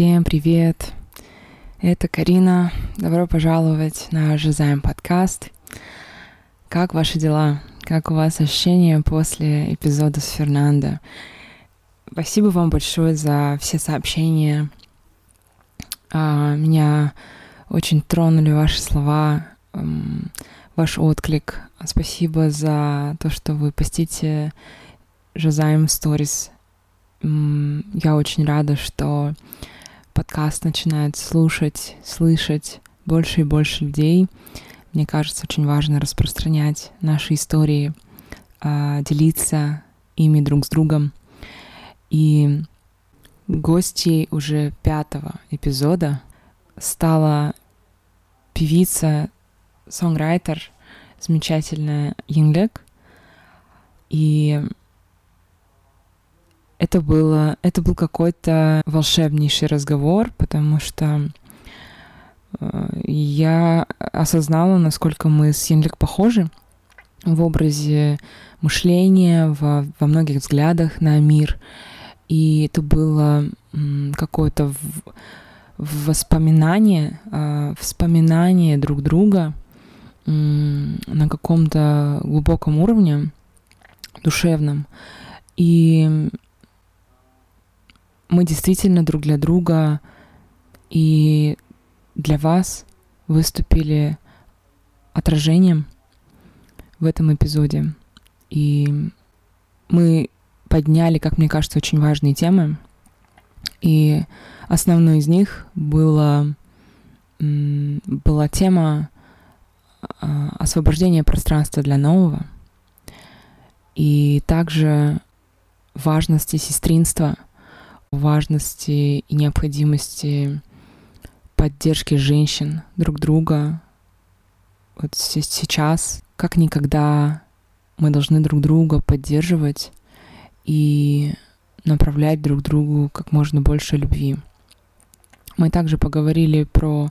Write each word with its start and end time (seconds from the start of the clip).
Всем 0.00 0.24
привет! 0.24 0.94
Это 1.82 2.08
Карина. 2.08 2.72
Добро 2.96 3.26
пожаловать 3.26 4.08
на 4.12 4.38
Жизаем 4.38 4.80
подкаст. 4.80 5.50
Как 6.70 6.94
ваши 6.94 7.18
дела? 7.18 7.60
Как 7.82 8.10
у 8.10 8.14
вас 8.14 8.40
ощущения 8.40 9.02
после 9.02 9.74
эпизода 9.74 10.22
с 10.22 10.30
Фернандо? 10.30 11.00
Спасибо 12.10 12.46
вам 12.46 12.70
большое 12.70 13.14
за 13.14 13.58
все 13.60 13.78
сообщения. 13.78 14.70
А, 16.10 16.56
меня 16.56 17.12
очень 17.68 18.00
тронули 18.00 18.52
ваши 18.52 18.80
слова, 18.80 19.48
ваш 20.76 20.98
отклик. 20.98 21.60
Спасибо 21.84 22.48
за 22.48 23.18
то, 23.20 23.28
что 23.28 23.52
вы 23.52 23.70
постите 23.70 24.54
Жизаем 25.34 25.84
Stories 25.84 26.52
я 27.22 28.16
очень 28.16 28.46
рада, 28.46 28.76
что 28.76 29.34
подкаст 30.12 30.64
начинает 30.64 31.16
слушать, 31.16 31.96
слышать 32.04 32.80
больше 33.06 33.40
и 33.40 33.44
больше 33.44 33.84
людей. 33.84 34.26
Мне 34.92 35.06
кажется, 35.06 35.44
очень 35.44 35.66
важно 35.66 36.00
распространять 36.00 36.92
наши 37.00 37.34
истории, 37.34 37.92
а, 38.60 39.02
делиться 39.02 39.82
ими 40.16 40.40
друг 40.40 40.66
с 40.66 40.68
другом. 40.68 41.12
И 42.10 42.62
гостьей 43.48 44.28
уже 44.30 44.72
пятого 44.82 45.34
эпизода 45.50 46.22
стала 46.76 47.54
певица, 48.52 49.30
сонграйтер, 49.88 50.70
замечательная 51.20 52.14
Йинлек. 52.28 52.82
И 54.08 54.62
это 56.80 57.02
было, 57.02 57.58
это 57.60 57.82
был 57.82 57.94
какой-то 57.94 58.80
волшебнейший 58.86 59.68
разговор, 59.68 60.32
потому 60.38 60.80
что 60.80 61.28
э, 62.58 62.88
я 63.04 63.86
осознала, 63.98 64.78
насколько 64.78 65.28
мы 65.28 65.52
с 65.52 65.66
Янлик 65.66 65.98
похожи 65.98 66.48
в 67.26 67.42
образе 67.42 68.18
мышления, 68.62 69.48
во, 69.48 69.86
во 70.00 70.06
многих 70.06 70.38
взглядах 70.40 71.02
на 71.02 71.20
мир. 71.20 71.58
И 72.28 72.64
это 72.64 72.80
было 72.80 73.44
какое-то 74.16 74.72
воспоминание, 75.76 77.20
э, 77.30 77.74
вспоминание 77.78 78.78
друг 78.78 79.02
друга 79.02 79.52
на 80.24 81.28
каком-то 81.28 82.20
глубоком 82.22 82.78
уровне, 82.78 83.32
душевном. 84.22 84.86
И 85.56 86.30
мы 88.30 88.44
действительно 88.44 89.04
друг 89.04 89.22
для 89.22 89.36
друга 89.36 90.00
и 90.88 91.58
для 92.14 92.38
вас 92.38 92.86
выступили 93.26 94.16
отражением 95.12 95.86
в 97.00 97.06
этом 97.06 97.34
эпизоде. 97.34 97.92
И 98.48 99.10
мы 99.88 100.30
подняли, 100.68 101.18
как 101.18 101.38
мне 101.38 101.48
кажется, 101.48 101.78
очень 101.78 102.00
важные 102.00 102.34
темы. 102.34 102.78
И 103.80 104.22
основной 104.68 105.18
из 105.18 105.26
них 105.26 105.66
было, 105.74 106.54
была 107.40 108.48
тема 108.48 109.10
а, 110.20 110.54
освобождения 110.58 111.24
пространства 111.24 111.82
для 111.82 111.98
нового 111.98 112.46
и 113.96 114.42
также 114.46 115.20
важности 115.94 116.56
сестринства— 116.56 117.36
важности 118.12 119.24
и 119.28 119.34
необходимости 119.36 120.60
поддержки 121.54 122.16
женщин 122.16 122.82
друг 122.96 123.20
друга. 123.20 123.80
Вот 124.96 125.14
сейчас, 125.14 126.22
как 126.34 126.56
никогда, 126.56 127.42
мы 127.98 128.10
должны 128.10 128.40
друг 128.40 128.60
друга 128.60 129.00
поддерживать 129.00 129.92
и 130.64 131.34
направлять 131.84 132.42
друг 132.42 132.62
другу 132.62 133.10
как 133.10 133.30
можно 133.30 133.60
больше 133.60 133.96
любви. 133.96 134.36
Мы 135.56 135.70
также 135.70 135.96
поговорили 135.96 136.64
про 136.64 137.10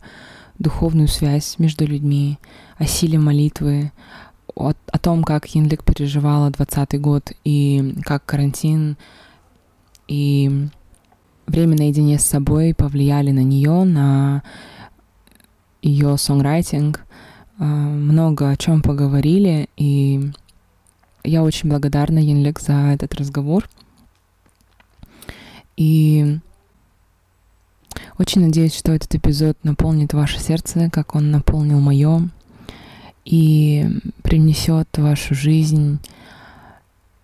духовную 0.58 1.08
связь 1.08 1.59
между 1.59 1.86
людьми, 1.86 2.38
о 2.78 2.86
силе 2.86 3.18
молитвы, 3.18 3.94
о, 4.54 4.74
о 4.92 5.00
том, 5.00 5.24
как 5.24 5.48
Йинлик 5.56 5.86
переживала 5.86 6.50
20 6.50 7.00
год 7.00 7.32
и 7.46 7.96
как 8.04 8.26
карантин 8.26 8.98
и 10.09 10.68
время 11.50 11.78
наедине 11.78 12.20
с 12.20 12.26
собой 12.26 12.74
повлияли 12.74 13.32
на 13.32 13.44
нее, 13.44 13.84
на 13.84 14.44
ее 15.82 16.18
сонграйтинг. 16.18 17.06
Много 17.58 18.50
о 18.50 18.56
чем 18.56 18.82
поговорили, 18.82 19.68
и 19.76 20.32
я 21.24 21.44
очень 21.44 21.70
благодарна 21.70 22.20
Янлек 22.20 22.59
за 22.59 22.74
этот 22.94 23.16
разговор. 23.16 23.70
И 25.76 26.40
очень 28.18 28.42
надеюсь, 28.42 28.76
что 28.78 28.94
этот 28.94 29.14
эпизод 29.16 29.58
наполнит 29.64 30.14
ваше 30.14 30.40
сердце, 30.40 30.90
как 30.90 31.16
он 31.16 31.32
наполнил 31.32 31.80
мое, 31.80 32.30
и 33.26 33.88
принесет 34.24 34.88
в 34.94 35.02
вашу 35.02 35.36
жизнь 35.36 36.00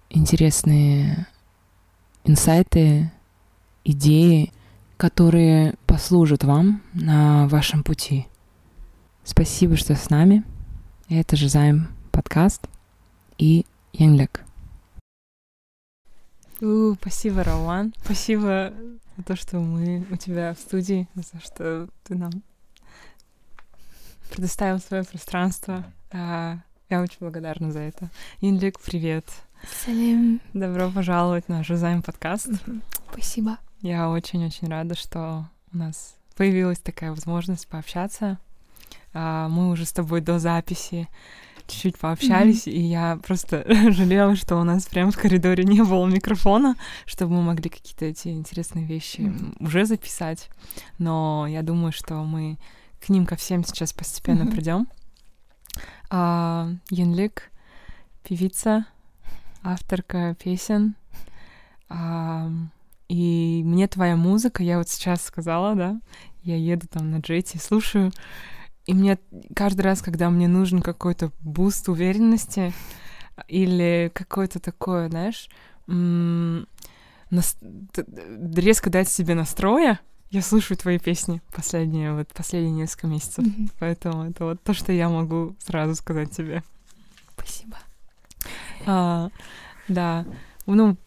интересные 0.09 1.27
инсайты, 2.23 3.11
идеи, 3.85 4.51
которые 4.97 5.75
послужат 5.85 6.43
вам 6.43 6.81
на 6.93 7.47
вашем 7.47 7.83
пути. 7.83 8.27
Спасибо, 9.23 9.77
что 9.77 9.95
с 9.95 10.09
нами. 10.09 10.43
Это 11.07 11.35
же 11.35 11.47
Займ 11.47 11.87
подкаст 12.11 12.67
и 13.37 13.65
Янглек. 13.93 14.43
У, 16.61 16.95
спасибо, 16.95 17.43
Роман. 17.43 17.93
Спасибо 18.03 18.73
за 19.17 19.23
то, 19.23 19.35
что 19.35 19.59
мы 19.59 20.05
у 20.09 20.15
тебя 20.15 20.53
в 20.53 20.59
студии, 20.59 21.07
за 21.15 21.23
то, 21.23 21.39
что 21.41 21.89
ты 22.03 22.15
нам 22.15 22.31
предоставил 24.31 24.79
свое 24.79 25.03
пространство. 25.03 25.85
А, 26.11 26.59
я 26.89 27.01
очень 27.01 27.17
благодарна 27.19 27.71
за 27.71 27.79
это. 27.79 28.09
Инлик, 28.41 28.79
привет. 28.79 29.25
Салим. 29.83 30.41
Добро 30.53 30.89
пожаловать 30.89 31.49
на 31.49 31.63
Жизаем 31.63 32.01
подкаст. 32.01 32.49
Спасибо. 33.11 33.57
Я 33.81 34.09
очень-очень 34.09 34.67
рада, 34.67 34.95
что 34.95 35.49
у 35.73 35.77
нас 35.77 36.15
появилась 36.35 36.79
такая 36.79 37.11
возможность 37.11 37.67
пообщаться. 37.67 38.39
А, 39.13 39.47
мы 39.47 39.69
уже 39.69 39.85
с 39.85 39.91
тобой 39.91 40.21
до 40.21 40.39
записи 40.39 41.07
чуть-чуть 41.67 41.97
пообщались, 41.97 42.67
mm-hmm. 42.67 42.71
и 42.71 42.81
я 42.81 43.19
просто 43.25 43.65
жалела, 43.91 44.35
что 44.35 44.57
у 44.57 44.63
нас 44.63 44.85
прямо 44.85 45.11
в 45.11 45.17
коридоре 45.17 45.63
не 45.63 45.83
было 45.83 46.05
микрофона, 46.05 46.75
чтобы 47.05 47.35
мы 47.35 47.41
могли 47.41 47.69
какие-то 47.69 48.05
эти 48.05 48.27
интересные 48.29 48.85
вещи 48.85 49.21
mm-hmm. 49.21 49.65
уже 49.65 49.85
записать. 49.85 50.49
Но 50.97 51.47
я 51.47 51.63
думаю, 51.63 51.91
что 51.91 52.15
мы 52.23 52.57
к 53.03 53.09
ним 53.09 53.25
ко 53.25 53.35
всем 53.35 53.63
сейчас 53.63 53.93
постепенно 53.93 54.43
mm-hmm. 54.43 54.51
придем. 54.51 54.87
А, 56.09 56.69
Янлик, 56.89 57.51
певица, 58.23 58.85
авторка 59.63 60.35
песен. 60.35 60.95
А, 61.89 62.49
и 63.07 63.61
мне 63.65 63.87
твоя 63.87 64.15
музыка, 64.15 64.63
я 64.63 64.77
вот 64.77 64.89
сейчас 64.89 65.23
сказала, 65.23 65.75
да, 65.75 65.99
я 66.43 66.55
еду 66.57 66.87
там 66.87 67.11
на 67.11 67.17
Jet 67.17 67.42
е, 67.42 67.59
слушаю, 67.59 68.11
и 68.85 68.93
мне 68.93 69.17
каждый 69.55 69.81
раз, 69.81 70.01
когда 70.01 70.29
мне 70.29 70.47
нужен 70.47 70.81
какой-то 70.81 71.31
boost 71.39 71.89
уверенности 71.89 72.73
или 73.47 74.11
какое-то 74.13 74.59
такое, 74.59 75.09
знаешь, 75.09 75.49
нас... 75.87 77.57
резко 78.55 78.89
дать 78.89 79.09
себе 79.09 79.33
настроя, 79.33 79.99
я 80.31 80.41
слушаю 80.41 80.77
твои 80.77 80.99
песни 80.99 81.41
последние, 81.53 82.13
вот 82.13 82.27
последние 82.29 82.73
несколько 82.73 83.07
месяцев. 83.07 83.45
Mm-hmm. 83.45 83.71
Поэтому 83.79 84.29
это 84.29 84.45
вот 84.45 84.63
то, 84.63 84.73
что 84.73 84.91
я 84.91 85.09
могу 85.09 85.55
сразу 85.59 85.95
сказать 85.95 86.31
тебе. 86.31 86.63
Спасибо. 87.37 87.77
А, 88.85 89.29
да. 89.87 90.25
Ну, 90.65 90.97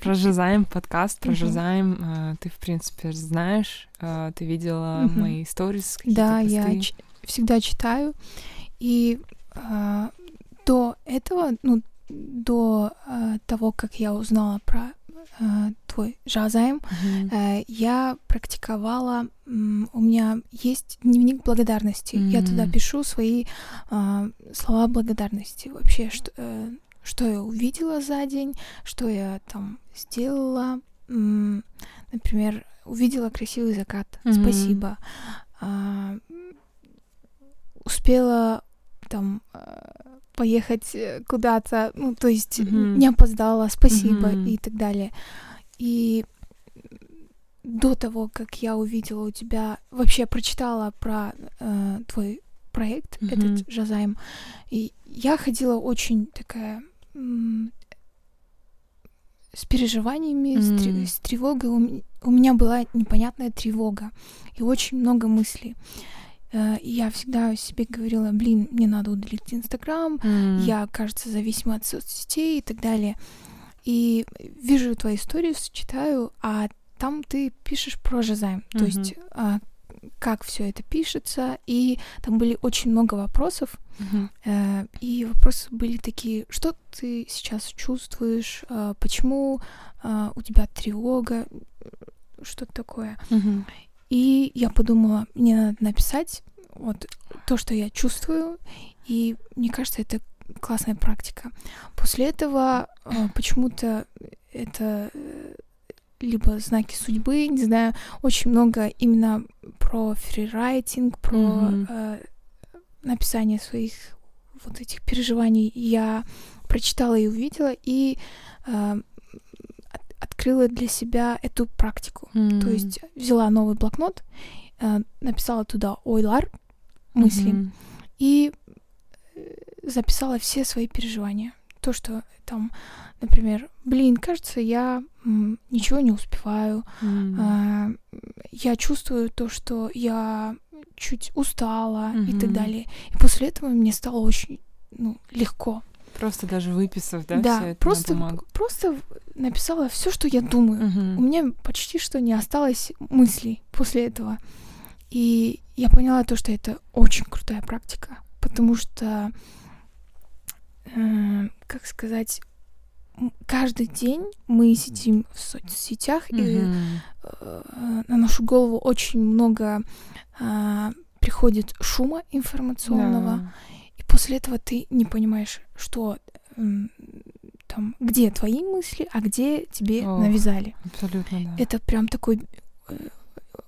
про 0.00 0.14
Жизаем 0.14 0.64
подкаст, 0.64 1.20
про 1.20 1.34
Жизаем 1.34 1.94
uh 1.94 2.36
ты, 2.40 2.50
в 2.50 2.58
принципе, 2.58 3.12
знаешь, 3.12 3.88
uh, 4.00 4.32
ты 4.32 4.44
видела 4.44 5.04
uh-huh. 5.04 5.18
мои 5.18 5.44
сторис, 5.44 5.98
Да, 6.04 6.40
посты. 6.40 6.54
я 6.54 6.80
ч- 6.80 6.94
всегда 7.24 7.60
читаю, 7.60 8.14
и 8.78 9.20
uh, 9.52 10.12
до 10.64 10.96
этого, 11.04 11.52
ну, 11.62 11.82
до 12.08 12.92
того, 13.46 13.72
как 13.72 13.96
я 13.96 14.14
узнала 14.14 14.60
про 14.64 14.92
твой 15.86 16.18
Жазаем, 16.24 16.80
uh, 17.30 17.64
я 17.66 18.16
практиковала, 18.26 19.26
у 19.46 20.00
меня 20.00 20.38
есть 20.52 20.98
дневник 21.02 21.42
благодарности, 21.42 22.16
uh-huh. 22.16 22.30
я 22.30 22.42
туда 22.42 22.68
пишу 22.70 23.02
свои 23.02 23.44
слова 23.90 24.86
благодарности 24.88 25.68
вообще, 25.68 26.10
что... 26.10 26.32
Что 27.06 27.24
я 27.24 27.40
увидела 27.40 28.00
за 28.00 28.26
день, 28.26 28.54
что 28.82 29.08
я 29.08 29.40
там 29.46 29.78
сделала. 29.94 30.80
например, 31.06 32.66
увидела 32.84 33.30
красивый 33.30 33.74
закат, 33.74 34.18
Мгм. 34.24 34.34
спасибо. 34.34 34.98
А, 35.60 36.16
успела 37.84 38.64
там 39.08 39.40
а, 39.52 40.18
поехать 40.34 40.94
э, 40.94 41.22
куда-то, 41.28 41.92
ну, 41.94 42.16
то 42.16 42.26
есть 42.26 42.58
Мгм. 42.58 42.98
не 42.98 43.06
опоздала, 43.06 43.68
спасибо 43.68 44.28
Мгм. 44.30 44.44
и 44.44 44.58
так 44.58 44.74
далее. 44.76 45.12
И 45.78 46.24
до 47.62 47.94
того, 47.94 48.28
как 48.32 48.62
я 48.62 48.76
увидела 48.76 49.28
у 49.28 49.30
тебя, 49.30 49.78
вообще 49.92 50.26
прочитала 50.26 50.90
про 50.90 51.32
э, 51.60 52.00
твой 52.08 52.40
проект, 52.72 53.22
Мгм. 53.22 53.30
этот 53.32 53.64
Жазайм, 53.72 54.18
и 54.70 54.92
я 55.04 55.36
ходила 55.36 55.76
очень 55.76 56.26
такая 56.26 56.82
с 59.52 59.64
переживаниями, 59.64 60.60
с, 60.60 60.68
тре- 60.82 60.90
М. 60.92 61.06
с 61.06 61.18
тревогой. 61.18 61.70
У, 61.70 62.02
у 62.22 62.30
меня 62.30 62.54
была 62.54 62.84
непонятная 62.92 63.50
тревога 63.50 64.10
и 64.56 64.62
очень 64.62 64.98
много 64.98 65.28
мыслей. 65.28 65.76
Э, 66.52 66.76
и 66.78 66.90
я 66.90 67.10
всегда 67.10 67.56
себе 67.56 67.86
говорила, 67.88 68.30
блин, 68.32 68.68
мне 68.70 68.86
надо 68.86 69.10
удалить 69.12 69.52
Инстаграм, 69.54 70.18
М. 70.22 70.58
я, 70.58 70.86
кажется, 70.86 71.30
зависима 71.30 71.76
от 71.76 71.86
соцсетей 71.86 72.58
и 72.58 72.62
так 72.62 72.80
далее. 72.80 73.16
И 73.84 74.26
вижу 74.40 74.94
твои 74.94 75.14
истории, 75.16 75.54
читаю, 75.72 76.32
а 76.42 76.68
там 76.98 77.22
ты 77.22 77.50
пишешь 77.64 77.98
про 78.00 78.22
Жазайм, 78.22 78.62
то 78.72 78.78
Мгм. 78.78 78.86
есть 78.86 79.14
а, 79.30 79.58
как 80.18 80.44
все 80.44 80.68
это 80.68 80.82
пишется, 80.82 81.58
и 81.66 81.98
там 82.22 82.38
были 82.38 82.58
очень 82.62 82.90
много 82.90 83.14
вопросов, 83.14 83.76
Мгм. 83.98 84.30
э, 84.44 84.86
и 85.00 85.24
вопросы 85.24 85.68
были 85.70 85.96
такие, 85.96 86.46
что 86.48 86.74
ты 86.90 87.26
сейчас 87.28 87.64
чувствуешь, 87.68 88.64
э, 88.68 88.94
почему 89.00 89.60
э, 90.02 90.30
у 90.34 90.42
тебя 90.42 90.66
тревога, 90.66 91.46
что-то 92.42 92.72
такое. 92.72 93.18
Мгм. 93.30 93.66
И 94.10 94.52
я 94.54 94.70
подумала, 94.70 95.26
мне 95.34 95.56
надо 95.56 95.76
написать 95.80 96.42
вот 96.74 97.06
то, 97.46 97.56
что 97.56 97.74
я 97.74 97.90
чувствую, 97.90 98.58
и 99.06 99.36
мне 99.56 99.70
кажется, 99.70 100.02
это 100.02 100.20
классная 100.60 100.94
практика. 100.94 101.50
После 101.96 102.26
этого 102.28 102.88
э, 103.04 103.28
почему-то 103.34 104.06
это 104.52 105.10
э, 105.12 105.54
либо 106.20 106.58
знаки 106.58 106.94
судьбы, 106.94 107.46
не 107.48 107.64
знаю, 107.64 107.94
очень 108.22 108.50
много 108.50 108.86
именно 108.86 109.44
про 109.78 110.14
фрирайтинг, 110.14 111.18
про 111.18 111.36
Мгм. 111.36 111.86
э, 111.88 112.20
написание 113.02 113.58
своих 113.58 113.92
вот 114.64 114.80
этих 114.80 115.02
переживаний 115.02 115.70
я 115.74 116.24
прочитала 116.68 117.14
и 117.18 117.26
увидела, 117.28 117.72
и 117.84 118.18
э, 118.66 119.00
от- 119.92 120.14
открыла 120.18 120.68
для 120.68 120.88
себя 120.88 121.38
эту 121.42 121.66
практику. 121.66 122.28
То 122.32 122.38
М. 122.38 122.68
есть 122.72 122.98
взяла 123.14 123.48
новый 123.50 123.74
блокнот, 123.76 124.24
э, 124.80 125.00
написала 125.20 125.64
туда 125.64 125.96
ойлар, 126.04 126.50
мысли, 127.14 127.50
Мгм. 127.52 127.72
и 128.18 128.52
э, 129.36 129.54
записала 129.82 130.38
все 130.38 130.64
свои 130.64 130.88
переживания. 130.88 131.52
То, 131.80 131.92
что 131.92 132.22
там, 132.44 132.72
например, 133.20 133.68
блин, 133.84 134.16
кажется, 134.16 134.60
я 134.60 135.02
ничего 135.70 136.00
не 136.00 136.12
успеваю, 136.12 136.84
а, 137.02 137.90
я 138.52 138.76
чувствую 138.76 139.30
то, 139.30 139.48
что 139.48 139.90
я 139.94 140.56
чуть 140.94 141.30
устала 141.34 142.12
и 142.26 142.32
так 142.38 142.52
далее. 142.52 142.86
И 143.14 143.18
после 143.18 143.48
этого 143.48 143.68
мне 143.68 143.92
стало 143.92 144.18
очень 144.18 144.60
ну, 144.90 145.18
легко. 145.30 145.82
Просто 146.18 146.46
даже 146.46 146.72
выписав, 146.72 147.26
да, 147.26 147.40
Да, 147.40 147.58
всё 147.58 147.66
это 147.68 147.78
просто, 147.80 148.14
на 148.14 148.20
бумагу. 148.20 148.44
просто 148.54 148.96
написала 149.34 149.88
все, 149.90 150.10
что 150.10 150.26
я 150.28 150.40
думаю. 150.40 150.80
У 150.82 150.86
Мгм. 150.86 151.26
меня 151.26 151.52
почти 151.62 151.98
что 151.98 152.20
не 152.20 152.32
осталось 152.32 152.92
мыслей 153.10 153.62
после 153.72 154.06
этого. 154.06 154.38
И 155.10 155.60
я 155.76 155.90
поняла 155.90 156.24
то, 156.24 156.36
что 156.36 156.52
это 156.52 156.78
очень 156.92 157.24
крутая 157.26 157.60
практика, 157.60 158.18
потому 158.40 158.74
что, 158.76 159.30
э, 160.94 161.48
как 161.66 161.86
сказать, 161.86 162.40
каждый 163.46 163.86
день 163.86 164.24
мы 164.46 164.74
сидим 164.74 165.24
в 165.32 165.38
соцсетях, 165.40 166.30
и 166.30 166.34
Мгм. 166.60 167.00
э, 167.40 168.02
на 168.08 168.16
нашу 168.16 168.44
голову 168.44 168.78
очень 168.78 169.20
много 169.20 169.82
а, 170.38 170.92
приходит 171.20 171.74
шума 171.80 172.22
информационного, 172.30 173.38
Да. 173.38 173.52
и 173.98 174.02
после 174.06 174.36
этого 174.36 174.58
ты 174.58 174.86
не 174.90 175.04
понимаешь, 175.04 175.60
что 175.76 176.18
м, 176.56 176.90
там, 177.66 177.94
где 178.00 178.30
твои 178.30 178.62
мысли, 178.62 179.08
а 179.12 179.20
где 179.20 179.66
тебе 179.66 180.06
Ох. 180.08 180.20
навязали. 180.20 180.74
Абсолютно, 180.84 181.40
да. 181.44 181.62
Это 181.62 181.78
прям 181.80 182.08
такой 182.08 182.40
э, 182.88 182.96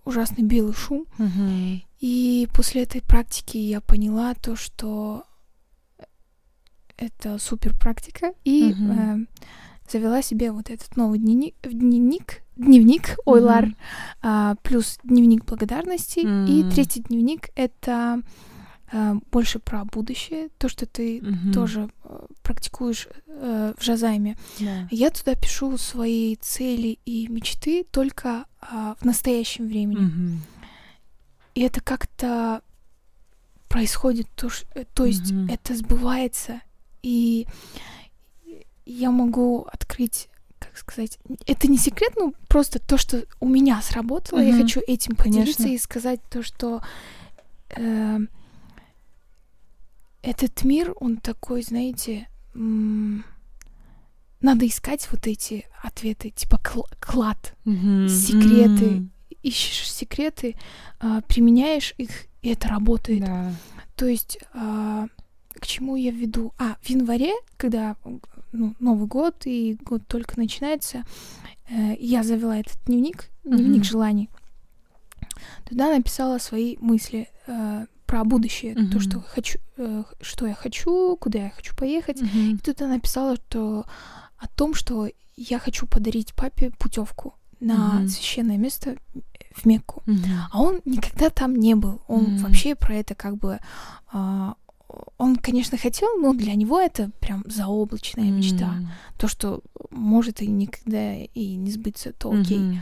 ужасный 0.04 0.44
белый 0.44 0.72
шум. 0.72 1.04
Мгм. 1.18 1.82
И 2.00 2.48
после 2.54 2.82
этой 2.84 3.02
практики 3.02 3.58
я 3.58 3.80
поняла 3.80 4.34
то, 4.34 4.56
что 4.56 5.24
это 6.98 7.38
супер 7.38 7.74
практика, 7.78 8.32
и 8.44 8.74
Мгм. 8.74 8.90
э, 8.90 9.26
завела 9.90 10.20
себе 10.22 10.52
вот 10.52 10.68
этот 10.70 10.96
новый 10.96 11.18
дневник, 11.18 11.54
дневник, 11.62 12.42
дневник 12.56 13.16
Ойлар, 13.24 13.66
Мгм. 13.66 13.76
а, 14.22 14.54
плюс 14.62 14.98
дневник 15.04 15.44
благодарности, 15.46 16.20
и 16.20 16.62
М. 16.62 16.70
третий 16.70 17.00
дневник 17.00 17.48
это 17.56 18.20
э, 18.90 19.14
больше 19.30 19.58
про 19.58 19.84
будущее, 19.84 20.48
то, 20.56 20.70
что 20.70 20.86
ты 20.86 21.20
Мгм. 21.20 21.52
тоже 21.52 21.90
э, 22.04 22.26
практикуешь 22.42 23.06
э, 23.26 23.74
в 23.76 23.84
Жазайме. 23.84 24.36
Да. 24.60 24.88
Я 24.90 25.10
туда 25.10 25.34
пишу 25.34 25.76
свои 25.76 26.36
цели 26.36 26.98
и 27.04 27.28
мечты 27.28 27.84
только 27.84 28.46
а, 28.62 28.94
в 28.98 29.04
настоящем 29.04 29.66
времени. 29.68 30.00
Мгм. 30.06 30.40
И 31.54 31.60
это 31.60 31.82
как-то 31.82 32.62
происходит, 33.68 34.26
то, 34.34 34.48
э, 34.74 34.84
то 34.94 35.04
есть 35.04 35.32
Мгм. 35.32 35.48
это 35.50 35.74
сбывается, 35.76 36.62
и 37.02 37.46
я 38.86 39.10
могу 39.10 39.62
открыть, 39.62 40.28
как 40.58 40.76
сказать, 40.78 41.18
это 41.46 41.68
не 41.68 41.76
секрет, 41.78 42.12
ну 42.16 42.34
просто 42.48 42.78
то, 42.78 42.96
что 42.96 43.24
у 43.40 43.48
меня 43.48 43.80
сработало, 43.82 44.40
я 44.40 44.52
Мгм. 44.52 44.62
хочу 44.62 44.80
этим 44.86 45.16
поделиться 45.16 45.62
Конечно. 45.64 45.74
и 45.74 45.78
сказать 45.78 46.20
то, 46.30 46.42
что 46.42 46.82
э, 47.70 48.18
этот 50.22 50.64
мир, 50.64 50.94
он 51.00 51.16
такой, 51.18 51.62
знаете, 51.62 52.28
надо 52.54 53.24
искать 54.66 55.08
вот 55.12 55.26
эти 55.26 55.66
ответы, 55.82 56.30
типа 56.30 56.58
кл- 56.58 56.86
клад, 57.00 57.54
Мгм. 57.64 58.08
секреты. 58.08 58.96
М. 58.98 59.12
ищешь 59.40 59.92
секреты, 59.92 60.56
а, 60.98 61.20
применяешь 61.22 61.94
их, 61.96 62.26
и 62.42 62.48
это 62.48 62.66
работает. 62.68 63.20
Да. 63.24 63.54
То 63.94 64.06
есть 64.06 64.38
а, 64.52 65.06
к 65.60 65.66
чему 65.66 65.96
я 65.96 66.10
веду? 66.10 66.52
А, 66.58 66.76
в 66.82 66.90
январе, 66.90 67.32
когда 67.56 67.96
ну, 68.52 68.74
Новый 68.80 69.06
год 69.06 69.42
и 69.44 69.76
год 69.84 70.06
только 70.06 70.38
начинается, 70.38 71.04
э, 71.70 71.94
я 71.98 72.22
завела 72.22 72.56
этот 72.58 72.78
дневник, 72.86 73.28
дневник 73.44 73.80
Мгм. 73.80 73.84
желаний. 73.84 74.30
Туда 75.68 75.94
написала 75.94 76.38
свои 76.38 76.76
мысли 76.80 77.28
э, 77.46 77.86
про 78.06 78.24
будущее, 78.24 78.74
то, 78.74 78.80
Мгм. 78.80 79.00
что 79.00 79.20
хочу, 79.20 79.58
э, 79.76 80.04
что 80.20 80.46
я 80.46 80.54
хочу, 80.54 81.16
куда 81.16 81.38
я 81.40 81.50
хочу 81.50 81.76
поехать. 81.76 82.22
Мгм. 82.22 82.54
И 82.54 82.56
туда 82.58 82.88
написала 82.88 83.36
то, 83.36 83.84
о 84.38 84.48
том, 84.48 84.74
что 84.74 85.08
я 85.36 85.58
хочу 85.58 85.86
подарить 85.86 86.34
папе 86.34 86.70
путевку 86.78 87.34
на 87.60 87.74
Мгм. 88.00 88.08
священное 88.08 88.56
место 88.56 88.96
в 89.54 89.66
Мекку. 89.66 90.02
Мгм. 90.06 90.24
А 90.52 90.60
он 90.62 90.80
никогда 90.84 91.28
там 91.30 91.54
не 91.54 91.74
был. 91.74 92.00
Он 92.08 92.22
Мгм. 92.24 92.36
вообще 92.38 92.74
про 92.74 92.94
это 92.94 93.14
как 93.14 93.36
бы... 93.36 93.58
а, 94.12 94.54
он, 95.18 95.36
конечно, 95.36 95.76
хотел, 95.78 96.08
но 96.18 96.32
для 96.32 96.54
него 96.54 96.80
это 96.80 97.10
прям 97.20 97.44
заоблачная 97.46 98.30
мечта. 98.30 98.76
М. 98.76 98.88
То, 99.18 99.28
что 99.28 99.62
может 99.90 100.42
и 100.42 100.46
никогда 100.46 101.14
и 101.16 101.56
не 101.56 101.70
сбыться, 101.70 102.12
то 102.12 102.32
окей. 102.32 102.58
Мгм. 102.58 102.80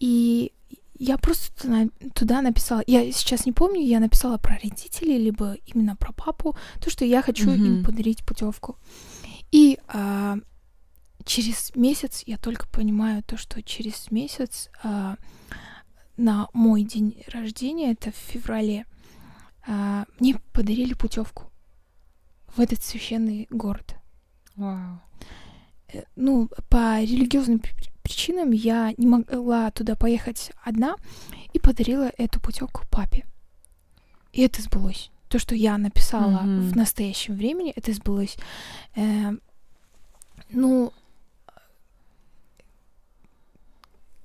И 0.00 0.52
я 0.98 1.18
просто 1.18 1.90
туда, 2.14 2.40
написала, 2.40 2.82
я 2.86 3.10
сейчас 3.12 3.46
не 3.46 3.52
помню, 3.52 3.80
я 3.82 4.00
написала 4.00 4.38
про 4.38 4.58
родителей, 4.62 5.18
либо 5.18 5.56
именно 5.66 5.96
про 5.96 6.12
папу, 6.12 6.56
то, 6.80 6.90
что 6.90 7.04
я 7.04 7.20
хочу 7.22 7.50
им 7.52 7.74
Мгм. 7.74 7.84
подарить 7.84 8.24
путевку. 8.24 8.76
И 9.52 9.78
а, 9.88 10.38
через 11.24 11.74
месяц 11.74 12.22
я 12.26 12.38
только 12.38 12.68
понимаю 12.68 13.22
то, 13.22 13.36
что 13.36 13.62
через 13.62 14.10
месяц 14.10 14.70
а, 14.82 15.16
на 16.16 16.48
мой 16.52 16.84
день 16.84 17.22
рождения, 17.26 17.92
это 17.92 18.12
в 18.12 18.16
феврале, 18.16 18.86
а, 19.66 20.04
мне 20.20 20.36
подарили 20.52 20.94
путевку 20.94 21.50
в 22.56 22.60
этот 22.60 22.82
священный 22.82 23.46
город. 23.50 23.96
Вау. 24.56 25.00
Э, 25.92 26.02
ну, 26.16 26.48
по 26.68 27.00
религиозным 27.00 27.58
при- 27.58 27.72
причинам 28.02 28.50
я 28.52 28.92
не 28.96 29.06
могла 29.06 29.70
туда 29.70 29.96
поехать 29.96 30.52
одна 30.62 30.96
и 31.52 31.58
подарила 31.58 32.10
эту 32.18 32.40
путевку 32.40 32.82
папе. 32.90 33.24
И 34.32 34.42
это 34.42 34.60
сбылось. 34.62 35.10
То, 35.28 35.38
что 35.38 35.54
я 35.54 35.78
написала 35.78 36.42
Мгм. 36.42 36.68
в 36.70 36.76
настоящем 36.76 37.34
времени, 37.34 37.72
это 37.74 37.92
сбылось. 37.92 38.36
Э, 38.94 39.32
ну, 40.50 40.92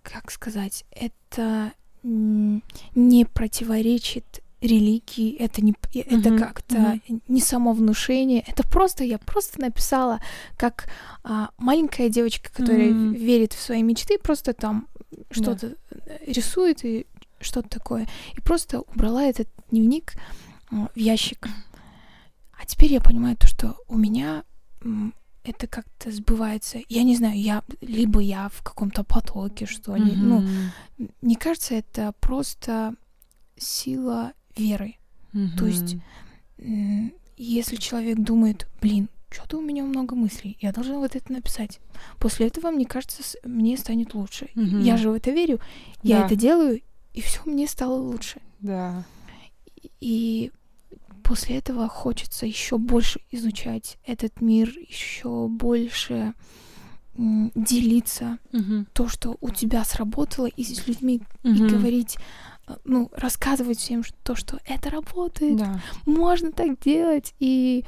как 0.03 0.31
сказать, 0.31 0.85
это 0.91 1.71
не 2.03 3.25
противоречит 3.25 4.41
религии, 4.61 5.35
это 5.37 5.61
не 5.61 5.73
это 5.93 6.29
Мгм, 6.29 6.37
как-то 6.39 6.99
не 7.27 7.41
самовнушение, 7.41 8.43
это 8.45 8.63
просто 8.67 9.03
я 9.03 9.17
просто 9.17 9.61
написала 9.61 10.19
как 10.57 10.89
а, 11.23 11.49
маленькая 11.57 12.09
девочка, 12.09 12.49
которая 12.51 12.91
Мгм. 12.93 13.13
верит 13.13 13.53
в 13.53 13.61
свои 13.61 13.83
мечты, 13.83 14.17
просто 14.17 14.53
там 14.53 14.87
что-то 15.31 15.75
э, 15.91 16.17
рисует 16.27 16.83
и 16.83 17.05
что-то 17.39 17.69
такое, 17.69 18.07
и 18.35 18.41
просто 18.41 18.81
убрала 18.81 19.23
этот 19.23 19.47
дневник 19.71 20.13
а, 20.71 20.89
в 20.93 20.97
ящик. 20.97 21.47
А 22.61 22.65
теперь 22.65 22.91
я 22.91 22.99
понимаю 22.99 23.37
то, 23.37 23.47
что 23.47 23.77
у 23.87 23.97
меня 23.97 24.43
это 25.45 25.67
как-то 25.67 26.11
сбывается. 26.11 26.79
Я 26.89 27.03
не 27.03 27.15
знаю, 27.15 27.39
я 27.39 27.63
либо 27.81 28.19
я 28.19 28.49
в 28.49 28.61
каком-то 28.61 29.03
потоке, 29.05 29.65
что 29.65 29.95
ли. 29.95 30.15
Ну, 30.17 30.41
Мгм. 30.97 31.09
мне 31.21 31.37
кажется, 31.37 31.75
это 31.75 32.13
просто 32.19 32.93
сила 33.57 34.33
веры. 34.59 34.95
то 35.57 35.65
есть 35.65 35.97
Если 37.37 37.77
человек 37.77 38.17
думает, 38.19 38.67
блин, 38.81 39.07
что-то 39.31 39.57
у 39.57 39.61
меня 39.61 39.83
много 39.83 40.15
мыслей, 40.15 40.57
я 40.59 40.71
должна 40.73 40.97
вот 40.97 41.15
это 41.15 41.31
написать. 41.31 41.79
После 42.19 42.47
этого, 42.47 42.69
мне 42.71 42.85
кажется, 42.85 43.23
мне 43.43 43.77
станет 43.77 44.13
лучше. 44.13 44.49
Мгм. 44.55 44.79
Я 44.81 44.97
же 44.97 45.09
в 45.09 45.13
это 45.13 45.31
верю, 45.31 45.59
я 46.03 46.19
Да. 46.19 46.25
это 46.25 46.35
делаю, 46.35 46.81
и 47.13 47.21
все 47.21 47.39
мне 47.45 47.67
стало 47.67 47.95
лучше. 47.99 48.41
Да. 48.59 49.05
И 50.01 50.51
после 51.23 51.57
этого 51.57 51.87
хочется 51.87 52.45
еще 52.45 52.77
больше 52.77 53.21
изучать 53.31 53.97
этот 54.05 54.41
мир, 54.41 54.67
еще 54.89 55.47
больше 55.47 56.33
делиться 57.15 58.39
Мгм. 58.51 58.87
то, 58.93 59.07
что 59.07 59.37
у 59.41 59.49
тебя 59.49 59.83
сработало, 59.83 60.47
и 60.47 60.63
с 60.63 60.87
людьми 60.87 61.21
и 61.43 61.47
Мгм. 61.49 61.67
говорить, 61.67 62.17
ну, 62.85 63.09
рассказывать 63.15 63.79
всем 63.79 64.03
то, 64.23 64.35
что 64.35 64.59
это 64.65 64.89
работает, 64.89 65.57
Да. 65.57 65.81
можно 66.05 66.51
так 66.51 66.79
делать, 66.79 67.33
и 67.39 67.85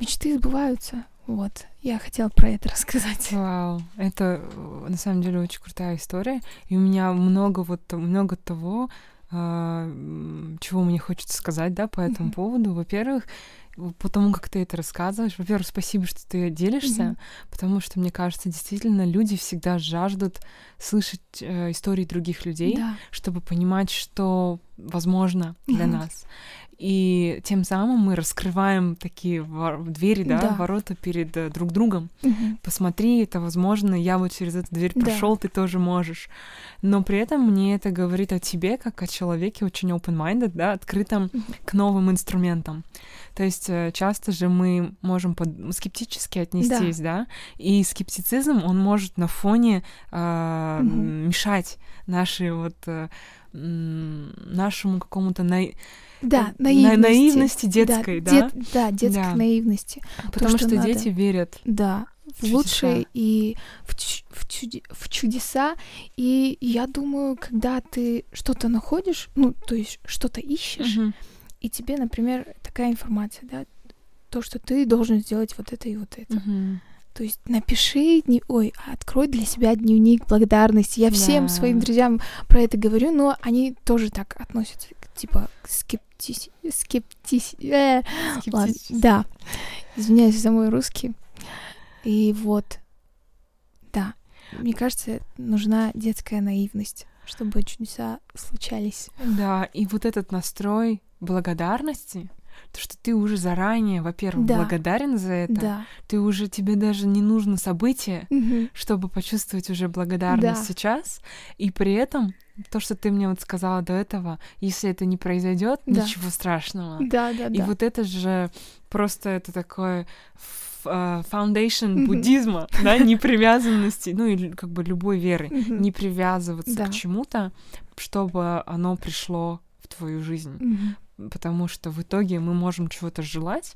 мечты 0.00 0.36
сбываются. 0.36 1.04
Вот, 1.26 1.66
я 1.82 1.98
хотела 1.98 2.30
про 2.30 2.48
это 2.48 2.70
рассказать. 2.70 3.28
Вау, 3.32 3.82
это 3.96 4.40
э, 4.42 4.86
на 4.88 4.96
самом 4.96 5.20
деле 5.22 5.40
очень 5.40 5.60
крутая 5.60 5.96
история, 5.96 6.40
и 6.68 6.76
у 6.76 6.80
меня 6.80 7.12
много 7.12 7.60
вот 7.60 7.92
много 7.92 8.36
того, 8.36 8.88
а, 9.30 9.86
чего 10.60 10.82
мне 10.82 10.98
хочется 10.98 11.36
сказать, 11.36 11.74
да, 11.74 11.86
по 11.86 12.00
этому 12.00 12.32
поводу. 12.32 12.72
Во-первых, 12.72 13.24
в- 13.78 13.92
по 13.94 14.08
тому, 14.08 14.32
как 14.32 14.48
ты 14.48 14.60
это 14.62 14.76
рассказываешь, 14.76 15.38
во-первых, 15.38 15.66
спасибо, 15.66 16.06
что 16.06 16.20
ты 16.26 16.50
делишься, 16.50 17.02
Мгм. 17.02 17.18
потому 17.50 17.80
что 17.80 18.00
мне 18.00 18.10
кажется, 18.10 18.48
действительно, 18.48 19.04
люди 19.06 19.36
всегда 19.36 19.78
жаждут 19.78 20.40
слышать 20.78 21.20
э, 21.40 21.70
истории 21.70 22.04
других 22.04 22.44
людей, 22.46 22.76
Да. 22.76 22.96
чтобы 23.10 23.40
понимать, 23.40 23.90
что 23.90 24.58
возможно 24.76 25.56
для 25.66 25.86
Мгм. 25.86 25.92
нас. 26.00 26.24
И 26.78 27.40
тем 27.42 27.64
самым 27.64 27.98
мы 27.98 28.14
раскрываем 28.14 28.94
такие 28.94 29.42
вор- 29.42 29.82
двери, 29.84 30.22
да, 30.22 30.40
Да. 30.40 30.54
ворота 30.54 30.94
перед 30.94 31.36
э, 31.36 31.48
друг 31.50 31.72
другом. 31.72 32.08
Мгм. 32.22 32.58
Посмотри, 32.62 33.22
это 33.24 33.40
возможно, 33.40 33.96
я 33.96 34.16
вот 34.16 34.30
через 34.32 34.54
эту 34.54 34.68
дверь 34.70 34.92
Да. 34.94 35.00
прошел, 35.06 35.36
ты 35.36 35.48
тоже 35.48 35.80
можешь. 35.80 36.28
Но 36.80 37.02
при 37.02 37.18
этом 37.18 37.50
мне 37.50 37.74
это 37.74 37.90
говорит 37.90 38.32
о 38.32 38.38
тебе, 38.38 38.76
как 38.78 39.02
о 39.02 39.08
человеке 39.08 39.64
очень 39.64 39.90
open-minded, 39.90 40.52
да, 40.54 40.70
открытом 40.72 41.30
Мгм. 41.32 41.44
к 41.64 41.72
новым 41.72 42.10
инструментам. 42.12 42.84
То 43.34 43.42
есть 43.42 43.68
э, 43.68 43.90
часто 43.92 44.30
же 44.30 44.48
мы 44.48 44.94
можем 45.02 45.34
под- 45.34 45.74
скептически 45.74 46.38
отнестись, 46.38 46.98
да. 47.00 47.26
и 47.56 47.82
скептицизм, 47.82 48.62
он 48.64 48.78
может 48.78 49.16
на 49.18 49.26
фоне 49.26 49.82
Мгм. 50.12 50.20
м, 50.20 51.26
мешать 51.28 51.78
нашей 52.06 52.52
вот 52.52 52.76
э, 52.86 53.08
нашему 53.52 54.98
какому-то 55.00 55.42
наи- 55.42 55.74
Да, 56.22 56.54
на- 56.58 56.64
наивности. 56.70 57.00
наивности 57.00 57.66
детской, 57.66 58.20
да, 58.20 58.30
дет- 58.30 58.72
да, 58.72 58.90
детской 58.90 59.22
Да. 59.22 59.34
наивности. 59.34 60.02
потому 60.32 60.50
что 60.58 60.66
что, 60.68 60.74
надо. 60.76 60.92
дети 60.92 61.08
верят. 61.08 61.60
Да, 61.64 62.06
в 62.26 62.40
Чудеса. 62.40 62.56
лучшее 62.56 63.06
и 63.14 63.56
в, 63.84 63.94
чу- 63.96 64.24
в, 64.30 64.46
чуде- 64.48 64.82
в 64.90 65.08
чудеса. 65.08 65.76
И 66.16 66.58
я 66.60 66.86
думаю, 66.86 67.36
когда 67.40 67.80
ты 67.80 68.24
что-то 68.32 68.68
находишь, 68.68 69.28
ну, 69.34 69.52
то 69.66 69.74
есть 69.74 70.00
что-то 70.04 70.40
ищешь, 70.40 70.96
Мгм. 70.96 71.14
и 71.60 71.70
тебе, 71.70 71.96
например, 71.96 72.54
такая 72.62 72.90
информация, 72.90 73.48
да, 73.48 73.64
то, 74.30 74.42
что 74.42 74.58
ты 74.58 74.84
должен 74.86 75.20
сделать 75.20 75.54
вот 75.56 75.72
это 75.72 75.88
и 75.88 75.96
вот 75.96 76.14
это. 76.16 76.34
Мгм. 76.36 76.80
То 77.18 77.24
есть 77.24 77.40
напиши, 77.48 78.20
дни... 78.20 78.44
ой, 78.46 78.72
открой 78.86 79.26
для 79.26 79.44
себя 79.44 79.74
дневник 79.74 80.28
благодарности. 80.28 81.00
Я 81.00 81.10
всем 81.10 81.48
Да. 81.48 81.52
своим 81.52 81.80
друзьям 81.80 82.20
про 82.46 82.60
это 82.60 82.78
говорю, 82.78 83.10
но 83.10 83.36
они 83.40 83.74
тоже 83.84 84.08
так 84.08 84.40
относятся, 84.40 84.86
типа, 85.16 85.50
к 85.62 85.68
скептис... 85.68 86.48
скептис... 86.72 87.56
э, 87.58 88.02
Ладно, 88.52 88.74
да. 88.90 89.24
Извиняюсь 89.96 90.38
за 90.38 90.52
мой 90.52 90.68
русский. 90.68 91.12
И 92.04 92.32
вот, 92.38 92.78
да, 93.92 94.14
мне 94.52 94.72
кажется, 94.72 95.18
нужна 95.38 95.90
детская 95.94 96.40
наивность, 96.40 97.08
чтобы 97.26 97.64
чудеса 97.64 98.20
случались. 98.36 99.10
Да, 99.24 99.64
и 99.64 99.86
вот 99.86 100.04
этот 100.04 100.30
настрой 100.30 101.02
благодарности, 101.18 102.30
то, 102.72 102.80
что 102.80 102.96
ты 103.00 103.14
уже 103.14 103.36
заранее, 103.36 104.02
во-первых, 104.02 104.46
Да. 104.46 104.56
благодарен 104.56 105.18
за 105.18 105.32
это, 105.32 105.54
Да. 105.60 105.86
ты 106.06 106.20
уже, 106.20 106.48
тебе 106.48 106.76
даже 106.76 107.06
не 107.06 107.20
нужно 107.22 107.56
событие, 107.56 108.26
Мгм. 108.30 108.70
чтобы 108.72 109.08
почувствовать 109.08 109.70
уже 109.70 109.88
благодарность 109.88 110.60
Да. 110.60 110.66
сейчас, 110.66 111.20
и 111.56 111.70
при 111.70 111.92
этом 111.94 112.34
то, 112.70 112.80
что 112.80 112.94
ты 112.96 113.10
мне 113.12 113.28
вот 113.28 113.40
сказала 113.40 113.82
до 113.82 113.92
этого, 113.92 114.38
если 114.60 114.90
это 114.90 115.04
не 115.04 115.16
произойдет, 115.16 115.80
Да. 115.86 116.02
ничего 116.02 116.28
страшного. 116.30 116.98
Да, 117.00 117.32
да, 117.32 117.46
И 117.46 117.58
да. 117.58 117.64
вот 117.64 117.82
это 117.82 118.02
же 118.04 118.50
просто 118.88 119.30
это 119.30 119.52
такое 119.52 120.06
э, 120.84 121.22
foundation 121.30 121.88
Мгм. 121.94 122.06
буддизма, 122.06 122.66
да, 122.82 122.98
непривязанности, 122.98 124.10
ну 124.10 124.26
и 124.26 124.50
как 124.50 124.70
бы 124.70 124.82
любой 124.84 125.18
веры, 125.18 125.48
Мгм. 125.50 125.82
не 125.82 125.92
привязываться 125.92 126.74
Да. 126.76 126.86
к 126.86 126.90
чему-то, 126.90 127.52
чтобы 127.96 128.62
оно 128.66 128.96
пришло 128.96 129.60
в 129.82 129.88
твою 129.88 130.22
жизнь. 130.22 130.56
Мгм. 130.58 130.96
Потому 131.30 131.66
что 131.68 131.90
в 131.90 132.00
итоге 132.00 132.38
мы 132.40 132.54
можем 132.54 132.88
чего-то 132.88 133.22
желать, 133.22 133.74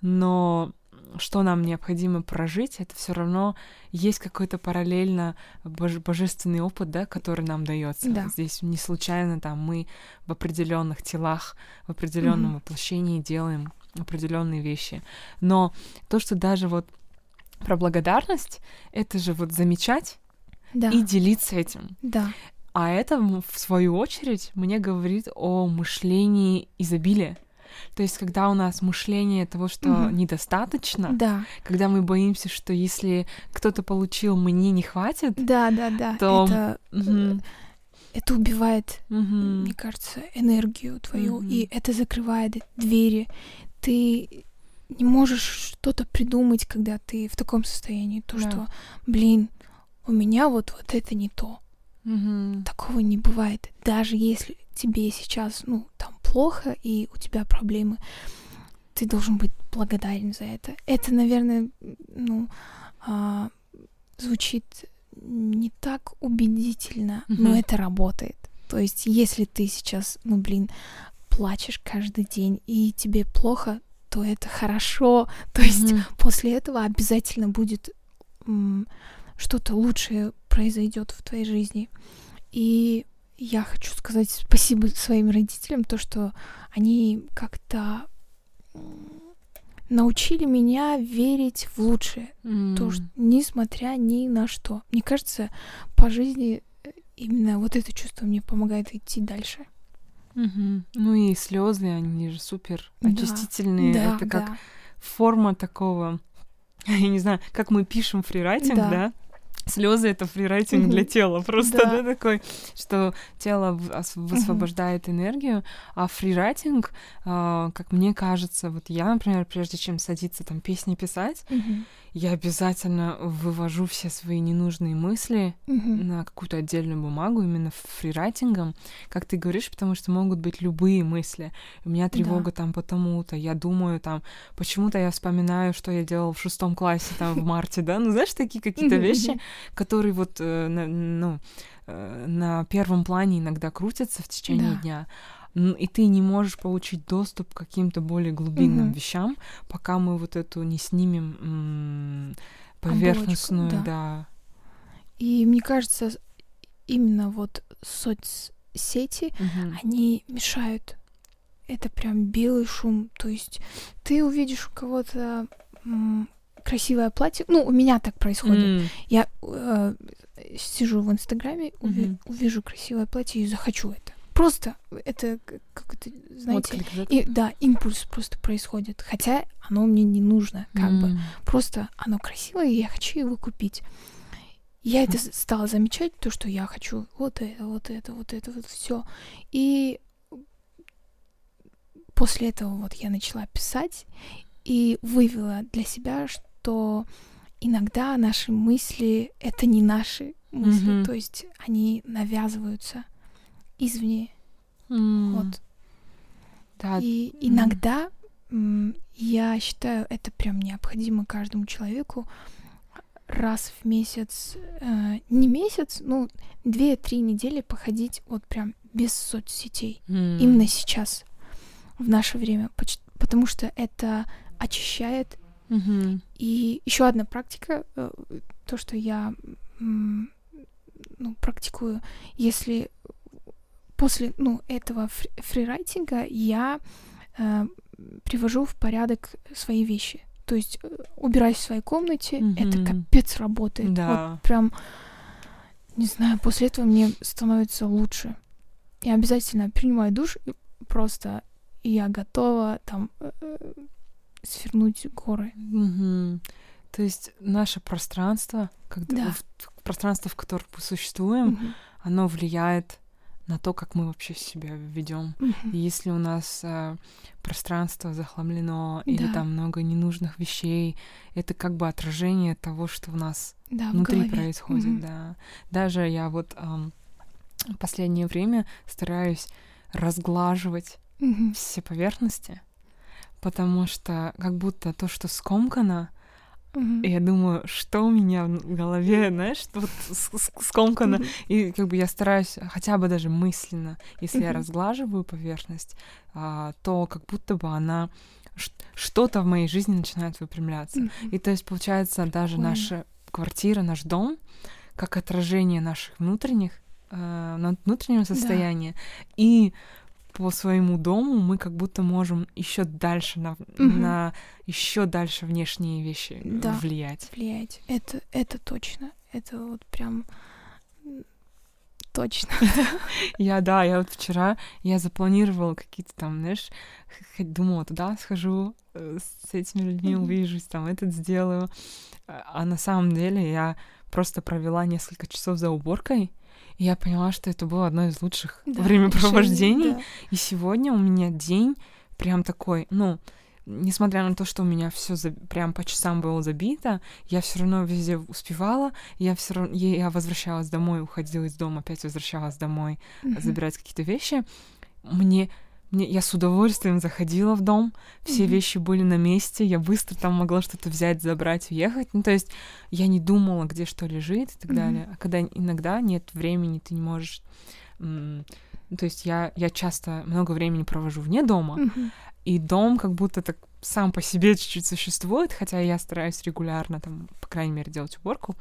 но 0.00 0.72
что 1.16 1.42
нам 1.42 1.62
необходимо 1.62 2.22
прожить, 2.22 2.76
это 2.80 2.94
все 2.94 3.12
равно 3.12 3.56
есть 3.92 4.18
какой-то 4.18 4.58
параллельно 4.58 5.36
боже- 5.64 6.00
божественный 6.00 6.60
опыт, 6.60 6.90
да, 6.90 7.06
который 7.06 7.44
нам 7.46 7.64
дается. 7.64 8.10
Да. 8.10 8.28
Здесь 8.28 8.62
не 8.62 8.76
случайно 8.76 9.40
там 9.40 9.58
мы 9.58 9.86
в 10.26 10.32
определенных 10.32 11.02
телах, 11.02 11.56
в 11.86 11.90
определенном 11.90 12.50
Мгм. 12.50 12.54
воплощении 12.56 13.20
делаем 13.20 13.72
определенные 13.98 14.60
вещи. 14.60 15.02
Но 15.40 15.72
то, 16.08 16.18
что 16.20 16.34
даже 16.34 16.68
вот 16.68 16.86
про 17.60 17.76
благодарность, 17.76 18.60
это 18.92 19.18
же 19.18 19.32
вот 19.32 19.52
замечать 19.52 20.18
Да, 20.74 20.90
и 20.90 21.02
делиться 21.02 21.56
этим. 21.56 21.96
да, 22.02 22.32
А 22.80 22.90
это, 22.90 23.18
в 23.20 23.58
свою 23.58 23.96
очередь, 23.98 24.52
мне 24.54 24.78
говорит 24.78 25.26
о 25.34 25.66
мышлении 25.66 26.68
изобилия. 26.78 27.36
То 27.96 28.02
есть, 28.04 28.18
когда 28.18 28.48
у 28.50 28.54
нас 28.54 28.82
мышление 28.82 29.46
того, 29.46 29.66
что 29.66 29.88
Мгм. 29.88 30.16
недостаточно, 30.16 31.08
да, 31.12 31.44
когда 31.64 31.88
мы 31.88 32.02
боимся, 32.02 32.48
что 32.48 32.72
если 32.72 33.26
кто-то 33.52 33.82
получил, 33.82 34.36
мне 34.36 34.70
не 34.70 34.82
хватит, 34.82 35.32
да, 35.36 35.72
да, 35.72 35.90
да. 35.90 36.16
То- 36.18 36.44
Это, 36.44 36.78
мгм, 36.92 37.42
это 38.14 38.34
убивает 38.34 39.00
мгм, 39.08 39.62
мне 39.62 39.74
кажется, 39.74 40.22
энергию 40.36 41.00
твою, 41.00 41.38
Мгм. 41.40 41.48
и 41.48 41.66
это 41.72 41.92
закрывает 41.92 42.58
двери. 42.76 43.26
Ты 43.80 44.44
не 44.88 45.04
можешь 45.04 45.42
что-то 45.42 46.06
придумать, 46.06 46.64
когда 46.64 46.98
ты 46.98 47.26
в 47.28 47.34
таком 47.34 47.64
состоянии. 47.64 48.20
То, 48.20 48.36
Да. 48.36 48.50
что, 48.50 48.66
блин, 49.08 49.48
у 50.06 50.12
меня 50.12 50.48
вот, 50.48 50.72
вот 50.76 50.94
это 50.94 51.16
не 51.16 51.28
то. 51.28 51.58
Мгм, 52.08 52.64
Такого 52.64 53.00
не 53.00 53.16
бывает. 53.18 53.68
Даже 53.84 54.16
если 54.16 54.56
тебе 54.74 55.10
сейчас, 55.10 55.62
ну, 55.66 55.86
там 55.96 56.14
плохо, 56.22 56.76
и 56.82 57.08
у 57.14 57.18
тебя 57.18 57.44
проблемы, 57.44 57.98
ты 58.94 59.06
должен 59.06 59.36
быть 59.36 59.52
благодарен 59.72 60.32
за 60.32 60.44
это. 60.44 60.74
Это, 60.86 61.14
наверное, 61.14 61.68
ну, 62.14 62.48
а, 63.06 63.50
звучит 64.18 64.64
не 65.20 65.70
так 65.80 66.12
убедительно, 66.20 67.24
но 67.28 67.50
Мгм. 67.50 67.58
это 67.58 67.76
работает. 67.76 68.36
То 68.68 68.78
есть, 68.78 69.06
если 69.06 69.44
ты 69.44 69.66
сейчас, 69.66 70.18
ну, 70.24 70.36
блин, 70.36 70.68
плачешь 71.28 71.80
каждый 71.84 72.24
день, 72.24 72.60
и 72.66 72.92
тебе 72.92 73.24
плохо, 73.24 73.80
то 74.08 74.24
это 74.24 74.48
хорошо. 74.48 75.28
То 75.52 75.62
есть, 75.62 75.92
мгм. 75.92 76.02
после 76.18 76.54
этого 76.56 76.84
обязательно 76.84 77.48
будет 77.48 77.90
что-то 79.38 79.74
лучшее 79.74 80.32
произойдет 80.48 81.12
в 81.12 81.22
твоей 81.22 81.46
жизни. 81.46 81.88
И 82.52 83.06
я 83.38 83.62
хочу 83.62 83.94
сказать 83.94 84.28
спасибо 84.30 84.88
своим 84.88 85.30
родителям, 85.30 85.84
то, 85.84 85.96
что 85.96 86.32
они 86.74 87.24
как-то 87.34 88.06
научили 89.88 90.44
меня 90.44 90.98
верить 90.98 91.66
в 91.74 91.78
лучшее. 91.78 92.34
То, 92.42 92.48
М, 92.48 92.90
что 92.90 93.02
несмотря 93.16 93.96
ни 93.96 94.26
на 94.28 94.46
что. 94.46 94.82
Мне 94.90 95.00
кажется, 95.02 95.50
по 95.96 96.10
жизни 96.10 96.62
э, 96.84 96.90
именно 97.16 97.58
вот 97.58 97.74
это 97.76 97.92
чувство 97.92 98.26
мне 98.26 98.42
помогает 98.42 98.94
идти 98.94 99.20
дальше. 99.20 99.66
Угу. 100.34 100.82
Ну 100.94 101.14
и 101.14 101.34
слезы, 101.34 101.86
они 101.86 102.30
же 102.30 102.40
супер 102.40 102.92
очистительные. 103.00 103.94
Да, 103.94 104.16
это 104.16 104.26
как 104.26 104.46
да. 104.46 104.58
форма 104.98 105.54
такого, 105.54 106.20
я 106.86 107.08
не 107.08 107.18
знаю, 107.18 107.40
как 107.52 107.70
мы 107.70 107.84
пишем 107.84 108.22
фрирайтинг, 108.22 108.76
Да. 108.76 108.90
да? 108.90 109.12
Слезы 109.68 110.08
это 110.08 110.26
фрирайтинг 110.26 110.88
для 110.88 111.04
тела, 111.04 111.40
просто 111.42 111.78
Да. 111.78 112.02
да, 112.02 112.02
такой, 112.02 112.42
что 112.74 113.14
тело 113.38 113.78
высвобождает 114.14 115.08
энергию, 115.08 115.62
а 115.94 116.08
фрирайтинг, 116.08 116.92
а, 117.24 117.70
как 117.74 117.92
мне 117.92 118.14
кажется, 118.14 118.70
вот 118.70 118.84
я, 118.88 119.12
например, 119.12 119.44
прежде 119.44 119.76
чем 119.76 119.98
садиться 119.98 120.44
там 120.44 120.60
песни 120.60 120.94
писать. 120.94 121.44
Я 122.18 122.32
обязательно 122.32 123.16
вывожу 123.20 123.86
все 123.86 124.10
свои 124.10 124.40
ненужные 124.40 124.94
мысли 124.94 125.54
Мгм. 125.66 126.06
на 126.08 126.24
какую-то 126.24 126.56
отдельную 126.56 127.00
бумагу, 127.00 127.42
именно 127.42 127.70
фрирайтингом, 127.74 128.74
как 129.08 129.24
ты 129.24 129.36
говоришь, 129.36 129.70
потому 129.70 129.94
что 129.94 130.10
могут 130.10 130.38
быть 130.40 130.60
любые 130.60 131.04
мысли. 131.04 131.52
У 131.84 131.90
меня 131.90 132.08
тревога 132.08 132.50
там 132.50 132.72
потому-то, 132.72 133.36
я 133.36 133.54
думаю 133.54 134.00
там, 134.00 134.22
почему-то 134.56 134.98
я 134.98 135.10
вспоминаю, 135.10 135.72
что 135.74 135.92
я 135.92 136.02
делала 136.04 136.32
в 136.32 136.40
шестом 136.40 136.74
классе 136.74 137.14
там 137.18 137.34
в 137.34 137.44
марте, 137.44 137.82
да, 137.82 137.98
ну 137.98 138.10
знаешь, 138.10 138.34
такие 138.34 138.60
какие-то 138.60 138.96
вещи, 138.96 139.38
которые 139.74 140.12
вот, 140.12 140.36
э, 140.40 140.68
на, 140.68 140.86
ну, 140.86 141.38
э, 141.86 142.24
на 142.26 142.64
первом 142.64 143.04
плане 143.04 143.38
иногда 143.38 143.70
крутятся 143.70 144.22
в 144.22 144.28
течение 144.28 144.74
Да. 144.74 144.80
дня. 144.82 145.06
И 145.54 145.86
ты 145.88 146.06
не 146.06 146.22
можешь 146.22 146.56
получить 146.58 147.04
доступ 147.06 147.52
к 147.52 147.56
каким-то 147.58 148.00
более 148.00 148.32
глубинным 148.32 148.86
Мгм. 148.86 148.92
вещам, 148.92 149.36
пока 149.68 149.98
мы 149.98 150.16
вот 150.18 150.36
эту 150.36 150.62
не 150.62 150.78
снимем 150.78 151.36
м, 151.40 152.36
поверхностную, 152.80 153.70
да. 153.70 153.82
да. 153.84 154.26
И 155.18 155.44
мне 155.46 155.60
кажется, 155.60 156.10
именно 156.86 157.28
вот 157.30 157.62
соцсети, 157.82 159.32
Мгм. 159.38 159.78
они 159.82 160.24
мешают. 160.28 160.96
Это 161.66 161.88
прям 161.90 162.24
белый 162.26 162.64
шум. 162.66 163.10
То 163.18 163.28
есть 163.28 163.60
ты 164.04 164.24
увидишь 164.24 164.68
у 164.68 164.74
кого-то 164.74 165.46
м, 165.84 166.28
красивое 166.64 167.10
платье. 167.10 167.44
Ну, 167.48 167.62
у 167.64 167.70
меня 167.70 167.98
так 167.98 168.14
происходит. 168.18 168.82
М. 168.82 168.88
Я 169.08 169.26
э, 169.42 169.94
сижу 170.58 171.00
в 171.00 171.10
Инстаграме, 171.10 171.70
уви- 171.80 172.06
Мгм. 172.08 172.18
увижу 172.26 172.62
красивое 172.62 173.06
платье 173.06 173.42
и 173.42 173.46
захочу 173.46 173.90
это. 173.90 174.12
Просто 174.38 174.76
это 175.04 175.38
к- 175.44 175.58
как-то, 175.74 176.10
знаете, 176.36 176.76
Отклик, 176.76 176.86
да, 176.94 177.02
и, 177.02 177.24
да, 177.24 177.52
импульс 177.58 178.04
просто 178.04 178.38
происходит. 178.38 179.02
Хотя 179.02 179.44
оно 179.68 179.84
мне 179.84 180.04
не 180.04 180.20
нужно, 180.20 180.68
как 180.74 180.92
бы. 181.00 181.08
М. 181.08 181.18
Просто 181.44 181.88
оно 181.96 182.18
красивое, 182.18 182.66
и 182.68 182.76
я 182.76 182.86
хочу 182.88 183.18
его 183.18 183.36
купить. 183.36 183.82
Я 184.84 185.02
это 185.02 185.18
стала 185.18 185.66
замечать, 185.66 186.16
то, 186.20 186.30
что 186.30 186.48
я 186.48 186.66
хочу 186.66 187.08
вот 187.18 187.42
это, 187.42 187.64
вот 187.66 187.90
это, 187.90 188.12
вот 188.12 188.32
это, 188.32 188.52
вот 188.52 188.64
все. 188.66 189.04
И 189.50 189.98
после 192.14 192.50
этого 192.50 192.76
вот 192.76 192.94
я 192.94 193.10
начала 193.10 193.46
писать 193.48 194.06
и 194.64 194.98
вывела 195.02 195.62
для 195.72 195.82
себя, 195.84 196.28
что 196.28 197.06
иногда 197.60 198.16
наши 198.16 198.52
мысли— 198.52 199.32
это 199.40 199.66
не 199.66 199.82
наши 199.82 200.34
мысли, 200.52 200.90
Мгм. 200.90 201.04
то 201.04 201.12
есть 201.12 201.44
они 201.66 202.02
навязываются 202.04 203.04
извне. 203.78 204.30
М. 204.88 205.34
Вот. 205.34 205.60
Да, 206.78 206.98
И 207.02 207.34
иногда 207.40 208.10
м, 208.50 208.94
я 209.14 209.58
считаю, 209.60 210.06
это 210.08 210.30
прям 210.30 210.60
необходимо 210.60 211.24
каждому 211.26 211.66
человеку 211.66 212.26
раз 213.26 213.72
в 213.82 213.84
месяц, 213.84 214.56
э, 214.80 215.18
не 215.28 215.48
месяц, 215.48 215.98
ну, 216.00 216.28
две-три 216.64 217.20
недели 217.20 217.60
походить 217.60 218.22
вот 218.26 218.46
прям 218.46 218.74
без 218.94 219.12
соцсетей. 219.12 220.00
м. 220.08 220.38
Именно 220.38 220.66
сейчас, 220.66 221.24
в 221.98 222.08
наше 222.08 222.38
время. 222.38 222.70
Потому 223.18 223.46
что 223.46 223.70
это 223.76 224.24
очищает. 224.58 225.38
Мгм. 225.68 226.22
И 226.38 226.80
еще 226.86 227.06
одна 227.06 227.24
практика, 227.26 227.84
э, 227.96 228.10
то, 228.66 228.76
что 228.76 228.96
я 228.96 229.34
ну, 231.18 231.34
практикую, 231.40 232.00
если 232.36 232.90
после 233.98 234.32
ну, 234.38 234.60
этого 234.68 235.08
фри- 235.08 235.42
фрирайтинга 235.42 236.24
я 236.30 236.80
э, 237.38 237.66
привожу 238.24 238.64
в 238.64 238.74
порядок 238.74 239.30
свои 239.54 239.84
вещи. 239.84 240.20
То 240.46 240.54
есть 240.54 240.78
э, 240.82 240.88
убираюсь 241.16 241.56
в 241.56 241.60
своей 241.62 241.82
комнате, 241.82 242.36
это 242.56 242.78
Мгм. 242.78 242.86
капец 242.86 243.36
работает. 243.36 243.92
Да. 243.92 244.30
Вот 244.30 244.42
прям, 244.42 244.72
не 245.96 246.06
знаю, 246.06 246.38
после 246.38 246.68
этого 246.68 246.86
мне 246.86 247.12
становится 247.20 247.86
лучше. 247.86 248.34
Я 249.02 249.14
обязательно 249.14 249.68
принимаю 249.70 250.12
душ, 250.12 250.38
и 250.46 250.52
просто 250.86 251.42
я 251.82 252.08
готова 252.08 252.80
там 252.84 253.10
э, 253.20 253.30
свернуть 254.42 255.06
горы. 255.12 255.52
Мгм. 255.56 256.40
То 256.92 257.02
есть 257.02 257.32
наше 257.40 257.80
пространство, 257.80 258.70
когда 258.88 259.16
Да. 259.26 259.30
в- 259.32 259.82
пространство, 259.82 260.30
в 260.30 260.34
котором 260.36 260.64
мы 260.74 260.80
существуем, 260.80 261.46
Мгм. 261.48 261.74
оно 262.04 262.26
влияет 262.28 262.98
на 263.48 263.58
то, 263.58 263.72
как 263.72 263.94
мы 263.94 264.06
вообще 264.06 264.34
себя 264.34 264.70
ведем. 264.76 265.34
И 265.72 265.76
если 265.76 266.10
у 266.10 266.18
нас 266.18 266.60
э, 266.62 266.96
пространство 267.42 268.12
захламлено 268.14 269.02
или 269.06 269.26
Да. 269.26 269.32
там 269.32 269.52
много 269.52 269.82
ненужных 269.82 270.38
вещей, 270.38 270.96
это 271.34 271.54
как 271.54 271.74
бы 271.74 271.88
отражение 271.88 272.54
того, 272.54 272.86
что 272.86 273.10
у 273.10 273.16
нас 273.16 273.54
Да, 273.70 273.90
внутри 273.90 274.24
происходит, 274.24 274.92
Мгм. 274.92 275.00
да. 275.00 275.36
Даже 275.70 276.06
я 276.08 276.28
вот 276.28 276.54
в 276.54 277.76
последнее 277.78 278.26
время 278.26 278.66
стараюсь 278.86 279.48
разглаживать 279.92 280.98
Мгм. 281.18 281.54
все 281.54 281.82
поверхности, 281.82 282.60
потому 283.40 283.86
что 283.86 284.32
как 284.38 284.56
будто 284.56 284.92
то, 284.92 285.08
что 285.08 285.26
скомкано, 285.28 286.10
Мгм. 286.74 287.02
и 287.02 287.10
я 287.10 287.20
думаю, 287.20 287.62
что 287.66 288.02
у 288.02 288.10
меня 288.10 288.44
в 288.46 288.74
голове, 288.74 289.30
знаешь, 289.30 289.64
вот 289.74 289.90
скомкано, 290.60 291.16
Мгм. 291.18 291.26
и 291.48 291.72
как 291.72 291.88
бы 291.88 291.96
я 291.96 292.06
стараюсь 292.06 292.58
хотя 292.70 292.98
бы 292.98 293.08
даже 293.08 293.28
мысленно, 293.28 293.98
если 294.20 294.42
я 294.42 294.50
Мгм. 294.50 294.58
разглаживаю 294.58 295.24
поверхность, 295.24 295.96
а, 296.34 296.72
то 296.82 297.06
как 297.06 297.24
будто 297.26 297.56
бы 297.56 297.68
она 297.68 298.10
что-то 298.94 299.40
в 299.42 299.46
моей 299.46 299.68
жизни 299.68 299.94
начинает 299.96 300.40
выпрямляться. 300.40 301.00
Мгм. 301.00 301.10
И 301.30 301.38
то 301.38 301.50
есть 301.50 301.64
получается 301.64 302.26
даже 302.26 302.60
наша 302.60 303.04
квартира, 303.30 303.82
наш 303.82 304.02
дом, 304.02 304.36
как 304.96 305.16
отражение 305.16 305.80
наших 305.80 306.18
внутренних, 306.18 306.72
э, 307.10 307.74
внутреннего 307.84 308.24
состояния. 308.24 308.94
И 309.36 309.72
по 310.38 310.50
своему 310.52 310.98
дому 310.98 311.36
мы 311.40 311.58
как 311.58 311.72
будто 311.74 312.02
можем 312.02 312.46
еще 312.54 312.84
дальше 312.84 313.40
на, 313.40 313.56
Мгм. 313.76 314.00
на 314.00 314.32
еще 314.66 315.04
дальше 315.06 315.46
внешние 315.46 316.04
вещи 316.04 316.34
э, 316.34 316.42
Да. 316.44 316.78
влиять. 316.80 317.28
влиять. 317.34 317.80
Это, 317.88 318.20
это 318.30 318.58
точно. 318.58 319.10
Это 319.32 319.58
вот 319.58 319.84
прям 319.86 320.24
точно. 322.12 322.50
Я, 323.38 323.60
да, 323.60 323.82
я 323.84 323.98
вот 323.98 324.10
вчера, 324.10 324.56
я 324.84 324.98
запланировала 325.00 325.74
какие-то 325.74 326.12
там, 326.14 326.38
знаешь, 326.40 326.70
думала, 327.38 327.84
туда 327.84 328.16
схожу, 328.20 328.74
э, 328.94 329.18
с 329.20 329.54
этими 329.54 329.82
людьми 329.82 330.14
увижусь, 330.16 330.64
там 330.64 330.86
это 330.86 331.06
сделаю. 331.10 331.68
А 332.28 332.42
а 332.62 332.64
на 332.64 332.76
самом 332.76 333.10
деле 333.12 333.50
я 333.50 333.76
просто 334.10 334.40
провела 334.40 334.86
несколько 334.86 335.26
часов 335.26 335.58
за 335.58 335.70
уборкой, 335.70 336.30
и 336.78 336.84
я 336.84 336.96
поняла, 336.96 337.32
что 337.32 337.50
это 337.50 337.66
было 337.66 337.86
одно 337.86 338.06
из 338.08 338.22
лучших 338.22 338.62
Да, 338.66 338.82
времяпровождений. 338.82 339.84
решение, 339.88 340.04
И 340.30 340.36
сегодня 340.36 340.92
у 340.92 340.98
меня 340.98 341.30
день 341.30 341.74
прям 342.16 342.42
такой, 342.44 342.86
ну, 342.90 343.18
несмотря 343.66 344.26
на 344.26 344.34
то, 344.34 344.44
что 344.44 344.62
у 344.62 344.64
меня 344.64 344.88
все 344.90 345.14
прям 345.50 345.72
по 345.74 345.84
часам 345.84 346.20
было 346.20 346.42
забито, 346.42 347.00
я 347.26 347.40
все 347.42 347.58
равно 347.60 347.84
везде 347.84 348.16
успевала, 348.16 348.92
я 349.18 349.34
все 349.34 349.54
равно 349.54 349.74
я 349.74 350.08
возвращалась 350.10 350.70
домой, 350.70 351.02
уходила 351.02 351.44
из 351.44 351.54
дома, 351.54 351.80
опять 351.80 352.02
возвращалась 352.04 352.56
домой, 352.56 352.98
да. 353.22 353.28
Мгм. 353.30 353.40
забирать 353.42 353.76
какие-то 353.76 354.02
вещи. 354.02 354.42
Мне 355.02 355.50
мне, 355.90 356.06
я 356.06 356.20
с 356.20 356.34
удовольствием 356.34 357.00
заходила 357.00 357.54
в 357.54 357.60
дом, 357.60 357.92
все 358.24 358.42
Мгм. 358.44 358.52
вещи 358.52 358.78
были 358.78 359.02
на 359.02 359.16
месте, 359.16 359.64
я 359.64 359.78
быстро 359.78 360.14
там 360.16 360.34
могла 360.34 360.60
что-то 360.62 360.88
взять, 360.90 361.22
забрать, 361.22 361.70
уехать. 361.70 362.08
Ну, 362.12 362.22
то 362.22 362.30
есть 362.30 362.50
я 362.90 363.06
не 363.06 363.20
думала, 363.20 363.64
где 363.64 363.84
что 363.84 364.06
лежит 364.06 364.50
и 364.50 364.58
так 364.58 364.66
Мгм. 364.70 364.74
далее. 364.76 365.08
А 365.12 365.16
когда 365.16 365.40
иногда 365.40 366.00
нет 366.00 366.28
времени, 366.34 366.78
ты 366.78 366.94
не 366.94 367.00
можешь... 367.00 367.42
м, 368.00 368.44
ну, 368.90 368.96
то 368.96 369.04
есть 369.04 369.26
я, 369.26 369.52
я 369.56 369.70
часто 369.70 370.22
много 370.26 370.52
времени 370.52 370.82
провожу 370.82 371.20
вне 371.20 371.42
дома, 371.42 371.76
Мгм. 371.76 372.10
и 372.44 372.58
дом 372.58 372.96
как 372.98 373.14
будто 373.14 373.42
так 373.42 373.56
сам 373.80 374.12
по 374.12 374.20
себе 374.22 374.56
чуть-чуть 374.56 374.86
существует, 374.86 375.52
хотя 375.52 375.78
я 375.80 375.98
стараюсь 375.98 376.42
регулярно, 376.42 377.00
там, 377.00 377.28
по 377.40 377.46
крайней 377.48 377.72
мере, 377.72 377.92
делать 377.92 378.16
уборку, 378.18 378.56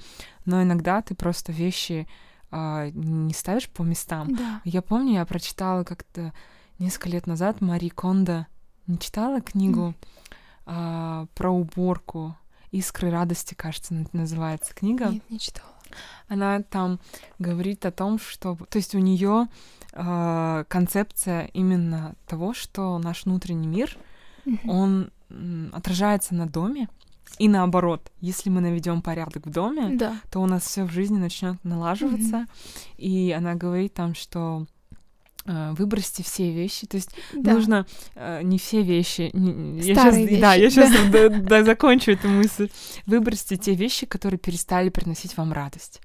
но 0.46 0.62
иногда 0.62 1.02
ты 1.02 1.16
просто 1.16 1.52
вещи 1.52 2.08
а, 2.52 2.90
не 2.92 3.34
ставишь 3.34 3.68
по 3.70 3.82
местам. 3.84 4.36
Да. 4.36 4.62
Я 4.64 4.82
помню, 4.82 5.14
я 5.14 5.26
прочитала 5.26 5.84
как-то 5.84 6.34
несколько 6.80 7.10
лет 7.10 7.28
назад 7.28 7.62
Мари 7.62 7.90
Кондо. 7.90 8.46
Не 8.88 8.98
читала 8.98 9.42
книгу 9.42 9.94
а, 10.66 11.26
про 11.36 11.52
уборку? 11.52 12.36
«Искры 12.72 13.10
радости», 13.10 13.54
кажется, 13.54 13.94
на- 13.94 14.06
называется 14.12 14.74
книга. 14.76 15.08
Нет, 15.08 15.24
не 15.30 15.40
читала. 15.40 15.70
Она 16.28 16.62
там 16.62 17.00
говорит 17.40 17.86
о 17.86 17.92
том, 17.92 18.20
что, 18.20 18.58
то 18.70 18.78
есть 18.78 18.94
у 18.94 19.00
нее 19.00 19.48
э, 19.94 20.66
концепция 20.68 21.46
именно 21.54 22.16
того, 22.28 22.54
что 22.54 23.00
наш 23.00 23.24
внутренний 23.24 23.68
мир, 23.68 23.98
Мгм. 24.46 24.70
он 24.70 25.12
м, 25.30 25.70
отражается 25.74 26.36
на 26.36 26.46
доме, 26.46 26.90
и 27.40 27.48
наоборот, 27.48 28.12
если 28.20 28.50
мы 28.50 28.60
наведем 28.60 29.02
порядок 29.02 29.46
в 29.48 29.50
доме, 29.50 29.96
Да. 29.98 30.18
то 30.30 30.42
у 30.42 30.46
нас 30.46 30.64
все 30.64 30.84
в 30.84 30.92
жизни 30.92 31.18
начнет 31.18 31.64
налаживаться. 31.64 32.48
И 32.98 33.32
она 33.32 33.56
говорит 33.56 33.94
там, 33.94 34.14
что 34.14 34.66
выбросьте 35.48 36.24
все 36.24 36.52
вещи, 36.52 36.86
то 36.88 36.98
есть 36.98 37.12
Да. 37.34 37.54
нужно 37.54 37.86
э, 38.16 38.42
не 38.44 38.58
все 38.58 38.82
вещи. 38.82 39.30
не- 39.34 39.80
я 39.82 39.96
Старые 39.96 40.28
щас- 40.30 40.40
Да, 40.40 40.54
я 40.56 40.64
вещи, 40.66 40.76
сейчас 40.76 41.66
закончу 41.66 42.12
эту 42.12 42.28
мысль. 42.28 42.70
Выбросьте 43.06 43.56
те 43.58 43.74
вещи, 43.74 44.06
которые 44.06 44.40
перестали 44.40 44.90
приносить 44.90 45.38
вам 45.38 45.54
радость. 45.54 46.02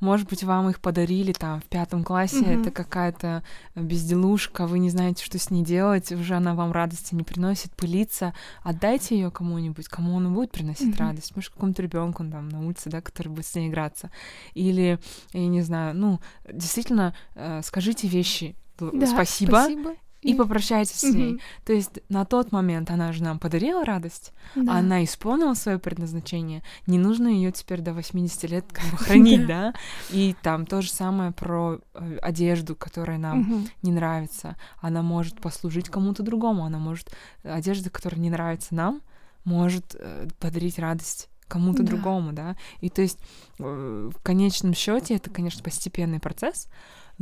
Может 0.00 0.28
быть, 0.28 0.42
вам 0.42 0.68
их 0.68 0.80
подарили 0.80 1.32
там 1.32 1.60
в 1.60 1.64
пятом 1.64 2.02
классе, 2.02 2.38
Мгм. 2.38 2.60
это 2.62 2.70
какая-то 2.72 3.44
безделушка, 3.76 4.66
вы 4.66 4.78
не 4.80 4.90
знаете, 4.90 5.24
что 5.24 5.38
с 5.38 5.50
ней 5.50 5.62
делать, 5.62 6.10
уже 6.12 6.34
она 6.34 6.54
вам 6.54 6.72
радости 6.72 7.14
не 7.14 7.22
приносит, 7.22 7.74
пылится. 7.76 8.34
Отдайте 8.62 9.14
ее 9.16 9.30
кому-нибудь, 9.30 9.86
кому 9.88 10.16
она 10.18 10.28
будет 10.30 10.50
приносить 10.50 10.88
Мгм. 10.98 11.06
радость. 11.06 11.36
Может, 11.36 11.52
какому-то 11.52 11.82
ребенку 11.82 12.24
там 12.24 12.48
на 12.48 12.66
улице, 12.66 12.90
да, 12.90 13.00
который 13.00 13.28
будет 13.28 13.46
с 13.46 13.54
ней 13.54 13.68
играться. 13.68 14.10
Или, 14.54 14.98
я 15.32 15.46
не 15.46 15.62
знаю, 15.62 15.94
ну, 15.94 16.20
действительно, 16.52 17.14
э, 17.34 17.60
скажите 17.62 18.08
вещи. 18.08 18.56
Да, 18.92 19.06
спасибо, 19.06 19.50
спасибо. 19.50 19.94
и 20.22 20.34
попрощайтесь 20.34 21.00
с 21.00 21.02
ней. 21.14 21.40
То 21.64 21.72
есть 21.72 22.00
на 22.08 22.24
тот 22.24 22.52
момент 22.52 22.90
она 22.90 23.12
же 23.12 23.22
нам 23.22 23.38
подарила 23.38 23.84
радость, 23.84 24.32
Да. 24.54 24.78
она 24.78 25.02
исполнила 25.04 25.54
свое 25.54 25.78
предназначение, 25.78 26.62
не 26.86 26.98
нужно 26.98 27.28
ее 27.28 27.50
теперь 27.52 27.80
до 27.80 27.92
80 27.92 28.44
лет 28.50 28.64
как 28.72 28.84
бы 28.90 28.96
хранить, 28.98 29.46
да? 29.46 29.74
И 30.10 30.34
там 30.42 30.66
то 30.66 30.80
же 30.82 30.90
самое 30.90 31.32
про 31.32 31.80
э, 31.94 32.18
одежду, 32.22 32.76
которая 32.76 33.18
нам 33.18 33.40
Мгм. 33.40 33.68
не 33.82 33.92
нравится. 33.92 34.56
Она 34.80 35.02
может 35.02 35.40
послужить 35.40 35.88
кому-то 35.88 36.22
другому, 36.22 36.64
она 36.64 36.78
может 36.78 37.10
одежда, 37.42 37.90
которая 37.90 38.20
не 38.20 38.30
нравится 38.30 38.74
нам, 38.74 39.02
может 39.44 39.96
э, 39.98 40.28
подарить 40.38 40.78
радость 40.78 41.28
кому-то 41.48 41.82
Да. 41.82 41.88
другому, 41.90 42.32
да. 42.32 42.56
И 42.80 42.88
то 42.88 43.02
есть 43.02 43.18
э, 43.58 44.10
в 44.14 44.22
конечном 44.22 44.72
счете 44.72 45.16
это, 45.16 45.28
конечно, 45.30 45.62
постепенный 45.62 46.18
процесс, 46.20 46.68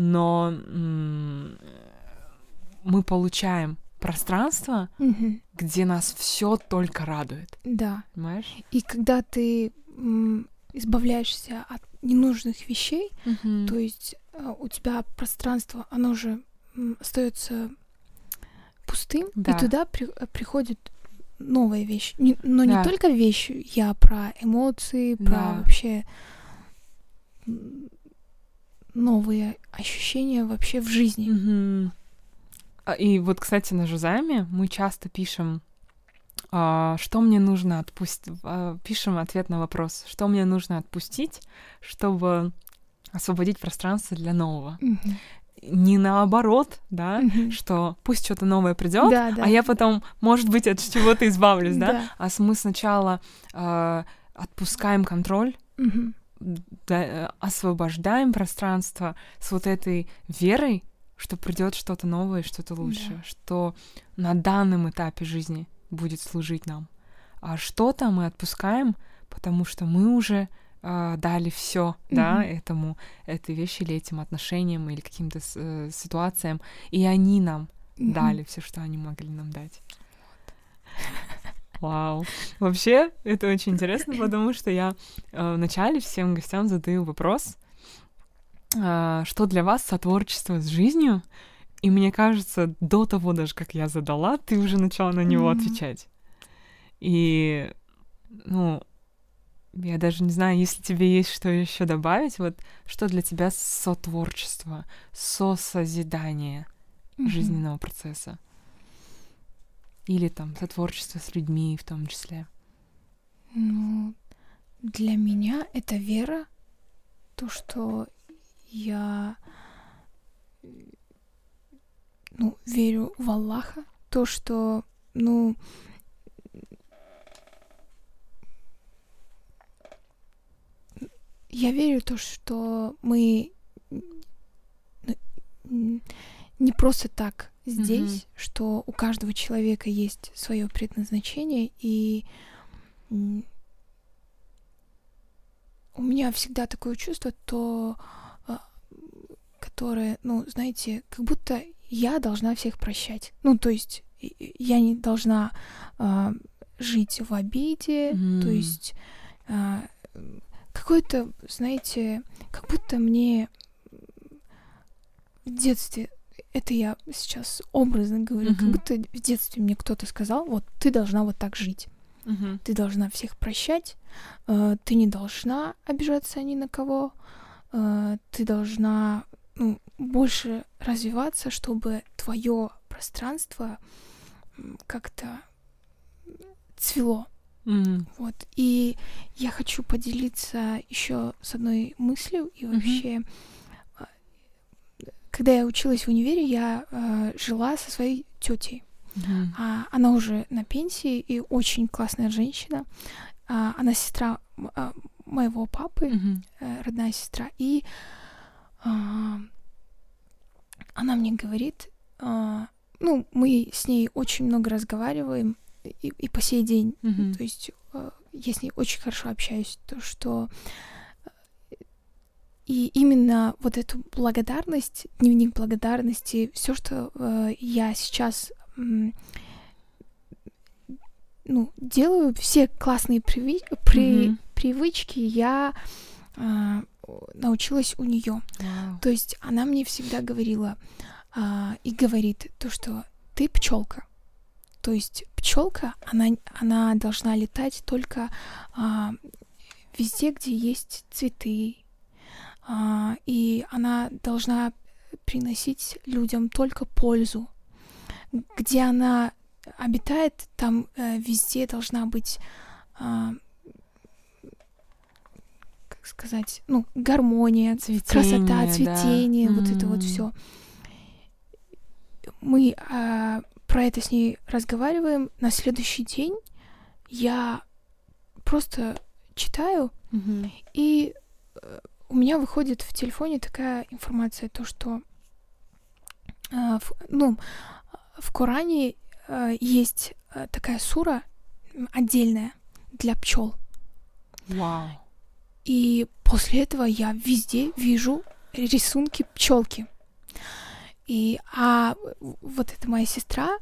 но 0.02 0.50
мы 2.84 3.02
получаем 3.02 3.76
пространство, 3.98 4.88
Мгм. 4.98 5.42
где 5.52 5.84
нас 5.84 6.14
все 6.18 6.56
только 6.56 7.04
радует, 7.04 7.58
Да. 7.64 8.04
понимаешь? 8.14 8.56
И 8.70 8.80
когда 8.80 9.20
ты 9.20 9.72
избавляешься 10.72 11.66
от 11.68 11.82
ненужных 12.00 12.66
вещей, 12.68 13.10
то 13.68 13.76
есть 13.78 14.14
э, 14.32 14.54
у 14.58 14.68
тебя 14.68 15.02
пространство, 15.16 15.86
оно 15.90 16.14
же 16.14 16.42
остается 16.98 17.70
пустым, 18.86 19.28
Да. 19.34 19.52
и 19.52 19.58
туда 19.58 19.84
при- 19.84 20.08
э, 20.16 20.26
приходит 20.32 20.90
новая 21.38 21.82
вещь. 21.82 22.14
Не- 22.16 22.38
но 22.42 22.64
Да. 22.64 22.78
не 22.78 22.84
только 22.84 23.08
вещи, 23.08 23.66
я 23.74 23.92
про 23.94 24.32
эмоции, 24.40 25.16
про 25.16 25.26
Да. 25.26 25.52
вообще 25.58 26.06
новые 29.00 29.56
ощущения 29.72 30.44
вообще 30.44 30.80
в 30.80 30.88
жизни. 30.88 31.90
А, 32.84 32.92
И 32.92 33.18
вот, 33.18 33.40
кстати, 33.40 33.74
на 33.74 33.86
Жузайме 33.86 34.46
мы 34.50 34.68
часто 34.68 35.08
пишем, 35.08 35.60
а, 36.52 36.96
что 36.98 37.20
мне 37.20 37.38
нужно 37.40 37.78
отпустить, 37.80 38.34
пишем 38.84 39.18
ответ 39.18 39.48
на 39.48 39.58
вопрос, 39.58 40.04
что 40.08 40.28
мне 40.28 40.44
нужно 40.44 40.78
отпустить, 40.78 41.40
чтобы 41.80 42.52
освободить 43.12 43.58
пространство 43.58 44.16
для 44.16 44.32
нового. 44.32 44.78
Мгм. 44.80 45.18
Не 45.62 45.98
наоборот, 45.98 46.80
да, 46.88 47.20
Мгм. 47.20 47.50
что 47.52 47.96
пусть 48.02 48.24
что-то 48.24 48.46
новое 48.46 48.74
придет, 48.74 49.10
Да, 49.10 49.30
да. 49.30 49.44
а 49.44 49.48
я 49.48 49.62
потом, 49.62 50.02
может 50.22 50.48
быть, 50.48 50.66
от 50.66 50.78
чего-то 50.78 51.28
избавлюсь, 51.28 51.76
да? 51.76 51.92
Да. 51.92 52.02
А 52.18 52.28
мы 52.38 52.54
сначала 52.54 53.20
а, 53.52 54.04
отпускаем 54.34 55.04
контроль, 55.04 55.54
Мгм. 55.76 56.14
Да, 56.40 57.02
э, 57.04 57.28
освобождаем 57.38 58.32
пространство 58.32 59.14
с 59.38 59.52
вот 59.52 59.66
этой 59.66 60.08
верой, 60.28 60.82
что 61.16 61.36
придет 61.36 61.74
что-то 61.74 62.06
новое, 62.06 62.42
что-то 62.42 62.74
лучшее, 62.74 63.18
Да. 63.18 63.22
что 63.24 63.74
на 64.16 64.34
данном 64.34 64.88
этапе 64.88 65.24
жизни 65.24 65.66
будет 65.90 66.20
служить 66.20 66.66
нам. 66.66 66.88
А 67.42 67.56
что-то 67.56 68.10
мы 68.10 68.26
отпускаем, 68.26 68.96
потому 69.28 69.64
что 69.64 69.84
мы 69.84 70.16
уже 70.16 70.48
а, 70.82 71.18
дали 71.18 71.50
все, 71.50 71.94
да, 72.10 72.36
Мгм. 72.36 72.40
этому 72.56 72.98
этой 73.26 73.54
вещи 73.54 73.82
или 73.82 73.96
этим 73.96 74.18
отношениям 74.18 74.88
или 74.88 75.00
каким-то 75.02 75.38
э, 75.56 75.90
ситуациям, 75.92 76.60
и 76.90 77.04
они 77.04 77.38
нам 77.42 77.68
Мгм. 77.98 78.12
дали 78.14 78.44
все, 78.44 78.62
что 78.62 78.80
они 78.80 78.96
могли 78.96 79.28
нам 79.28 79.50
дать. 79.50 79.82
Вау. 81.80 82.24
Вообще, 82.58 83.10
это 83.24 83.48
очень 83.48 83.72
интересно, 83.72 84.14
потому 84.16 84.52
что 84.52 84.70
я 84.70 84.94
э, 85.32 85.54
вначале 85.54 86.00
всем 86.00 86.34
гостям 86.34 86.68
задаю 86.68 87.04
вопрос, 87.04 87.56
а, 88.78 89.24
что 89.24 89.46
для 89.46 89.64
вас 89.64 89.82
сотворчество 89.82 90.60
с 90.60 90.66
жизнью? 90.66 91.22
И 91.82 91.90
мне 91.90 92.12
кажется, 92.12 92.74
до 92.80 93.06
того 93.06 93.32
даже, 93.32 93.54
как 93.54 93.74
я 93.74 93.88
задала, 93.88 94.36
ты 94.36 94.58
уже 94.58 94.78
начала 94.78 95.12
на 95.12 95.24
него 95.24 95.48
отвечать. 95.48 96.08
И, 97.00 97.72
ну, 98.28 98.82
я 99.72 99.96
даже 99.96 100.22
не 100.22 100.30
знаю, 100.30 100.58
если 100.58 100.82
тебе 100.82 101.16
есть 101.16 101.30
что 101.32 101.48
еще 101.48 101.86
добавить, 101.86 102.38
вот 102.38 102.58
что 102.84 103.06
для 103.06 103.22
тебя 103.22 103.50
сотворчество, 103.50 104.84
сосозидание 105.12 106.66
Мгм. 107.16 107.30
жизненного 107.30 107.78
процесса. 107.78 108.38
Или 110.06 110.28
там 110.28 110.56
сотворчество 110.56 111.18
с 111.18 111.34
людьми 111.34 111.76
в 111.76 111.84
том 111.84 112.06
числе. 112.06 112.46
Ну, 113.54 114.14
для 114.82 115.16
меня 115.16 115.66
это 115.72 115.96
вера, 115.96 116.46
то, 117.34 117.48
что 117.48 118.08
я 118.70 119.36
ну, 122.32 122.56
верю 122.64 123.12
в 123.18 123.30
Аллаха, 123.30 123.84
то, 124.08 124.24
что, 124.24 124.84
ну, 125.14 125.56
я 131.50 131.72
верю 131.72 132.00
в 132.00 132.04
то, 132.04 132.16
что 132.16 132.96
мы 133.02 133.52
ну, 135.64 136.00
не 136.58 136.72
просто 136.72 137.08
так 137.08 137.52
здесь, 137.70 138.26
что 138.36 138.82
у 138.86 138.92
каждого 138.92 139.32
человека 139.32 139.88
есть 139.88 140.30
свое 140.34 140.68
предназначение, 140.68 141.70
и 141.78 142.24
у 143.08 143.42
меня 146.02 146.32
всегда 146.32 146.66
такое 146.66 146.94
чувство, 146.94 147.32
то, 147.44 147.96
а, 148.46 148.60
которое, 149.58 150.18
ну, 150.22 150.44
знаете, 150.48 151.02
как 151.10 151.24
будто 151.24 151.62
я 151.88 152.18
должна 152.18 152.54
всех 152.54 152.78
прощать. 152.78 153.32
Ну, 153.42 153.58
то 153.58 153.68
есть 153.68 154.04
я 154.20 154.80
не 154.80 154.94
должна 154.94 155.52
а, 155.98 156.32
жить 156.78 157.20
в 157.20 157.34
обиде, 157.34 158.12
то 158.12 158.48
Мгм. 158.48 158.56
есть 158.56 158.94
а, 159.48 159.82
какое-то, 160.72 161.32
знаете, 161.48 162.22
как 162.50 162.68
будто 162.68 162.98
мне 162.98 163.48
в 165.44 165.50
детстве, 165.50 166.10
это 166.52 166.74
я 166.74 166.96
сейчас 167.12 167.62
образно 167.72 168.20
говорю, 168.20 168.50
как 168.50 168.62
Мгм. 168.62 168.72
будто 168.72 168.94
в 168.94 169.20
детстве 169.20 169.62
мне 169.62 169.76
кто-то 169.76 170.06
сказал, 170.06 170.44
вот 170.46 170.64
ты 170.80 170.90
должна 170.90 171.24
вот 171.24 171.36
так 171.36 171.56
жить, 171.56 171.88
ты 172.64 172.74
должна 172.74 173.08
всех 173.10 173.36
прощать, 173.36 173.96
э, 174.46 174.76
ты 174.84 174.94
не 174.94 175.06
должна 175.06 175.74
обижаться 175.84 176.42
ни 176.42 176.54
на 176.54 176.68
кого, 176.68 177.12
э, 177.72 178.16
ты 178.30 178.44
должна 178.44 179.24
ну, 179.56 179.80
больше 179.98 180.64
развиваться, 180.78 181.50
чтобы 181.50 182.02
твое 182.16 182.70
пространство 182.88 183.78
как-то 184.86 185.40
цвело. 186.76 187.26
Мгм. 187.64 188.06
Вот. 188.18 188.34
И 188.56 188.96
я 189.36 189.50
хочу 189.50 189.82
поделиться 189.82 190.82
еще 190.88 191.34
с 191.42 191.54
одной 191.54 191.94
мыслью. 191.98 192.50
И 192.54 192.66
вообще, 192.66 193.18
а, 193.18 193.22
когда 195.40 195.54
я 195.54 195.64
училась 195.64 196.02
в 196.02 196.08
универе, 196.08 196.44
я 196.44 196.84
э, 196.90 197.32
жила 197.38 197.74
со 197.78 197.90
своей 197.90 198.26
тетей. 198.40 198.84
Мгм. 199.14 199.54
А, 199.56 199.86
она 199.90 200.10
уже 200.10 200.44
на 200.50 200.64
пенсии 200.64 201.18
и 201.18 201.40
очень 201.40 201.88
классная 201.88 202.28
женщина. 202.28 202.84
А, 203.48 203.72
она 203.78 203.94
сестра 203.94 204.38
а, 204.74 204.92
моего 205.24 205.64
папы, 205.64 206.08
Мгм. 206.08 206.44
э, 206.60 206.82
родная 206.82 207.10
сестра. 207.12 207.48
И 207.56 207.84
а, 208.84 209.40
она 210.92 211.16
мне 211.16 211.32
говорит, 211.32 211.88
а, 212.18 212.66
ну, 212.98 213.26
мы 213.32 213.70
с 213.72 213.88
ней 213.88 214.10
очень 214.12 214.44
много 214.44 214.68
разговариваем 214.68 215.56
и, 215.84 216.08
и 216.18 216.28
по 216.28 216.42
сей 216.42 216.64
день. 216.64 216.96
Мгм. 217.00 217.32
То 217.32 217.42
есть 217.42 217.70
э, 217.94 218.10
я 218.34 218.52
с 218.52 218.60
ней 218.60 218.72
очень 218.76 219.00
хорошо 219.00 219.30
общаюсь. 219.30 219.78
То, 219.86 220.02
что 220.02 220.50
э, 220.50 220.99
и 222.70 222.86
именно 222.94 223.56
вот 223.58 223.76
эту 223.76 223.98
благодарность, 224.12 225.08
дневник 225.18 225.54
благодарности, 225.54 226.52
все, 226.54 226.72
что 226.72 227.10
э, 227.16 227.54
я 227.58 227.94
сейчас 227.94 228.52
м, 228.76 229.12
ну, 231.44 231.72
делаю, 231.76 232.32
все 232.34 232.68
классные 232.68 233.18
приви- 233.18 233.64
при- 233.84 234.28
Мгм. 234.28 234.38
привычки 234.54 235.18
я 235.18 235.74
а, 236.36 236.84
научилась 237.34 237.96
у 237.98 238.04
нее. 238.04 238.40
Вау. 238.60 238.98
То 239.02 239.10
есть 239.10 239.36
она 239.40 239.64
мне 239.64 239.84
всегда 239.84 240.20
говорила 240.20 240.76
а, 241.34 241.76
и 241.82 241.90
говорит 241.90 242.52
то, 242.58 242.70
что 242.70 243.04
ты 243.34 243.48
пчелка. 243.48 244.06
То 244.80 244.92
есть 244.92 245.24
пчелка, 245.34 245.94
она, 246.06 246.28
она 246.60 246.94
должна 246.94 247.34
летать 247.34 247.82
только 247.84 248.30
а, 248.76 249.12
везде, 249.98 250.30
где 250.30 250.54
есть 250.56 251.04
цветы. 251.10 251.76
А, 252.72 253.16
и 253.26 253.66
она 253.70 254.10
должна 254.22 254.72
приносить 255.24 255.98
людям 256.06 256.48
только 256.48 256.84
пользу. 256.84 257.48
Где 258.56 258.82
она 258.82 259.32
обитает, 259.76 260.48
там 260.54 260.86
э, 260.94 261.18
везде 261.18 261.66
должна 261.66 262.06
быть, 262.06 262.38
а, 262.94 263.32
как 265.88 266.06
сказать, 266.06 266.62
ну, 266.68 266.86
гармония, 266.94 267.76
красота, 268.06 268.66
да. 268.66 268.72
цветение, 268.72 269.50
вот 269.50 269.68
это 269.68 269.88
вот 269.88 270.04
все. 270.04 270.30
Мы 272.40 272.76
а, 272.88 273.42
про 273.66 273.82
это 273.82 274.00
с 274.00 274.12
ней 274.12 274.38
разговариваем. 274.46 275.30
На 275.40 275.50
следующий 275.50 276.04
день 276.04 276.36
я 277.08 277.62
просто 278.44 279.02
читаю, 279.34 279.90
Мгм. 280.12 280.52
и 280.72 281.14
э, 281.60 281.78
у 282.10 282.14
меня 282.16 282.38
выходит 282.38 282.82
в 282.82 282.92
телефоне 282.92 283.38
такая 283.38 283.86
информация, 283.90 284.48
то 284.48 284.64
что 284.64 285.00
а, 286.52 286.80
в- 286.80 286.92
ну, 287.08 287.38
в 288.18 288.32
Коране 288.32 288.96
а, 289.28 289.52
есть 289.60 290.14
а, 290.30 290.48
такая 290.48 290.80
сура 290.80 291.22
отдельная 291.92 292.52
для 292.90 293.14
пчел. 293.14 293.54
Вау. 294.48 294.88
И 295.64 296.08
после 296.24 296.64
этого 296.64 296.82
я 296.82 297.12
везде 297.12 297.70
вижу 297.76 298.24
рисунки 298.52 299.24
пчелки. 299.34 299.86
И 301.06 301.38
а 301.54 301.94
вот 302.20 302.72
эта 302.72 302.90
моя 302.90 303.06
сестра, 303.06 303.58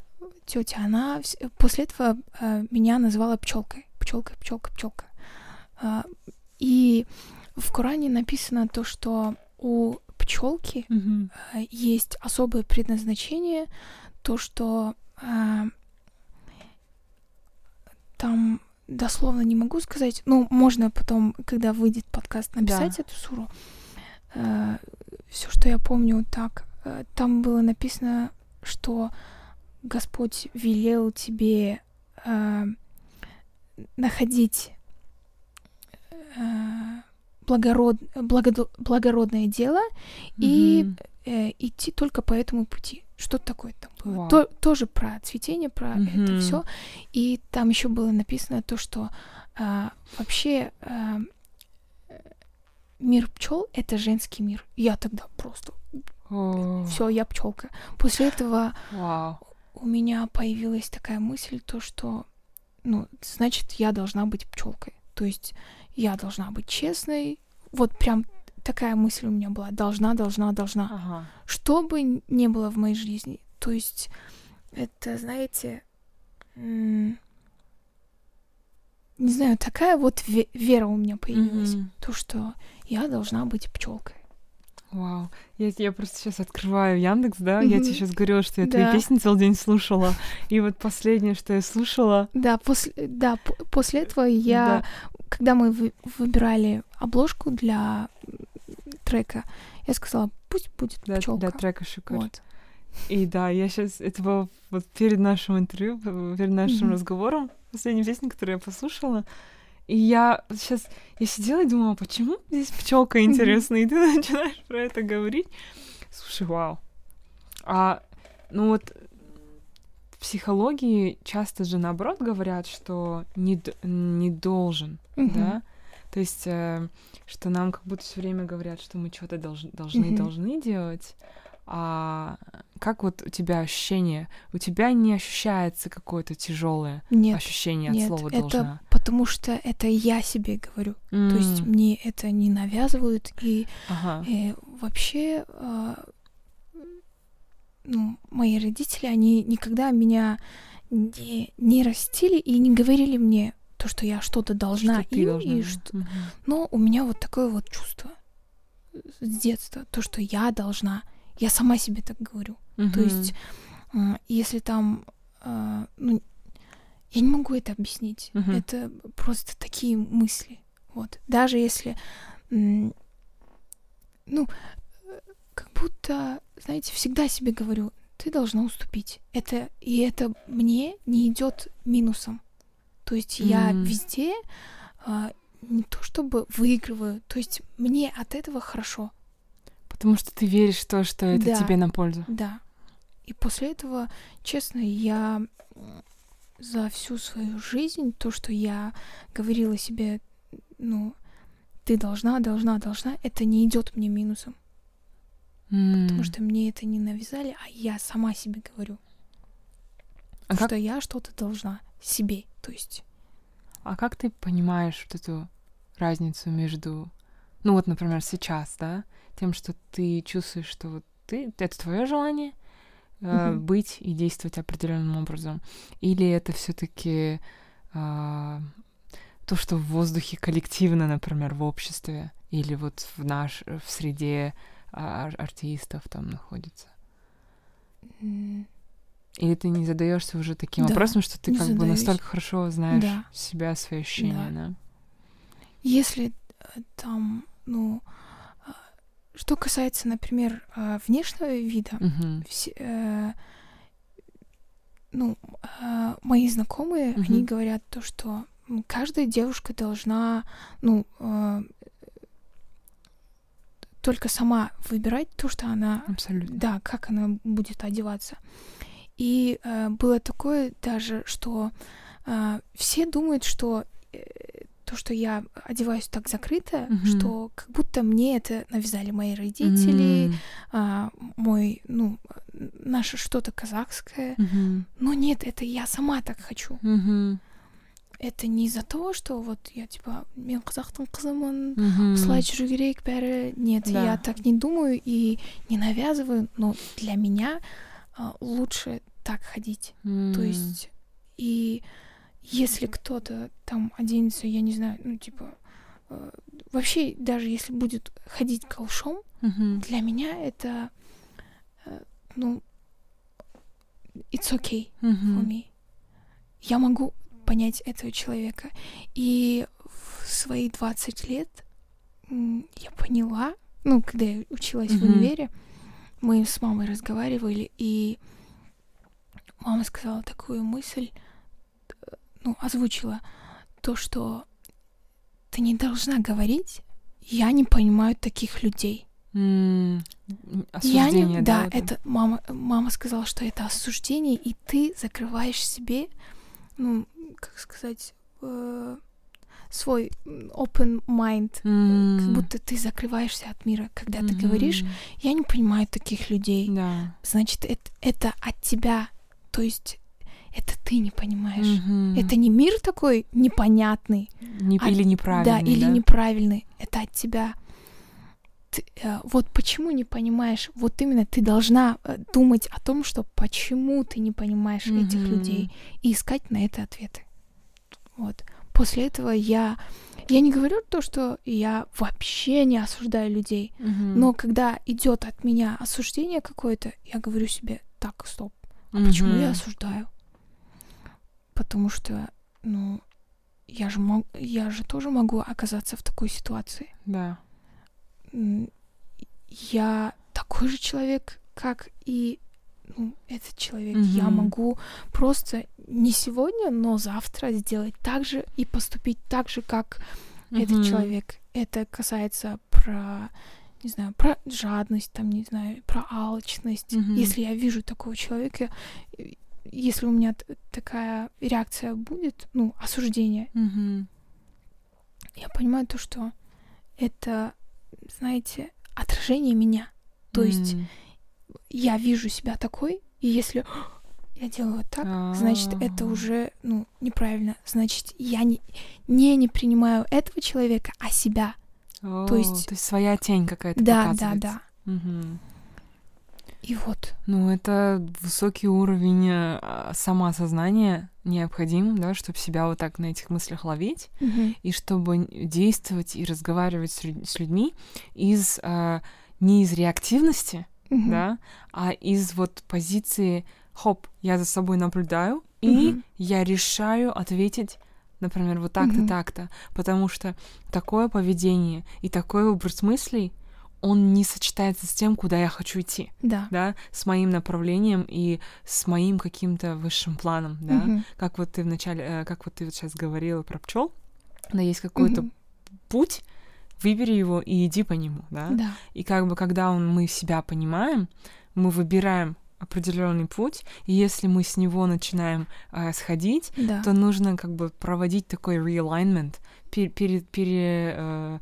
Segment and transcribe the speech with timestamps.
[0.47, 1.21] тетя, она
[1.59, 3.87] после этого э, меня называла пчелкой.
[3.99, 5.05] Пчелка, пчелка, пчелка.
[6.59, 7.07] и
[7.59, 11.31] в Коране написано то, что у пчелки Мгм.
[11.55, 13.67] э, есть особое предназначение,
[14.23, 15.65] то, что э,
[18.17, 23.03] там дословно не могу сказать, ну, можно потом, когда выйдет подкаст, написать Да.
[23.03, 23.49] эту суру.
[25.29, 28.31] все, что я помню, так, э, там было написано,
[28.63, 29.11] что
[29.83, 31.81] Господь велел тебе
[32.25, 32.65] э,
[33.97, 34.73] находить
[36.11, 37.03] э,
[37.49, 39.81] благород, благодо- благородное дело
[40.37, 40.97] и Мгм.
[41.27, 43.03] э, идти только по этому пути.
[43.17, 44.15] Что такое там было?
[44.21, 44.29] Вау.
[44.29, 46.01] То- тоже про цветение, про это
[46.33, 46.41] Мгм.
[46.41, 46.63] все.
[47.13, 49.09] И там еще было написано то, что
[49.61, 51.19] а, вообще а,
[53.01, 54.65] мир пчел это женский мир.
[54.77, 55.73] Я тогда просто
[56.31, 57.69] О, все, я пчелка.
[57.99, 59.39] После этого Вау.
[59.75, 62.27] у меня появилась такая мысль, то что,
[62.85, 64.95] ну, значит, я должна быть пчелкой.
[65.15, 65.55] То есть
[65.99, 67.39] я должна быть честной.
[67.73, 68.25] Вот прям
[68.63, 69.71] такая мысль у меня была.
[69.71, 70.85] Должна, должна, должна.
[70.93, 71.27] Ага.
[71.47, 73.41] Что бы ни было в моей жизни.
[73.59, 74.09] То есть
[74.73, 75.83] это, знаете,
[76.57, 77.19] м,
[79.19, 81.75] не знаю, такая вот ве- вера у меня появилась.
[81.75, 81.91] Мгм.
[82.01, 82.55] То, что
[82.87, 84.15] я должна быть пчелкой.
[84.93, 85.31] Вау.
[85.59, 87.61] Я, я просто сейчас открываю Яндекс, да?
[87.61, 87.85] Я Мгм.
[87.85, 88.79] тебе сейчас говорила, что я Да.
[88.79, 90.15] твои песни целый день слушала.
[90.49, 92.29] И вот последнее, что я слушала.
[92.33, 93.37] Да, после, да,
[93.71, 94.85] после этого я,
[95.29, 98.09] когда мы вы- выбирали обложку для
[99.05, 99.45] трека,
[99.87, 101.41] я сказала, пусть будет Да, пчелка.
[101.41, 102.17] для трека Шукар.
[102.17, 102.43] Вот.
[103.09, 104.01] И да, я сейчас...
[104.01, 105.99] Это было вот перед нашим интервью,
[106.37, 106.93] перед нашим Мгм.
[106.93, 109.25] разговором, последняя песня, которую я послушала.
[109.87, 110.87] И я сейчас...
[111.19, 113.83] Я сидела и думала, почему здесь пчелка интересная?
[113.83, 115.47] И ты начинаешь про это говорить.
[116.11, 116.79] Слушай, вау.
[117.65, 118.03] А,
[118.51, 118.93] ну вот
[120.19, 125.33] в психологии часто же наоборот говорят, что не, не должен, Мгм.
[125.33, 125.63] да?
[126.11, 126.89] То есть, э,
[127.27, 130.17] что нам как будто все время говорят, что мы что-то должны, должны, Мгм.
[130.17, 131.15] должны делать.
[131.67, 132.39] А
[132.79, 134.29] как вот у тебя ощущение?
[134.55, 138.81] У тебя не ощущается какое-то тяжелое Нет, ощущение нет, от слова это должна?
[138.89, 140.95] потому что это я себе говорю.
[141.11, 144.25] То есть мне это не навязывают, и Ага.
[144.27, 146.07] э, вообще, а,
[147.89, 150.39] ну, мои родители, они никогда меня
[150.91, 155.53] не, не растили и не говорили мне то, что я что-то должна Что им, должна,
[155.53, 155.69] и да.
[155.69, 155.97] что...
[155.97, 156.09] Мгм.
[156.47, 158.11] Но у меня вот такое вот чувство
[159.21, 161.03] с детства, то, что я должна,
[161.39, 162.57] я сама себе так говорю.
[162.77, 163.05] То Мгм.
[163.05, 163.35] есть,
[163.95, 165.05] а, если там,
[165.41, 166.23] а, ну,
[167.13, 168.31] я не могу это объяснить.
[168.35, 168.51] Мгм.
[168.51, 170.61] Это просто такие мысли.
[170.95, 171.21] Вот.
[171.29, 171.97] Даже если,
[172.51, 172.93] ну,
[174.27, 174.45] э,
[175.59, 179.21] как будто, знаете, всегда себе говорю, ты должна уступить.
[179.33, 182.41] Это и это мне не идет минусом.
[183.05, 183.83] То есть я М.
[183.85, 184.35] везде
[185.05, 189.11] а, не то чтобы выигрываю, то есть мне от этого хорошо.
[189.89, 191.55] Потому что ты веришь в то, что это Да.
[191.55, 192.25] тебе на пользу.
[192.29, 192.61] Да.
[193.27, 194.09] И после этого,
[194.45, 195.43] честно, я
[196.59, 198.93] за всю свою жизнь, то, что я
[199.35, 200.21] говорила себе,
[200.79, 201.15] ну,
[201.85, 204.55] ты должна, должна, должна, это не идет мне минусом.
[205.71, 206.25] Потому М.
[206.25, 208.99] что мне это не навязали, а я сама себе говорю,
[210.47, 212.45] А как, что я что-то должна себе.
[212.63, 213.05] То есть,
[213.83, 215.49] а как ты понимаешь вот эту
[215.99, 217.11] разницу между
[217.65, 219.05] Ну вот, например, сейчас, да,
[219.39, 222.53] тем, что ты чувствуешь, что вот ты, это твое желание
[223.21, 223.67] э, Мгм.
[223.67, 225.61] быть и действовать определенным образом,
[226.01, 227.41] или это все-таки
[227.93, 234.59] то, что в воздухе коллективно, например, в обществе, или вот в наш в среде а,
[234.93, 236.89] ар- артистов там находится.
[238.21, 241.99] Или ты не задаешься уже таким Да, вопросом, что ты как бы задаюсь.
[242.01, 243.25] настолько хорошо знаешь Да.
[243.33, 244.75] себя, свои ощущения, да?
[245.83, 248.03] Если э, там, ну,
[248.67, 248.75] а,
[249.37, 252.45] что касается, например, а, внешнего вида, Мгм.
[252.49, 253.33] все, э,
[255.13, 255.39] ну,
[255.81, 257.45] а, мои знакомые, они Мгм.
[257.47, 258.45] говорят то, что
[258.89, 260.45] каждая девушка должна,
[260.83, 261.07] ну,
[264.01, 266.57] только сама выбирать то, что она, Абсолютно.
[266.57, 268.37] да, как она будет одеваться.
[269.17, 271.71] И э, было такое даже, что
[272.27, 274.21] э, все думают, что э,
[274.85, 277.05] то, что я одеваюсь так закрыто, Мгм.
[277.05, 280.33] что как будто мне это навязали мои родители, М,
[280.73, 282.19] а, мой, ну,
[282.55, 284.35] наше что-то казахское.
[284.39, 286.79] мгм, Но нет, это я сама так хочу.
[286.81, 287.39] мгм,
[288.19, 292.15] Это не из-за того, что вот я типа мен қазақтың қызымын мгм.
[292.15, 294.05] осылай жүру керек бәрі нет Да.
[294.05, 295.39] я так не думаю и
[295.71, 297.61] не навязываю но для меня
[298.17, 300.09] а, лучше так ходить то
[300.43, 300.91] М, есть
[301.37, 301.83] и
[302.43, 305.55] если кто-то там оденется я не знаю ну типа
[306.11, 306.31] э,
[306.73, 309.79] вообще даже если будет ходить колшом мгм.
[309.81, 310.91] для меня это
[311.87, 312.01] э,
[312.35, 312.63] ну
[314.33, 315.49] it's okay for Мгм.
[315.49, 315.67] me.
[316.63, 317.13] Я могу
[317.49, 318.69] понять этого человека.
[319.15, 321.49] И в свои 20 лет
[322.31, 325.13] я поняла, ну, когда я училась в Мгм.
[325.13, 325.51] универе,
[326.21, 328.19] мы с мамой разговаривали, и
[329.61, 331.11] мама сказала такую мысль,
[331.89, 333.21] э, ну, озвучила
[333.81, 334.45] то, что
[335.51, 336.83] ты не должна говорить,
[337.23, 339.07] я не понимаю таких людей.
[339.35, 340.03] М,
[340.83, 346.09] Я не, да, да, это мама, мама сказала, что это осуждение, и ты закрываешь себе,
[346.77, 347.07] ну,
[347.37, 348.97] как сказать, э,
[349.71, 354.85] свой open mind, М, как будто ты закрываешься от мира, когда ты говоришь,
[355.21, 357.15] я не понимаю таких людей, Да.
[357.23, 359.09] значит, это, это от тебя,
[359.51, 359.99] то есть
[360.57, 361.67] это ты не понимаешь.
[361.81, 362.15] Мгм.
[362.19, 366.67] Это не мир такой непонятный, Не- а- или неправильный, да, или неправильный.
[366.79, 367.55] Это от тебя.
[368.71, 370.71] Ты, э, вот почему не понимаешь?
[370.75, 375.31] Вот именно ты должна э, думать о том, что почему ты не понимаешь этих Мгм.
[375.31, 375.71] людей
[376.03, 377.23] и искать на это ответы.
[378.17, 378.45] Вот.
[378.75, 379.79] После этого я
[380.29, 384.21] я не говорю то, что я вообще не осуждаю людей, Мгм.
[384.21, 388.53] но когда идет от меня осуждение какое-то, я говорю себе, так, стоп,
[388.93, 390.07] а почему я осуждаю?
[391.55, 392.29] Потому что,
[392.63, 393.01] ну,
[393.67, 396.89] я же, мог, я же тоже могу оказаться в такой ситуации.
[397.07, 397.29] Да.
[397.31, 397.39] М,
[399.49, 402.39] Я такой же человек, как и
[402.97, 403.97] ну, этот человек.
[403.97, 404.35] Я Мгм.
[404.35, 404.79] могу
[405.13, 410.01] просто не сегодня, но завтра сделать так же и поступить так же, как
[410.51, 410.83] этот Мгм.
[410.83, 411.37] человек.
[411.53, 413.31] Это касается про,
[413.83, 416.93] не знаю, про жадность, там, не знаю, про алчность.
[416.93, 417.15] Мгм.
[417.15, 418.71] Если я вижу такого человека,
[419.71, 420.35] если у меня
[420.71, 424.09] такая реакция будет, ну, осуждение, Мгм.
[425.37, 426.33] я понимаю то, что
[426.97, 427.53] это,
[428.19, 429.89] знаете, отражение меня.
[430.33, 430.87] То есть М.
[431.71, 433.65] я вижу себя такой, и если
[434.37, 436.07] я делаю вот так, значит, это А.
[436.07, 437.57] уже, ну, неправильно.
[437.67, 438.61] Значит, я не,
[439.09, 441.55] не, не принимаю этого человека, а себя.
[442.03, 444.63] О, есть- то есть своя тень какая-то Да, да, да.
[444.85, 445.39] Мгм.
[446.69, 447.15] И вот.
[447.27, 453.65] Ну, это высокий уровень а, самоосознания необходим, да, чтобы себя вот так на этих мыслях
[453.65, 454.11] ловить,
[454.63, 457.75] и чтобы действовать и разговаривать с, лю- с людьми
[458.15, 459.01] из а,
[459.41, 461.11] не из реактивности, Мгм.
[461.11, 461.39] да,
[461.73, 467.79] а из вот позиции хоп, я за собой наблюдаю, и я решаю ответить,
[468.21, 469.09] например, вот так-то, Мгм.
[469.09, 470.35] так-то, потому что
[470.71, 473.33] такое поведение и такой образ мыслей,
[473.81, 476.49] он не сочетается с тем, куда я хочу идти, Да.
[476.51, 481.05] да, с моим направлением и с моим каким-то высшим планом, да, Мгм.
[481.17, 483.93] как вот ты вначале, э, как вот ты вот сейчас говорила про пчел,
[484.53, 485.33] да, есть какой-то Мгм.
[485.89, 486.23] путь,
[486.83, 488.73] выбери его и иди по нему, да, Да.
[488.95, 491.09] и как бы когда он, мы себя понимаем,
[491.55, 496.83] мы выбираем определенный путь, и если мы с него начинаем э, сходить, Да.
[496.83, 499.37] то нужно как бы проводить такой realignment,
[499.71, 501.39] пере, пере, пере, э,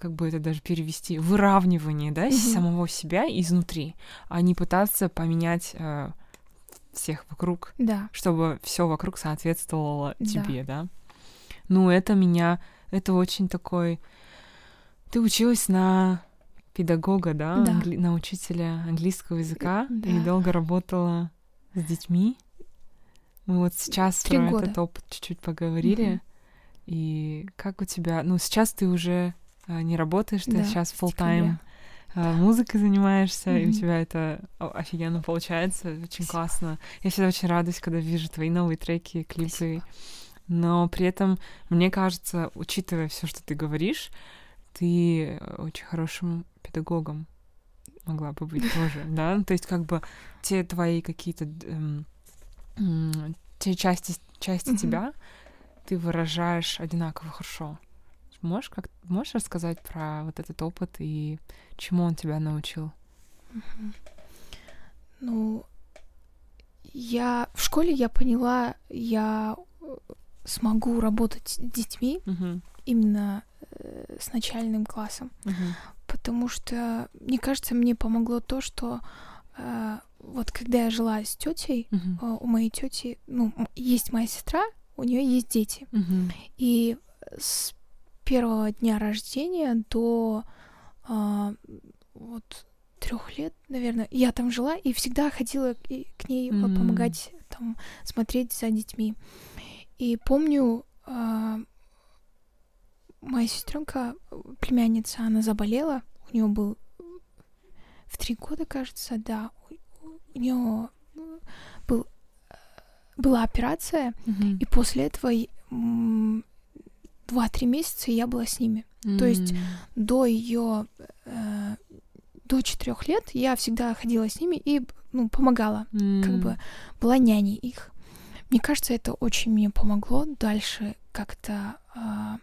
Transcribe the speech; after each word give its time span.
как 0.00 0.12
бы 0.12 0.28
это 0.28 0.38
даже 0.40 0.60
перевести, 0.60 1.18
выравнивание, 1.18 2.10
да, 2.12 2.26
Мгм. 2.26 2.32
самого 2.32 2.88
себя 2.88 3.24
изнутри, 3.28 3.94
а 4.28 4.40
не 4.40 4.54
пытаться 4.54 5.08
поменять 5.08 5.72
э, 5.78 6.10
всех 6.92 7.24
вокруг, 7.30 7.74
Да. 7.78 8.08
чтобы 8.12 8.58
все 8.62 8.86
вокруг 8.88 9.18
соответствовало 9.18 10.16
Да. 10.18 10.24
тебе, 10.26 10.64
да. 10.64 10.86
Ну, 11.68 11.90
это 11.90 12.14
меня, 12.14 12.60
это 12.90 13.12
очень 13.14 13.48
такой 13.48 14.00
Ты 15.10 15.20
училась 15.20 15.68
на 15.68 16.22
педагога, 16.72 17.34
да? 17.34 17.58
Да. 17.58 17.72
Англи- 17.72 17.98
На 17.98 18.14
учителя 18.14 18.82
английского 18.88 19.36
языка 19.38 19.86
Да. 19.90 20.08
и 20.08 20.18
долго 20.20 20.52
работала 20.52 21.30
с 21.74 21.84
детьми. 21.84 22.38
Мы 23.44 23.58
вот 23.58 23.74
сейчас 23.74 24.22
Три 24.22 24.38
про 24.38 24.48
года. 24.48 24.64
этот 24.64 24.78
опыт 24.78 25.04
чуть-чуть 25.10 25.40
поговорили. 25.40 26.06
Мгм. 26.12 26.20
И 26.86 27.48
как 27.56 27.82
у 27.82 27.84
тебя... 27.84 28.22
Ну, 28.22 28.38
сейчас 28.38 28.72
ты 28.72 28.88
уже 28.88 29.34
не 29.68 29.96
работаешь, 29.96 30.44
ты 30.44 30.52
Да, 30.52 30.64
сейчас 30.64 30.92
full 30.92 31.14
time 31.16 31.56
а, 32.14 32.32
музыкой 32.32 32.80
занимаешься, 32.80 33.58
и 33.58 33.68
у 33.68 33.72
тебя 33.72 34.00
это 34.00 34.40
офигенно 34.58 35.22
получается, 35.22 35.88
очень 35.90 36.24
Спасибо. 36.24 36.28
классно. 36.28 36.78
Я 37.02 37.10
всегда 37.10 37.28
очень 37.28 37.48
радуюсь, 37.48 37.80
когда 37.80 37.98
вижу 37.98 38.28
твои 38.28 38.50
новые 38.50 38.76
треки, 38.76 39.22
клипы. 39.22 39.50
Спасибо. 39.50 39.84
Но 40.48 40.88
при 40.88 41.06
этом, 41.06 41.38
мне 41.70 41.90
кажется, 41.90 42.50
учитывая 42.54 43.08
все, 43.08 43.26
что 43.26 43.42
ты 43.42 43.54
говоришь, 43.54 44.10
ты 44.74 45.40
очень 45.58 45.86
хорошим 45.86 46.44
педагогом 46.62 47.26
могла 48.04 48.32
бы 48.32 48.46
быть 48.46 48.62
тоже, 48.74 49.04
да? 49.06 49.36
Ну, 49.36 49.44
То 49.44 49.52
есть 49.52 49.66
как 49.66 49.84
бы 49.86 50.02
те 50.42 50.64
твои 50.64 51.00
какие-то 51.00 51.44
эм, 51.64 52.04
те 53.58 53.74
части 53.74 54.14
части 54.40 54.76
тебя 54.76 55.12
ты 55.86 55.96
выражаешь 55.98 56.80
одинаково 56.80 57.30
хорошо. 57.30 57.78
Можешь 58.42 58.70
как 58.70 58.88
можешь 59.04 59.34
рассказать 59.34 59.80
про 59.80 60.24
вот 60.24 60.38
этот 60.40 60.60
опыт 60.62 60.96
и 60.98 61.38
чему 61.76 62.02
он 62.04 62.14
тебя 62.14 62.40
научил? 62.40 62.90
Ну, 65.20 65.64
я 66.92 67.48
в 67.54 67.62
школе 67.62 67.92
я 67.92 68.08
поняла, 68.08 68.74
я 68.88 69.56
э, 69.80 69.96
смогу 70.44 71.00
работать 71.00 71.48
с 71.48 71.56
детьми 71.58 72.20
Мгм. 72.26 72.62
именно 72.84 73.44
э, 73.70 74.16
с 74.18 74.32
начальным 74.32 74.84
классом, 74.84 75.30
Мгм. 75.44 75.74
потому 76.08 76.48
что 76.48 77.08
мне 77.20 77.38
кажется, 77.38 77.74
мне 77.74 77.94
помогло 77.94 78.40
то, 78.40 78.60
что 78.60 79.00
э, 79.56 79.98
вот 80.18 80.50
когда 80.50 80.84
я 80.84 80.90
жила 80.90 81.22
с 81.22 81.36
тетей, 81.36 81.86
Мгм. 81.92 82.18
э, 82.20 82.36
у 82.40 82.46
моей 82.46 82.70
тети, 82.70 83.18
ну, 83.28 83.52
есть 83.76 84.12
моя 84.12 84.26
сестра, 84.26 84.62
у 84.96 85.04
нее 85.04 85.24
есть 85.24 85.48
дети, 85.50 85.86
Мгм. 85.92 86.32
и 86.58 86.98
с 87.38 87.74
первого 88.24 88.72
дня 88.72 88.98
рождения 88.98 89.82
до 89.90 90.44
а, 91.04 91.54
вот 92.14 92.66
трех 93.00 93.36
лет, 93.36 93.54
наверное, 93.68 94.08
я 94.10 94.32
там 94.32 94.50
жила 94.50 94.76
и 94.76 94.92
всегда 94.92 95.30
ходила 95.30 95.74
к 95.74 96.28
ней 96.28 96.50
М. 96.50 96.74
помогать 96.74 97.32
там 97.48 97.76
смотреть 98.04 98.52
за 98.52 98.70
детьми. 98.70 99.14
И 99.98 100.16
помню, 100.24 100.84
а, 101.04 101.58
моя 103.20 103.48
сестренка, 103.48 104.14
племянница, 104.60 105.22
она 105.22 105.42
заболела, 105.42 106.02
у 106.30 106.34
нее 106.34 106.46
был 106.46 106.78
в 108.06 108.18
три 108.18 108.34
года, 108.34 108.64
кажется, 108.66 109.18
да, 109.18 109.50
у 110.34 110.38
нее 110.38 110.88
был 111.88 112.06
была 113.16 113.42
операция, 113.42 114.14
Мгм. 114.26 114.56
и 114.58 114.64
после 114.64 115.06
этого 115.06 115.30
и, 117.32 117.34
м, 117.34 117.38
два-три 117.38 117.66
месяца 117.66 118.10
я 118.10 118.26
была 118.26 118.46
с 118.46 118.60
ними. 118.60 118.84
то 119.18 119.24
есть. 119.26 119.52
До 119.96 120.24
ее 120.26 120.86
до 122.44 122.60
четырех 122.60 123.08
лет 123.08 123.30
я 123.32 123.56
всегда 123.56 123.94
ходила 123.94 124.28
с 124.28 124.38
ними 124.40 124.56
и 124.62 124.82
ну, 125.12 125.28
помогала, 125.30 125.86
как 125.90 126.00
М. 126.02 126.40
бы 126.40 126.58
была 127.00 127.16
няней 127.18 127.54
их. 127.56 127.90
Мне 128.50 128.60
кажется, 128.60 128.92
это 128.92 129.14
очень 129.14 129.52
мне 129.52 129.70
помогло. 129.70 130.26
Дальше 130.38 130.94
как-то 131.12 131.76
а, 131.94 132.38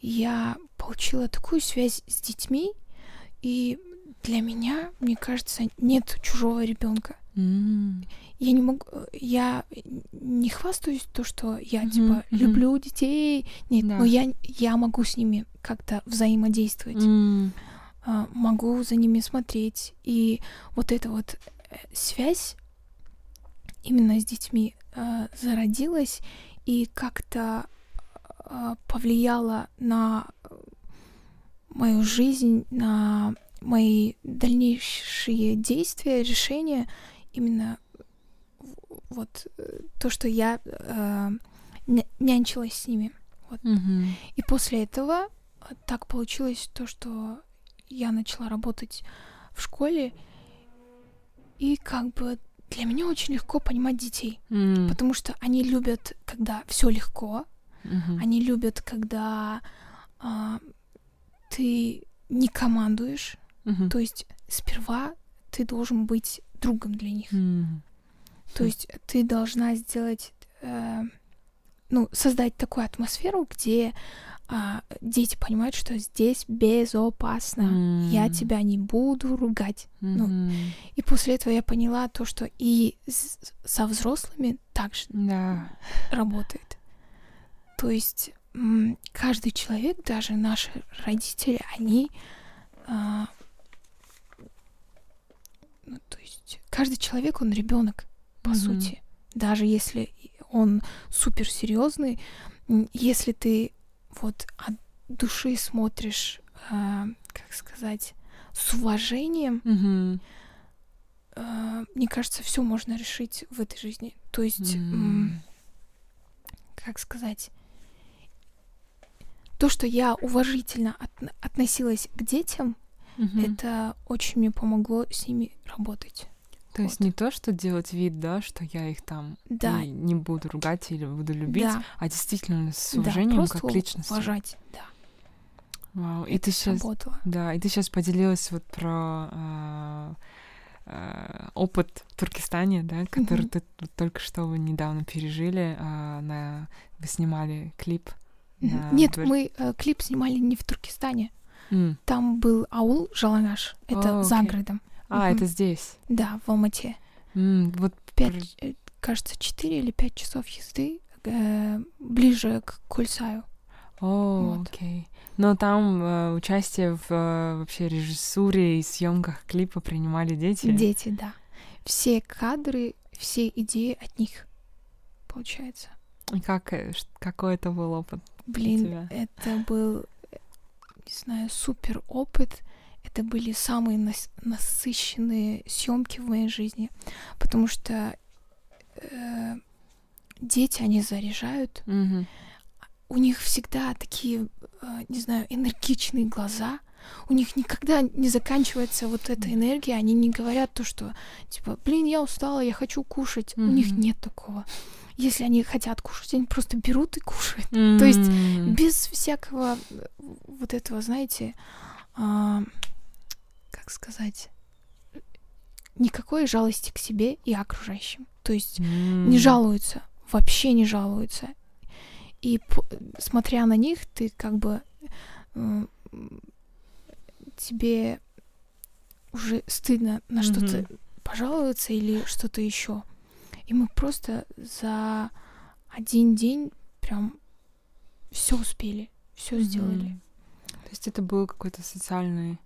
я 0.00 0.56
получила 0.76 1.28
такую 1.28 1.60
связь 1.62 2.02
с 2.06 2.20
детьми, 2.20 2.72
и 3.40 3.78
для 4.22 4.40
меня, 4.42 4.90
мне 5.00 5.16
кажется, 5.16 5.62
нет 5.78 6.18
чужого 6.22 6.64
ребенка. 6.64 7.16
Я 7.34 8.52
не 8.52 8.60
могу, 8.60 8.84
я 9.12 9.64
не 10.12 10.48
хвастаюсь 10.50 11.06
то, 11.12 11.24
что 11.24 11.56
я 11.58 11.82
Мгм, 11.82 11.90
типа 11.90 12.04
мгм. 12.04 12.24
люблю 12.30 12.78
детей, 12.78 13.46
нет, 13.70 13.86
Да. 13.88 13.98
но 13.98 14.04
я 14.04 14.32
я 14.42 14.76
могу 14.76 15.04
с 15.04 15.16
ними 15.16 15.46
как-то 15.62 16.02
взаимодействовать, 16.04 17.02
а, 18.04 18.28
могу 18.34 18.82
за 18.82 18.96
ними 18.96 19.20
смотреть, 19.20 19.94
и 20.02 20.40
вот 20.74 20.90
эта 20.92 21.08
вот 21.08 21.38
э, 21.70 21.76
связь 21.94 22.56
именно 23.84 24.18
с 24.20 24.24
детьми 24.24 24.74
а, 24.94 25.28
зародилась 25.40 26.20
и 26.66 26.86
как-то 26.92 27.66
а, 28.44 28.76
повлияла 28.88 29.68
на 29.78 30.26
мою 31.70 32.02
жизнь, 32.02 32.66
на 32.70 33.34
мои 33.60 34.14
дальнейшие 34.24 35.56
действия, 35.56 36.22
решения, 36.22 36.88
именно 37.32 37.78
вот 39.10 39.46
э, 39.58 39.80
то, 40.00 40.10
что 40.10 40.28
я 40.28 40.60
э, 40.64 41.30
ня- 41.86 42.06
нянчилась 42.20 42.74
с 42.74 42.86
ними. 42.86 43.12
Мгм. 43.62 44.14
И 44.36 44.42
после 44.42 44.84
этого 44.84 45.28
э, 45.60 45.74
так 45.86 46.06
получилось 46.06 46.70
то, 46.72 46.86
что 46.86 47.40
я 47.88 48.12
начала 48.12 48.48
работать 48.48 49.02
в 49.52 49.60
школе, 49.62 50.12
и 51.58 51.76
как 51.76 52.12
бы 52.14 52.38
для 52.70 52.84
меня 52.86 53.06
очень 53.06 53.34
легко 53.34 53.60
понимать 53.60 53.96
детей, 53.98 54.40
М. 54.50 54.88
потому 54.88 55.12
что 55.14 55.34
они 55.40 55.62
любят, 55.62 56.16
когда 56.24 56.62
все 56.66 56.88
легко, 56.88 57.44
Мгм. 57.84 58.18
они 58.22 58.40
любят, 58.40 58.80
когда 58.80 59.60
а, 60.18 60.60
ты 61.50 62.04
не 62.28 62.48
командуешь, 62.48 63.36
Мгм. 63.64 63.90
то 63.90 63.98
есть 63.98 64.26
сперва 64.48 65.14
ты 65.50 65.64
должен 65.66 66.06
быть 66.06 66.40
другом 66.62 66.94
для 66.94 67.10
них. 67.10 67.32
М. 67.32 67.82
То 68.54 68.64
есть 68.64 68.86
ты 69.06 69.22
должна 69.24 69.74
сделать, 69.74 70.32
э, 70.62 71.02
ну, 71.90 72.08
создать 72.12 72.56
такую 72.56 72.86
атмосферу, 72.86 73.46
где 73.50 73.92
а, 74.54 74.82
дети 75.00 75.34
понимают, 75.40 75.74
что 75.74 75.96
здесь 75.96 76.44
безопасно. 76.46 77.62
Я 78.10 78.26
М. 78.26 78.32
тебя 78.32 78.60
не 78.60 78.76
буду 78.76 79.34
ругать. 79.36 79.88
ну, 80.00 80.26
Мгм. 80.26 80.72
И 80.94 81.00
после 81.00 81.36
этого 81.36 81.54
я 81.54 81.62
поняла 81.62 82.08
то, 82.08 82.26
что 82.26 82.50
и 82.58 82.96
со 83.64 83.86
взрослыми 83.86 84.58
также 84.74 85.04
Да. 85.08 85.70
работает. 86.10 86.76
То 87.78 87.88
есть 87.88 88.32
каждый 89.12 89.52
человек, 89.52 90.04
даже 90.04 90.34
наши 90.34 90.70
родители, 91.06 91.60
они, 91.78 92.10
а, 92.86 93.28
ну, 95.92 96.00
то 96.08 96.18
есть 96.20 96.60
каждый 96.70 96.96
человек, 96.96 97.42
он 97.42 97.52
ребенок, 97.52 98.06
по 98.42 98.50
Мгм. 98.50 98.58
сути. 98.58 99.02
Даже 99.34 99.66
если 99.66 100.12
он 100.50 100.80
супер 101.10 101.48
серьезный, 101.50 102.18
если 102.94 103.32
ты 103.32 103.72
вот 104.20 104.46
от 104.56 104.74
души 105.08 105.56
смотришь, 105.56 106.40
а, 106.70 107.06
как 107.28 107.52
сказать, 107.52 108.14
с 108.54 108.72
уважением, 108.74 109.60
Мгм. 109.64 110.20
а, 111.36 111.84
мне 111.94 112.08
кажется, 112.08 112.42
все 112.42 112.62
можно 112.62 112.96
решить 112.96 113.44
в 113.50 113.60
этой 113.60 113.78
жизни. 113.78 114.14
То 114.30 114.42
есть, 114.42 114.76
М. 114.76 115.42
как 116.74 116.98
сказать, 116.98 117.50
то, 119.58 119.68
что 119.68 119.86
я 119.86 120.14
уважительно 120.14 120.96
отн- 120.98 121.32
относилась 121.40 122.08
к 122.14 122.22
детям, 122.24 122.76
Мгм. 123.16 123.44
это 123.44 123.96
очень 124.06 124.38
мне 124.40 124.50
помогло 124.50 125.04
с 125.10 125.26
ними 125.28 125.52
работать. 125.66 126.28
То 126.72 126.82
есть 126.82 127.00
вот. 127.00 127.04
не 127.06 127.12
то, 127.12 127.30
что 127.30 127.52
делать 127.52 127.92
вид, 127.92 128.18
да, 128.18 128.40
что 128.40 128.64
я 128.64 128.88
их 128.88 129.02
там 129.02 129.36
Да, 129.50 129.82
не, 129.82 129.90
не 129.90 130.14
буду 130.14 130.48
ругать 130.48 130.90
или 130.90 131.04
буду 131.04 131.34
любить, 131.34 131.64
да, 131.64 131.84
а 131.98 132.08
действительно 132.08 132.72
с 132.72 132.94
да, 132.94 133.00
уважением 133.00 133.36
просто 133.36 133.58
как 133.60 133.70
личность. 133.74 134.10
уважать, 134.10 134.56
да. 134.72 134.80
Вау. 135.92 136.24
И 136.24 136.36
это 136.36 136.46
ты 136.46 136.50
сейчас, 136.52 136.78
сработало. 136.78 137.20
да, 137.26 137.52
и 137.52 137.60
ты 137.60 137.68
сейчас 137.68 137.90
поделилась 137.90 138.50
вот 138.50 138.64
про 138.64 138.90
а, 139.30 140.14
а, 140.86 141.50
опыт 141.54 142.04
в 142.08 142.16
Туркестане, 142.16 142.82
да, 142.82 143.04
который 143.10 143.42
Мгм. 143.42 143.50
ты 143.50 143.62
тут 143.76 143.92
только 143.94 144.20
что 144.20 144.44
вы 144.44 144.58
недавно 144.58 145.04
пережили, 145.04 145.76
а, 145.78 146.22
на 146.22 146.68
вы 146.98 147.06
снимали 147.06 147.74
клип. 147.76 148.08
На 148.60 148.90
Нет, 148.92 149.16
мы 149.18 149.50
э, 149.56 149.74
клип 149.76 150.00
снимали 150.00 150.38
не 150.38 150.56
в 150.56 150.64
Туркестане. 150.64 151.32
М. 151.72 151.98
Там 152.04 152.38
был 152.38 152.66
аул 152.70 153.08
Жаланаш. 153.14 153.74
Это 153.88 154.20
О, 154.20 154.22
за 154.22 154.38
окей. 154.38 154.50
городом. 154.50 154.80
А, 155.08 155.26
Мгм. 155.28 155.36
это 155.36 155.46
здесь. 155.46 155.96
Да, 156.08 156.38
в 156.46 156.50
Алмате. 156.50 156.96
М, 157.34 157.70
Вот 157.72 157.94
Пять, 158.14 158.56
э, 158.62 158.74
кажется, 159.00 159.36
4 159.38 159.78
или 159.78 159.90
5 159.90 160.14
часов 160.14 160.46
езды 160.48 161.00
э, 161.24 161.80
ближе 161.98 162.60
к 162.64 162.80
Кульсаю. 162.88 163.42
О, 164.00 164.56
Вот. 164.58 164.68
окей. 164.68 165.08
Но 165.38 165.56
там 165.56 166.02
э, 166.02 166.34
участие 166.34 166.96
в 166.96 167.10
э, 167.10 167.56
вообще 167.58 167.88
режиссуре 167.88 168.78
и 168.78 168.82
съемках 168.82 169.44
клипа 169.46 169.80
принимали 169.80 170.34
дети. 170.34 170.70
Дети, 170.70 171.08
да. 171.08 171.32
Все 171.86 172.20
кадры, 172.20 172.94
все 173.12 173.48
идеи 173.48 173.96
от 174.00 174.18
них, 174.18 174.46
получается. 175.26 175.88
И 176.34 176.40
как, 176.40 176.72
э, 176.72 176.92
какой 177.18 177.54
это 177.54 177.70
был 177.70 177.92
опыт? 177.92 178.20
Блин, 178.46 179.08
это 179.10 179.64
был 179.66 180.04
не 181.06 181.12
знаю, 181.12 181.50
супер 181.50 182.02
опыт. 182.08 182.62
Это 183.04 183.22
были 183.24 183.52
самые 183.52 183.98
нас- 183.98 184.30
насыщенные 184.42 185.64
съемки 185.66 186.20
в 186.20 186.28
моей 186.28 186.48
жизни, 186.48 186.90
потому 187.38 187.66
что 187.66 188.16
э, 188.96 189.56
дети, 190.40 190.82
они 190.82 191.02
заряжают. 191.02 191.82
Мгм. 191.86 192.26
У 193.08 193.18
них 193.18 193.40
всегда 193.40 193.94
такие, 193.94 194.46
э, 194.82 194.86
не 195.08 195.20
знаю, 195.20 195.46
энергичные 195.50 196.26
глаза. 196.26 196.78
У 197.28 197.32
них 197.32 197.56
никогда 197.56 198.02
не 198.02 198.28
заканчивается 198.28 199.08
вот 199.08 199.28
эта 199.28 199.52
энергия. 199.52 199.96
Они 199.96 200.14
не 200.14 200.30
говорят 200.30 200.72
то, 200.72 200.84
что 200.84 201.14
типа, 201.48 201.78
блин, 201.84 202.06
я 202.06 202.22
устала, 202.22 202.60
я 202.60 202.72
хочу 202.72 203.02
кушать. 203.02 203.54
У 203.56 203.62
них 203.62 203.90
нет 203.90 204.16
такого. 204.20 204.64
Если 205.16 205.44
они 205.44 205.62
хотят 205.62 206.00
кушать, 206.02 206.34
они 206.34 206.46
просто 206.46 206.76
берут 206.76 207.16
и 207.16 207.20
кушают. 207.20 207.68
То 207.98 208.04
есть 208.04 208.30
без 208.64 208.94
всякого 208.94 209.78
э, 209.90 210.06
вот 210.18 210.74
этого, 210.74 211.00
знаете, 211.02 211.54
а, 212.14 212.62
как 213.70 213.90
сказать, 213.90 214.50
никакой 215.96 216.46
жалости 216.46 216.90
к 216.90 216.98
себе 216.98 217.34
и 217.44 217.54
окружающим. 217.54 218.26
То 218.42 218.52
есть 218.52 218.80
не 219.24 219.36
М. 219.36 219.42
жалуются, 219.42 220.02
вообще 220.30 220.72
не 220.72 220.84
жалуются. 220.86 221.48
И 222.40 222.60
смотря 223.18 223.66
на 223.66 223.76
них, 223.76 224.06
ты 224.06 224.30
как 224.30 224.58
бы 224.58 224.82
м, 225.54 225.88
тебе 227.56 228.20
уже 229.32 229.62
стыдно 229.66 230.22
на 230.28 230.42
что-то 230.42 230.78
Мгм. 230.78 230.98
пожаловаться 231.22 231.92
или 231.92 232.24
что-то 232.26 232.60
еще. 232.60 233.02
И 233.72 233.74
мы 233.74 233.88
просто 233.88 234.44
за 234.58 235.30
один 235.88 236.34
день 236.34 236.72
прям 237.00 237.38
все 238.30 238.56
успели, 238.60 239.10
все 239.34 239.58
сделали. 239.60 240.08
Мгм. 240.10 240.20
То 240.84 240.90
есть 240.90 241.08
это 241.08 241.22
был 241.22 241.46
какой-то 241.46 241.80
социальный 241.82 242.58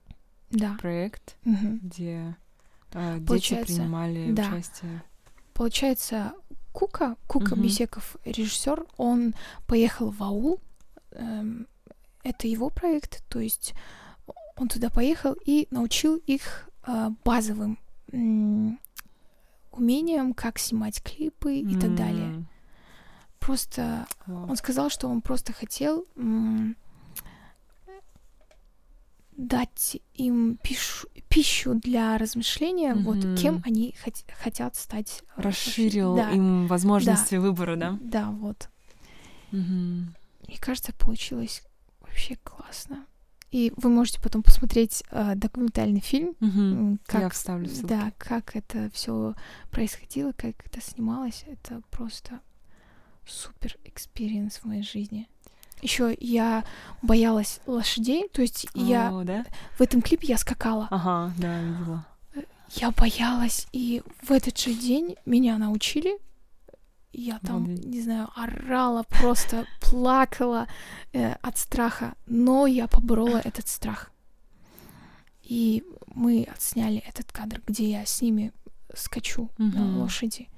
Да. 0.51 0.77
проект, 0.81 1.37
Мгм. 1.45 1.79
где 1.79 2.37
э, 2.93 3.19
дети 3.19 3.27
Получается, 3.27 3.75
принимали 3.77 4.33
да. 4.33 4.49
участие. 4.49 5.03
Получается, 5.55 6.33
Кука, 6.73 7.17
Кука 7.29 7.55
Мгм. 7.55 7.63
Бесеков, 7.65 8.17
режиссер, 8.25 8.85
он 8.97 9.33
поехал 9.69 10.11
в 10.11 10.21
аул. 10.25 10.61
эм, 11.13 11.69
это 12.25 12.49
его 12.49 12.69
проект, 12.69 13.25
то 13.29 13.39
есть 13.39 13.75
он 14.57 14.67
туда 14.69 14.91
поехал 14.91 15.35
и 15.47 15.69
научил 15.71 16.17
их 16.17 16.69
э, 16.87 17.11
базовым 17.25 17.79
м, 18.13 18.81
умениям, 19.77 20.35
как 20.35 20.59
снимать 20.59 21.03
клипы 21.03 21.57
и 21.59 21.77
так 21.79 21.95
далее. 21.95 22.45
Просто 23.39 24.07
Вау. 24.27 24.51
он 24.51 24.57
сказал, 24.57 24.91
что 24.91 25.09
он 25.09 25.21
просто 25.21 25.53
хотел 25.53 26.07
дать 29.37 29.99
им 30.15 30.57
пищу, 30.63 31.09
пищу 31.29 31.75
для 31.75 32.17
размышления, 32.17 32.95
вот 32.95 33.19
кем 33.39 33.63
они 33.65 33.95
хот- 34.03 34.25
хотят 34.43 34.77
стать. 34.77 35.23
Расширил 35.37 36.17
Да, 36.17 36.31
им 36.31 36.67
возможности 36.67 37.35
выбора, 37.37 37.77
да? 37.77 37.99
Да, 38.01 38.31
вот. 38.31 38.71
Мгм. 39.53 40.15
Мне 40.49 40.57
кажется, 40.59 40.93
получилось 40.95 41.63
вообще 42.01 42.37
классно. 42.37 43.05
И 43.53 43.73
вы 43.77 43.89
можете 43.91 44.21
потом 44.21 44.43
посмотреть 44.43 45.03
э, 45.11 45.35
документальный 45.37 46.01
фильм, 46.01 46.35
Мгм. 46.41 46.73
м, 46.73 47.01
Я 47.13 47.21
как, 47.21 47.33
вставлю 47.33 47.69
ссылки. 47.69 47.87
да, 47.87 48.13
как 48.19 48.57
это 48.57 48.91
все 48.93 49.35
происходило, 49.71 50.33
как 50.33 50.55
это 50.67 50.81
снималось. 50.81 51.45
Это 51.47 51.81
просто 51.91 52.41
супер 53.25 53.77
experience 53.85 54.57
в 54.59 54.65
моей 54.65 54.83
жизни. 54.83 55.29
Еще 55.83 56.17
я 56.21 56.65
боялась 57.03 57.61
лошадей, 57.67 58.29
то 58.29 58.43
есть 58.43 58.67
я 58.75 59.11
О, 59.13 59.25
да? 59.25 59.45
в 59.77 59.81
этом 59.81 60.01
клипе 60.03 60.27
я 60.29 60.39
скакала. 60.39 60.89
Ага, 60.91 61.33
да, 61.39 61.61
видела. 61.61 62.07
Я 62.71 62.91
боялась, 62.91 63.67
и 63.73 64.03
в 64.23 64.33
этот 64.33 64.59
же 64.59 64.73
день 64.75 65.17
меня 65.25 65.57
научили. 65.59 66.19
Я 67.19 67.39
там, 67.39 67.65
Обалдеть. 67.65 67.85
не 67.87 68.03
знаю, 68.03 68.29
орала, 68.37 69.05
просто 69.05 69.67
плакала 69.81 70.67
э, 71.15 71.33
от 71.41 71.57
страха, 71.57 72.15
но 72.27 72.67
я 72.67 72.87
поборола 72.89 73.39
этот 73.39 73.69
страх. 73.69 74.11
И 75.43 75.83
мы 76.15 76.47
отсняли 76.53 76.99
этот 77.09 77.33
кадр, 77.33 77.63
где 77.67 77.91
я 77.91 78.05
с 78.05 78.21
ними 78.21 78.53
скачу 78.95 79.49
на 79.59 79.65
Мгм. 79.67 79.99
лошади. 79.99 80.49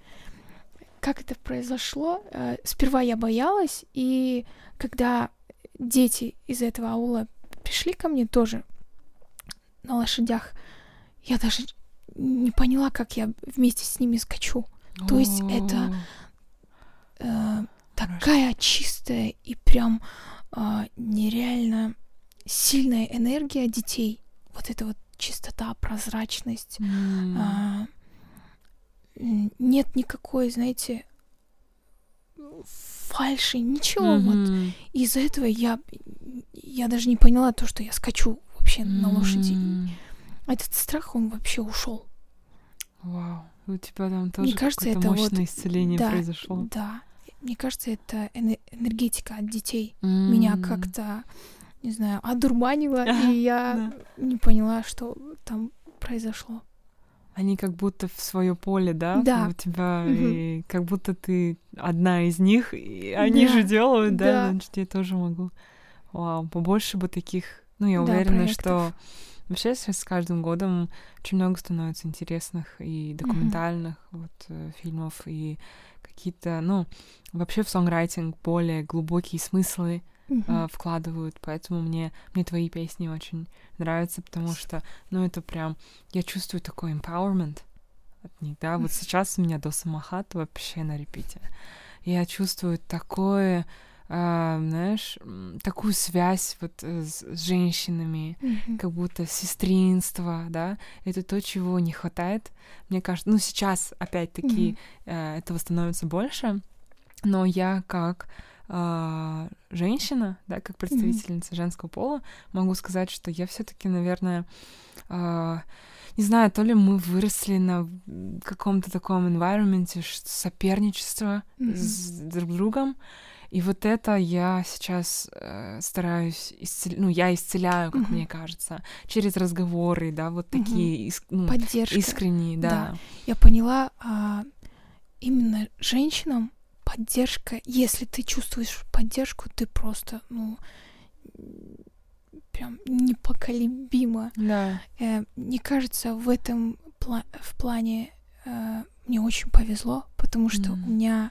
Как 1.01 1.21
это 1.21 1.35
произошло? 1.37 2.23
Э, 2.33 2.57
Сперва 2.65 3.03
я 3.03 3.17
боялась, 3.17 3.85
и 3.95 4.45
когда 4.79 5.31
дети 5.79 6.35
из 6.49 6.61
этого 6.63 6.91
аула 6.93 7.29
пришли 7.63 7.93
ко 7.93 8.09
мне 8.09 8.27
тоже 8.27 8.65
на 9.85 9.95
лошадях, 9.97 10.53
я 11.23 11.39
даже 11.39 11.63
не 12.17 12.51
поняла, 12.51 12.91
как 12.91 13.17
я 13.17 13.31
вместе 13.55 13.85
с 13.85 14.01
ними 14.01 14.17
скачу. 14.17 14.65
То 15.07 15.19
есть 15.21 15.41
это 15.49 15.95
Э, 17.21 17.65
такая 17.95 18.55
чистая 18.55 19.35
и 19.45 19.55
прям 19.57 20.01
а, 20.53 20.87
нереально 20.97 21.95
сильная 22.47 23.05
энергия 23.07 23.69
детей. 23.69 24.21
Вот 24.55 24.71
эта 24.71 24.87
вот 24.87 24.97
чистота, 25.17 25.75
прозрачность. 25.75 26.79
А, 27.37 27.87
м, 29.17 29.53
нет 29.59 29.95
никакой, 29.97 30.49
знаете, 30.51 31.05
фальши, 32.65 33.59
ничего. 33.59 34.17
Вот 34.19 34.35
Мгм. 34.49 34.73
из-за 34.93 35.21
этого 35.21 35.45
я, 35.45 35.79
я 36.53 36.89
даже 36.89 37.09
не 37.09 37.17
поняла 37.17 37.53
то, 37.53 37.67
что 37.67 37.83
я 37.83 37.93
скачу 37.93 38.41
вообще 38.59 38.85
на 38.85 39.11
лошади. 39.11 39.57
Этот 40.47 40.73
страх, 40.75 41.15
он 41.15 41.29
вообще 41.29 41.61
ушел. 41.63 42.07
Вау. 43.03 43.45
У 43.67 43.77
тебя 43.77 44.09
там 44.09 44.31
тоже 44.31 44.57
кажется, 44.57 44.87
какое-то 44.87 45.01
это 45.01 45.09
вот- 45.11 45.19
мощное 45.19 45.45
исцеление 45.45 45.99
да, 45.99 46.11
произошло. 46.11 46.67
Да. 46.71 47.03
Мне 47.41 47.57
кажется, 47.57 47.91
это 47.91 48.31
эне- 48.35 48.59
энергетика 48.73 49.37
от 49.37 49.49
детей. 49.51 49.95
Меня 50.03 50.55
М. 50.55 50.63
как-то, 50.63 51.23
не 51.83 51.93
знаю, 51.93 52.21
одурманило, 52.23 53.03
Ага, 53.03 53.13
и 53.31 53.37
я 53.43 53.93
не 54.17 54.37
поняла, 54.37 54.83
что 54.83 55.17
там 55.45 55.71
произошло. 56.01 56.63
Они 57.35 57.57
как 57.57 57.73
будто 57.75 58.09
в 58.09 58.21
свое 58.21 58.57
поле, 58.57 58.93
да? 58.93 59.23
Да. 59.23 59.47
У 59.49 59.53
тебя, 59.53 60.03
Мгм. 60.05 60.13
и 60.17 60.63
как 60.67 60.85
будто 60.85 61.15
ты 61.15 61.57
одна 61.77 62.23
из 62.25 62.41
них, 62.41 62.75
и 62.75 63.13
они 63.13 63.47
Да, 63.47 63.53
же 63.53 63.63
делают, 63.63 64.17
да, 64.17 64.25
да. 64.25 64.51
значит, 64.51 64.77
я 64.77 64.87
тоже 64.87 65.15
могу. 65.15 65.51
Вау, 66.13 66.49
побольше 66.49 66.97
бы 66.97 67.07
таких. 67.07 67.45
Ну, 67.79 67.87
я 67.87 67.99
Да, 68.03 68.13
уверена, 68.13 68.37
проектов. 68.39 68.61
что 68.61 68.93
вообще 69.49 69.75
с 69.77 70.03
каждым 70.05 70.43
годом 70.43 70.91
очень 71.21 71.39
много 71.39 71.57
становится 71.61 72.09
интересных 72.09 72.67
и 72.81 73.15
документальных 73.15 73.95
вот 74.11 74.33
э, 74.49 74.73
фильмов 74.83 75.23
и 75.27 75.59
какие-то, 76.19 76.61
ну, 76.61 76.87
вообще 77.33 77.63
в 77.63 77.69
сонграйтинг 77.69 78.37
более 78.43 78.83
глубокие 78.83 79.41
смыслы 79.41 80.03
Мгм. 80.29 80.45
э, 80.49 80.67
вкладывают, 80.71 81.37
поэтому 81.41 81.81
мне, 81.81 82.13
мне 82.35 82.45
твои 82.45 82.69
песни 82.69 83.09
очень 83.09 83.49
нравятся, 83.79 84.21
потому 84.21 84.53
что, 84.55 84.83
ну, 85.11 85.25
это 85.25 85.41
прям, 85.41 85.77
я 86.13 86.23
чувствую 86.23 86.61
такой 86.61 86.93
empowerment 86.93 87.63
от 88.23 88.43
них, 88.43 88.57
да, 88.61 88.79
вот 88.79 88.91
сейчас 88.91 89.39
у 89.39 89.43
меня 89.43 89.59
до 89.59 89.71
самохат 89.71 90.35
вообще 90.35 90.83
на 90.83 90.99
репите. 90.99 91.41
Я 92.05 92.27
чувствую 92.27 92.79
такое, 92.79 93.65
знаешь, 94.09 95.19
м, 95.21 95.59
такую 95.63 95.93
связь 95.93 96.57
вот 96.61 96.73
э, 96.83 97.03
с, 97.03 97.25
женщинами, 97.47 98.39
Мгм. 98.41 98.79
как 98.79 98.91
будто 98.91 99.27
сестринство, 99.27 100.47
да, 100.49 100.79
это 101.05 101.23
то, 101.23 101.41
чего 101.43 101.79
не 101.79 101.93
хватает. 101.93 102.51
Мне 102.89 103.03
кажется, 103.03 103.29
ну, 103.31 103.39
сейчас, 103.39 103.93
опять-таки, 103.99 104.77
э, 105.05 105.37
этого 105.39 105.59
становится 105.59 106.07
больше, 106.07 106.61
но 107.23 107.45
я 107.45 107.83
как 107.87 108.29
а, 108.71 109.49
женщина, 109.71 110.39
да, 110.47 110.61
как 110.61 110.77
представительница 110.77 111.55
женского 111.55 111.89
пола, 111.89 112.21
могу 112.53 112.75
сказать, 112.75 113.11
что 113.11 113.31
я 113.31 113.47
все-таки, 113.47 113.89
наверное, 113.89 114.45
а, 115.09 115.63
не 116.19 116.25
знаю, 116.25 116.51
то 116.51 116.63
ли 116.63 116.75
мы 116.75 116.99
выросли 116.99 117.57
на 117.57 117.89
каком-то 118.45 118.91
таком 118.91 119.27
environment, 119.27 120.03
что 120.03 120.29
соперничество 120.29 121.45
Мгм. 121.59 121.75
с 121.75 122.21
друг 122.21 122.53
другом, 122.53 122.97
и 123.51 123.61
вот 123.63 123.85
это 123.87 124.17
я 124.17 124.63
сейчас 124.67 125.29
э, 125.33 125.81
стараюсь 125.81 126.53
исцелять, 126.61 126.99
ну, 126.99 127.09
я 127.09 127.33
исцеляю, 127.35 127.91
как 127.91 128.03
Мгм. 128.03 128.15
мне 128.15 128.27
кажется, 128.27 128.83
через 129.07 129.37
разговоры, 129.37 130.13
да, 130.13 130.31
вот 130.31 130.51
такие 130.51 131.09
иск- 131.09 131.25
ну, 131.31 131.49
Поддержка. 131.49 131.97
искренние, 131.99 132.59
да. 132.59 132.69
Да. 132.71 132.99
Я 133.27 133.35
поняла, 133.37 133.91
а, 133.99 134.45
именно 135.21 135.69
женщинам 135.79 136.51
поддержка, 136.85 137.61
если 137.65 138.05
ты 138.05 138.23
чувствуешь 138.23 138.83
поддержку, 138.93 139.49
ты 139.55 139.67
просто, 139.67 140.21
ну, 140.31 140.59
прям 142.53 142.79
непоколебимо. 142.87 144.31
Да. 144.37 144.81
Э, 144.99 145.25
мне 145.37 145.59
кажется, 145.59 146.15
в 146.15 146.29
этом 146.29 146.79
пла- 147.01 147.25
в 147.41 147.57
плане 147.57 148.11
э, 148.45 148.83
мне 149.07 149.21
очень 149.21 149.51
повезло, 149.51 150.07
потому 150.17 150.49
что 150.49 150.73
Мгм. 150.73 150.85
у 150.85 150.91
меня 150.91 151.31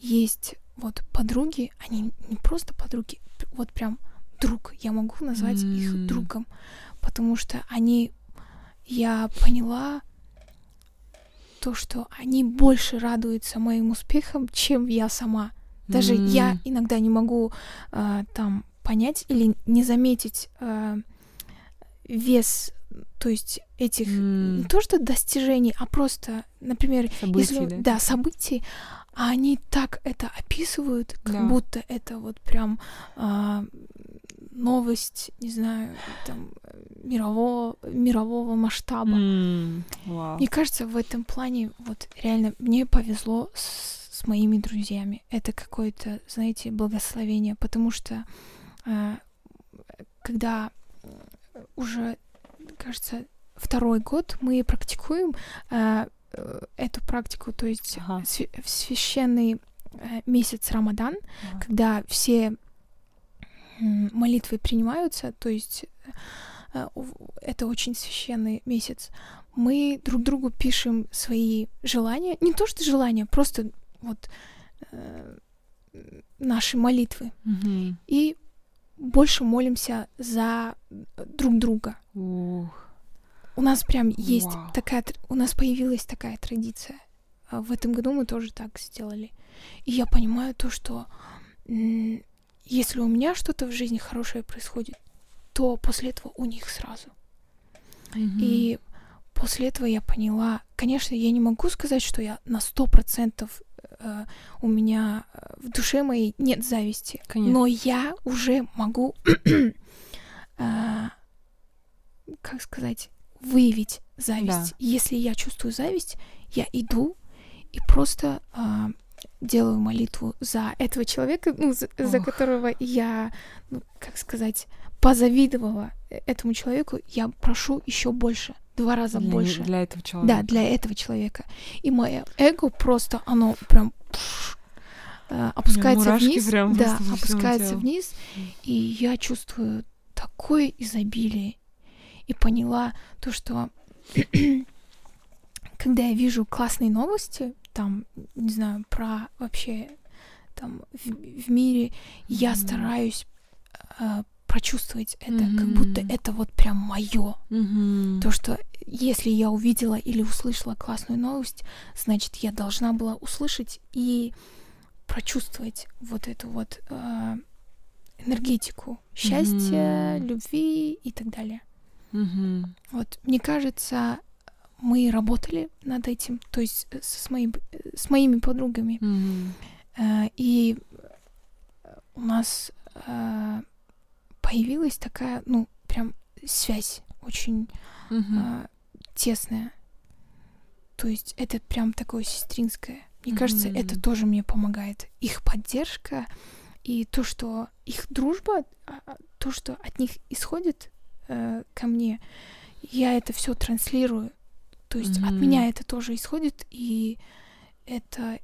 есть 0.00 0.56
вот 0.76 1.02
подруги, 1.12 1.72
они 1.78 2.12
не 2.28 2.36
просто 2.36 2.74
подруги, 2.74 3.20
вот 3.52 3.72
прям 3.72 3.98
друг. 4.40 4.74
Я 4.78 4.92
могу 4.92 5.24
назвать 5.24 5.64
М. 5.64 5.78
их 5.78 6.06
другом, 6.06 6.46
потому 7.00 7.36
что 7.36 7.62
они, 7.68 8.12
я 8.84 9.30
поняла 9.42 10.02
то, 11.60 11.74
что 11.74 12.06
они 12.18 12.44
больше 12.44 12.98
радуются 12.98 13.58
моим 13.58 13.90
успехам, 13.90 14.48
чем 14.48 14.86
я 14.86 15.08
сама. 15.08 15.52
Даже 15.88 16.14
я 16.14 16.52
М. 16.52 16.60
иногда 16.64 16.98
не 16.98 17.08
могу 17.10 17.52
а, 17.92 18.24
там 18.34 18.64
понять 18.82 19.24
или 19.28 19.56
не 19.66 19.82
заметить 19.82 20.48
а, 20.60 20.98
вес, 22.04 22.72
то 23.18 23.28
есть 23.28 23.60
этих 23.78 24.08
М. 24.08 24.58
не 24.58 24.64
то 24.64 24.80
что 24.80 24.98
достижений, 24.98 25.74
а 25.78 25.86
просто, 25.86 26.44
например, 26.60 27.10
Событий, 27.20 27.54
если, 27.54 27.66
да? 27.66 27.76
да, 27.94 27.98
событий, 27.98 28.62
а 29.16 29.30
они 29.30 29.58
так 29.70 30.00
это 30.04 30.30
описывают, 30.38 31.14
как 31.24 31.32
Да. 31.32 31.42
будто 31.48 31.82
это 31.88 32.18
вот 32.18 32.40
прям 32.42 32.78
а, 33.16 33.64
новость, 34.50 35.30
не 35.40 35.50
знаю, 35.50 35.96
там 36.26 36.50
мирового 37.02 37.76
мирового 37.82 38.54
масштаба. 38.54 39.12
М. 39.12 39.84
Вау. 40.04 40.36
Мне 40.36 40.48
кажется, 40.48 40.86
в 40.86 40.96
этом 40.96 41.24
плане 41.24 41.70
вот 41.78 42.08
реально 42.22 42.52
мне 42.58 42.84
повезло 42.84 43.50
с, 43.54 44.08
с 44.12 44.26
моими 44.26 44.58
друзьями. 44.58 45.22
Это 45.30 45.52
какое-то, 45.52 46.20
знаете, 46.28 46.70
благословение, 46.70 47.54
потому 47.54 47.90
что 47.90 48.24
э, 48.84 49.16
когда 50.22 50.70
э, 51.02 51.64
уже, 51.76 52.18
кажется, 52.78 53.24
второй 53.54 54.00
год 54.00 54.36
мы 54.40 54.62
практикуем 54.64 55.34
э, 55.70 56.06
эту 56.76 57.00
практику, 57.06 57.52
то 57.52 57.66
есть 57.66 57.98
Ага. 57.98 58.22
в 58.62 58.68
священный 58.68 59.60
э, 59.94 60.22
месяц 60.26 60.70
Рамадан, 60.70 61.14
Ага. 61.52 61.60
когда 61.66 62.02
все 62.08 62.52
молитвы 63.78 64.58
принимаются, 64.58 65.32
то 65.32 65.48
есть 65.48 65.84
э, 66.74 66.88
это 67.42 67.66
очень 67.66 67.94
священный 67.94 68.62
месяц, 68.66 69.10
мы 69.54 70.00
друг 70.04 70.22
другу 70.22 70.50
пишем 70.50 71.06
свои 71.10 71.66
желания, 71.82 72.36
не 72.40 72.52
то 72.52 72.66
что 72.66 72.84
желания, 72.84 73.26
просто 73.26 73.70
вот 74.02 74.28
э, 74.92 75.38
наши 76.38 76.76
молитвы, 76.76 77.32
Мгм. 77.44 77.98
и 78.06 78.36
больше 78.98 79.44
молимся 79.44 80.08
за 80.18 80.74
друг 81.16 81.58
друга. 81.58 81.96
Ух. 82.14 82.85
У 83.56 83.62
нас 83.62 83.84
прям 83.84 84.08
есть 84.08 84.46
Вау. 84.46 84.70
такая, 84.72 85.04
у 85.28 85.34
нас 85.34 85.54
появилась 85.54 86.04
такая 86.04 86.36
традиция. 86.36 86.98
А 87.48 87.62
В 87.62 87.72
этом 87.72 87.92
году 87.92 88.12
мы 88.12 88.26
тоже 88.26 88.52
так 88.52 88.78
сделали. 88.78 89.32
И 89.84 89.92
я 89.92 90.06
понимаю 90.06 90.54
то, 90.54 90.68
что 90.70 91.06
если 92.64 93.00
у 93.00 93.08
меня 93.08 93.34
что-то 93.34 93.66
в 93.66 93.72
жизни 93.72 93.98
хорошее 93.98 94.44
происходит, 94.44 94.96
то 95.52 95.76
после 95.76 96.10
этого 96.10 96.32
у 96.36 96.44
них 96.44 96.68
сразу. 96.68 97.08
Мгм. 98.14 98.38
И 98.40 98.78
после 99.32 99.68
этого 99.68 99.86
я 99.86 100.00
поняла, 100.00 100.62
конечно, 100.76 101.14
я 101.14 101.30
не 101.30 101.40
могу 101.40 101.70
сказать, 101.70 102.02
что 102.02 102.22
я 102.22 102.38
на 102.44 102.60
сто 102.60 102.86
процентов 102.86 103.62
э, 104.00 104.24
у 104.60 104.68
меня 104.68 105.24
э, 105.32 105.54
в 105.58 105.70
душе 105.70 106.02
моей 106.02 106.34
нет 106.38 106.64
зависти, 106.64 107.22
Конечно. 107.26 107.52
но 107.52 107.66
я 107.66 108.14
уже 108.24 108.66
могу, 108.74 109.14
э, 110.58 111.08
как 112.42 112.62
сказать, 112.62 113.10
выявить 113.40 114.00
зависть. 114.16 114.74
Если 114.78 115.16
я 115.16 115.34
чувствую 115.34 115.72
зависть, 115.72 116.16
я 116.52 116.66
иду 116.72 117.16
и 117.72 117.78
просто 117.86 118.40
а, 118.52 118.90
делаю 119.40 119.78
молитву 119.78 120.34
за 120.40 120.74
этого 120.78 121.04
человека, 121.04 121.54
ну, 121.56 121.72
за, 121.72 121.88
за 121.98 122.20
которого 122.20 122.72
я, 122.78 123.32
ну, 123.70 123.82
как 123.98 124.16
сказать, 124.16 124.66
позавидовала 125.00 125.92
э- 126.10 126.20
этому 126.26 126.54
человеку, 126.54 126.98
я 127.08 127.28
прошу 127.28 127.82
еще 127.86 128.12
больше, 128.12 128.54
два 128.76 128.96
раза 128.96 129.18
для, 129.18 129.30
больше. 129.30 129.62
для 129.62 129.82
этого 129.82 130.02
человека. 130.02 130.36
Да, 130.36 130.42
для 130.42 130.62
этого 130.62 130.94
человека. 130.94 131.44
И 131.82 131.90
мое 131.90 132.24
эго 132.38 132.70
просто, 132.70 133.22
оно 133.26 133.54
прям 133.68 133.92
пш, 134.10 134.58
э, 135.30 135.50
опускается 135.54 136.16
вниз. 136.16 136.46
прям 136.46 136.76
да, 136.76 136.98
опускается 137.12 137.76
вниз. 137.76 138.12
И 138.62 138.72
я 138.72 139.16
чувствую 139.16 139.84
такое 140.14 140.72
изобилие. 140.78 141.56
И 142.26 142.34
поняла 142.34 142.92
то, 143.20 143.32
что 143.32 143.70
когда 145.78 146.02
я 146.04 146.14
вижу 146.14 146.44
классные 146.44 146.90
новости, 146.90 147.54
там, 147.72 148.06
не 148.34 148.50
знаю, 148.50 148.84
про 148.88 149.28
вообще 149.38 149.90
там 150.54 150.82
в, 150.92 151.10
в 151.10 151.50
мире, 151.50 151.92
я 152.28 152.50
Мгм. 152.50 152.56
стараюсь 152.56 153.26
э, 154.00 154.22
прочувствовать 154.46 155.16
это, 155.20 155.44
как 155.56 155.68
будто 155.68 156.00
это 156.08 156.32
вот 156.32 156.50
прям 156.52 156.76
мое. 156.76 157.34
Мгм. 157.50 158.20
То, 158.22 158.30
что 158.30 158.58
если 158.86 159.28
я 159.28 159.50
увидела 159.50 159.96
или 159.96 160.22
услышала 160.22 160.74
классную 160.74 161.20
новость, 161.20 161.62
значит, 161.94 162.36
я 162.36 162.52
должна 162.52 162.92
была 162.92 163.16
услышать 163.16 163.80
и 163.92 164.32
прочувствовать 165.06 165.88
вот 166.00 166.26
эту 166.28 166.48
вот 166.48 166.80
э, 166.88 167.36
энергетику 168.18 168.98
счастья, 169.14 170.16
Мгм. 170.18 170.26
любви 170.26 170.92
и 170.94 171.12
так 171.12 171.28
далее. 171.30 171.60
Мгм. 172.16 172.74
Вот, 172.92 173.18
мне 173.24 173.38
кажется, 173.38 174.18
мы 174.80 175.10
работали 175.10 175.68
над 175.82 176.08
этим, 176.08 176.40
то 176.50 176.60
есть 176.60 176.86
э, 176.90 177.00
с, 177.02 177.30
моим, 177.30 177.52
э, 177.72 177.90
с 177.94 178.08
моими 178.08 178.38
подругами. 178.38 179.00
Э, 179.98 180.30
и 180.36 180.78
у 182.14 182.20
нас 182.20 182.72
появилась 184.40 184.96
такая, 184.96 185.42
ну, 185.44 185.68
прям 185.86 186.14
связь 186.46 187.02
очень 187.20 187.68
а, 188.10 188.68
тесная. 189.14 189.70
То 190.96 191.08
есть 191.08 191.34
это 191.36 191.60
прям 191.60 191.92
такое 191.92 192.22
сестринское. 192.22 193.02
Мне 193.24 193.36
кажется, 193.36 193.68
это 193.68 194.00
тоже 194.00 194.24
мне 194.24 194.42
помогает. 194.42 195.08
Их 195.20 195.42
поддержка 195.42 196.26
и 196.84 197.04
то, 197.04 197.22
что 197.22 197.68
их 197.84 198.06
дружба, 198.08 198.64
а, 198.86 199.00
а, 199.04 199.16
то, 199.38 199.50
что 199.50 199.74
от 199.74 199.98
них 199.98 200.12
исходит 200.30 200.90
э, 201.28 201.62
ко 201.74 201.86
мне, 201.86 202.20
я 202.82 203.16
это 203.16 203.32
все 203.32 203.54
транслирую. 203.54 204.30
То 204.88 204.98
есть 204.98 205.18
от 205.18 205.32
Мгм. 205.32 205.40
меня 205.40 205.68
это 205.68 205.84
тоже 205.84 206.14
исходит, 206.14 206.66
и 206.70 207.18
это 207.86 208.38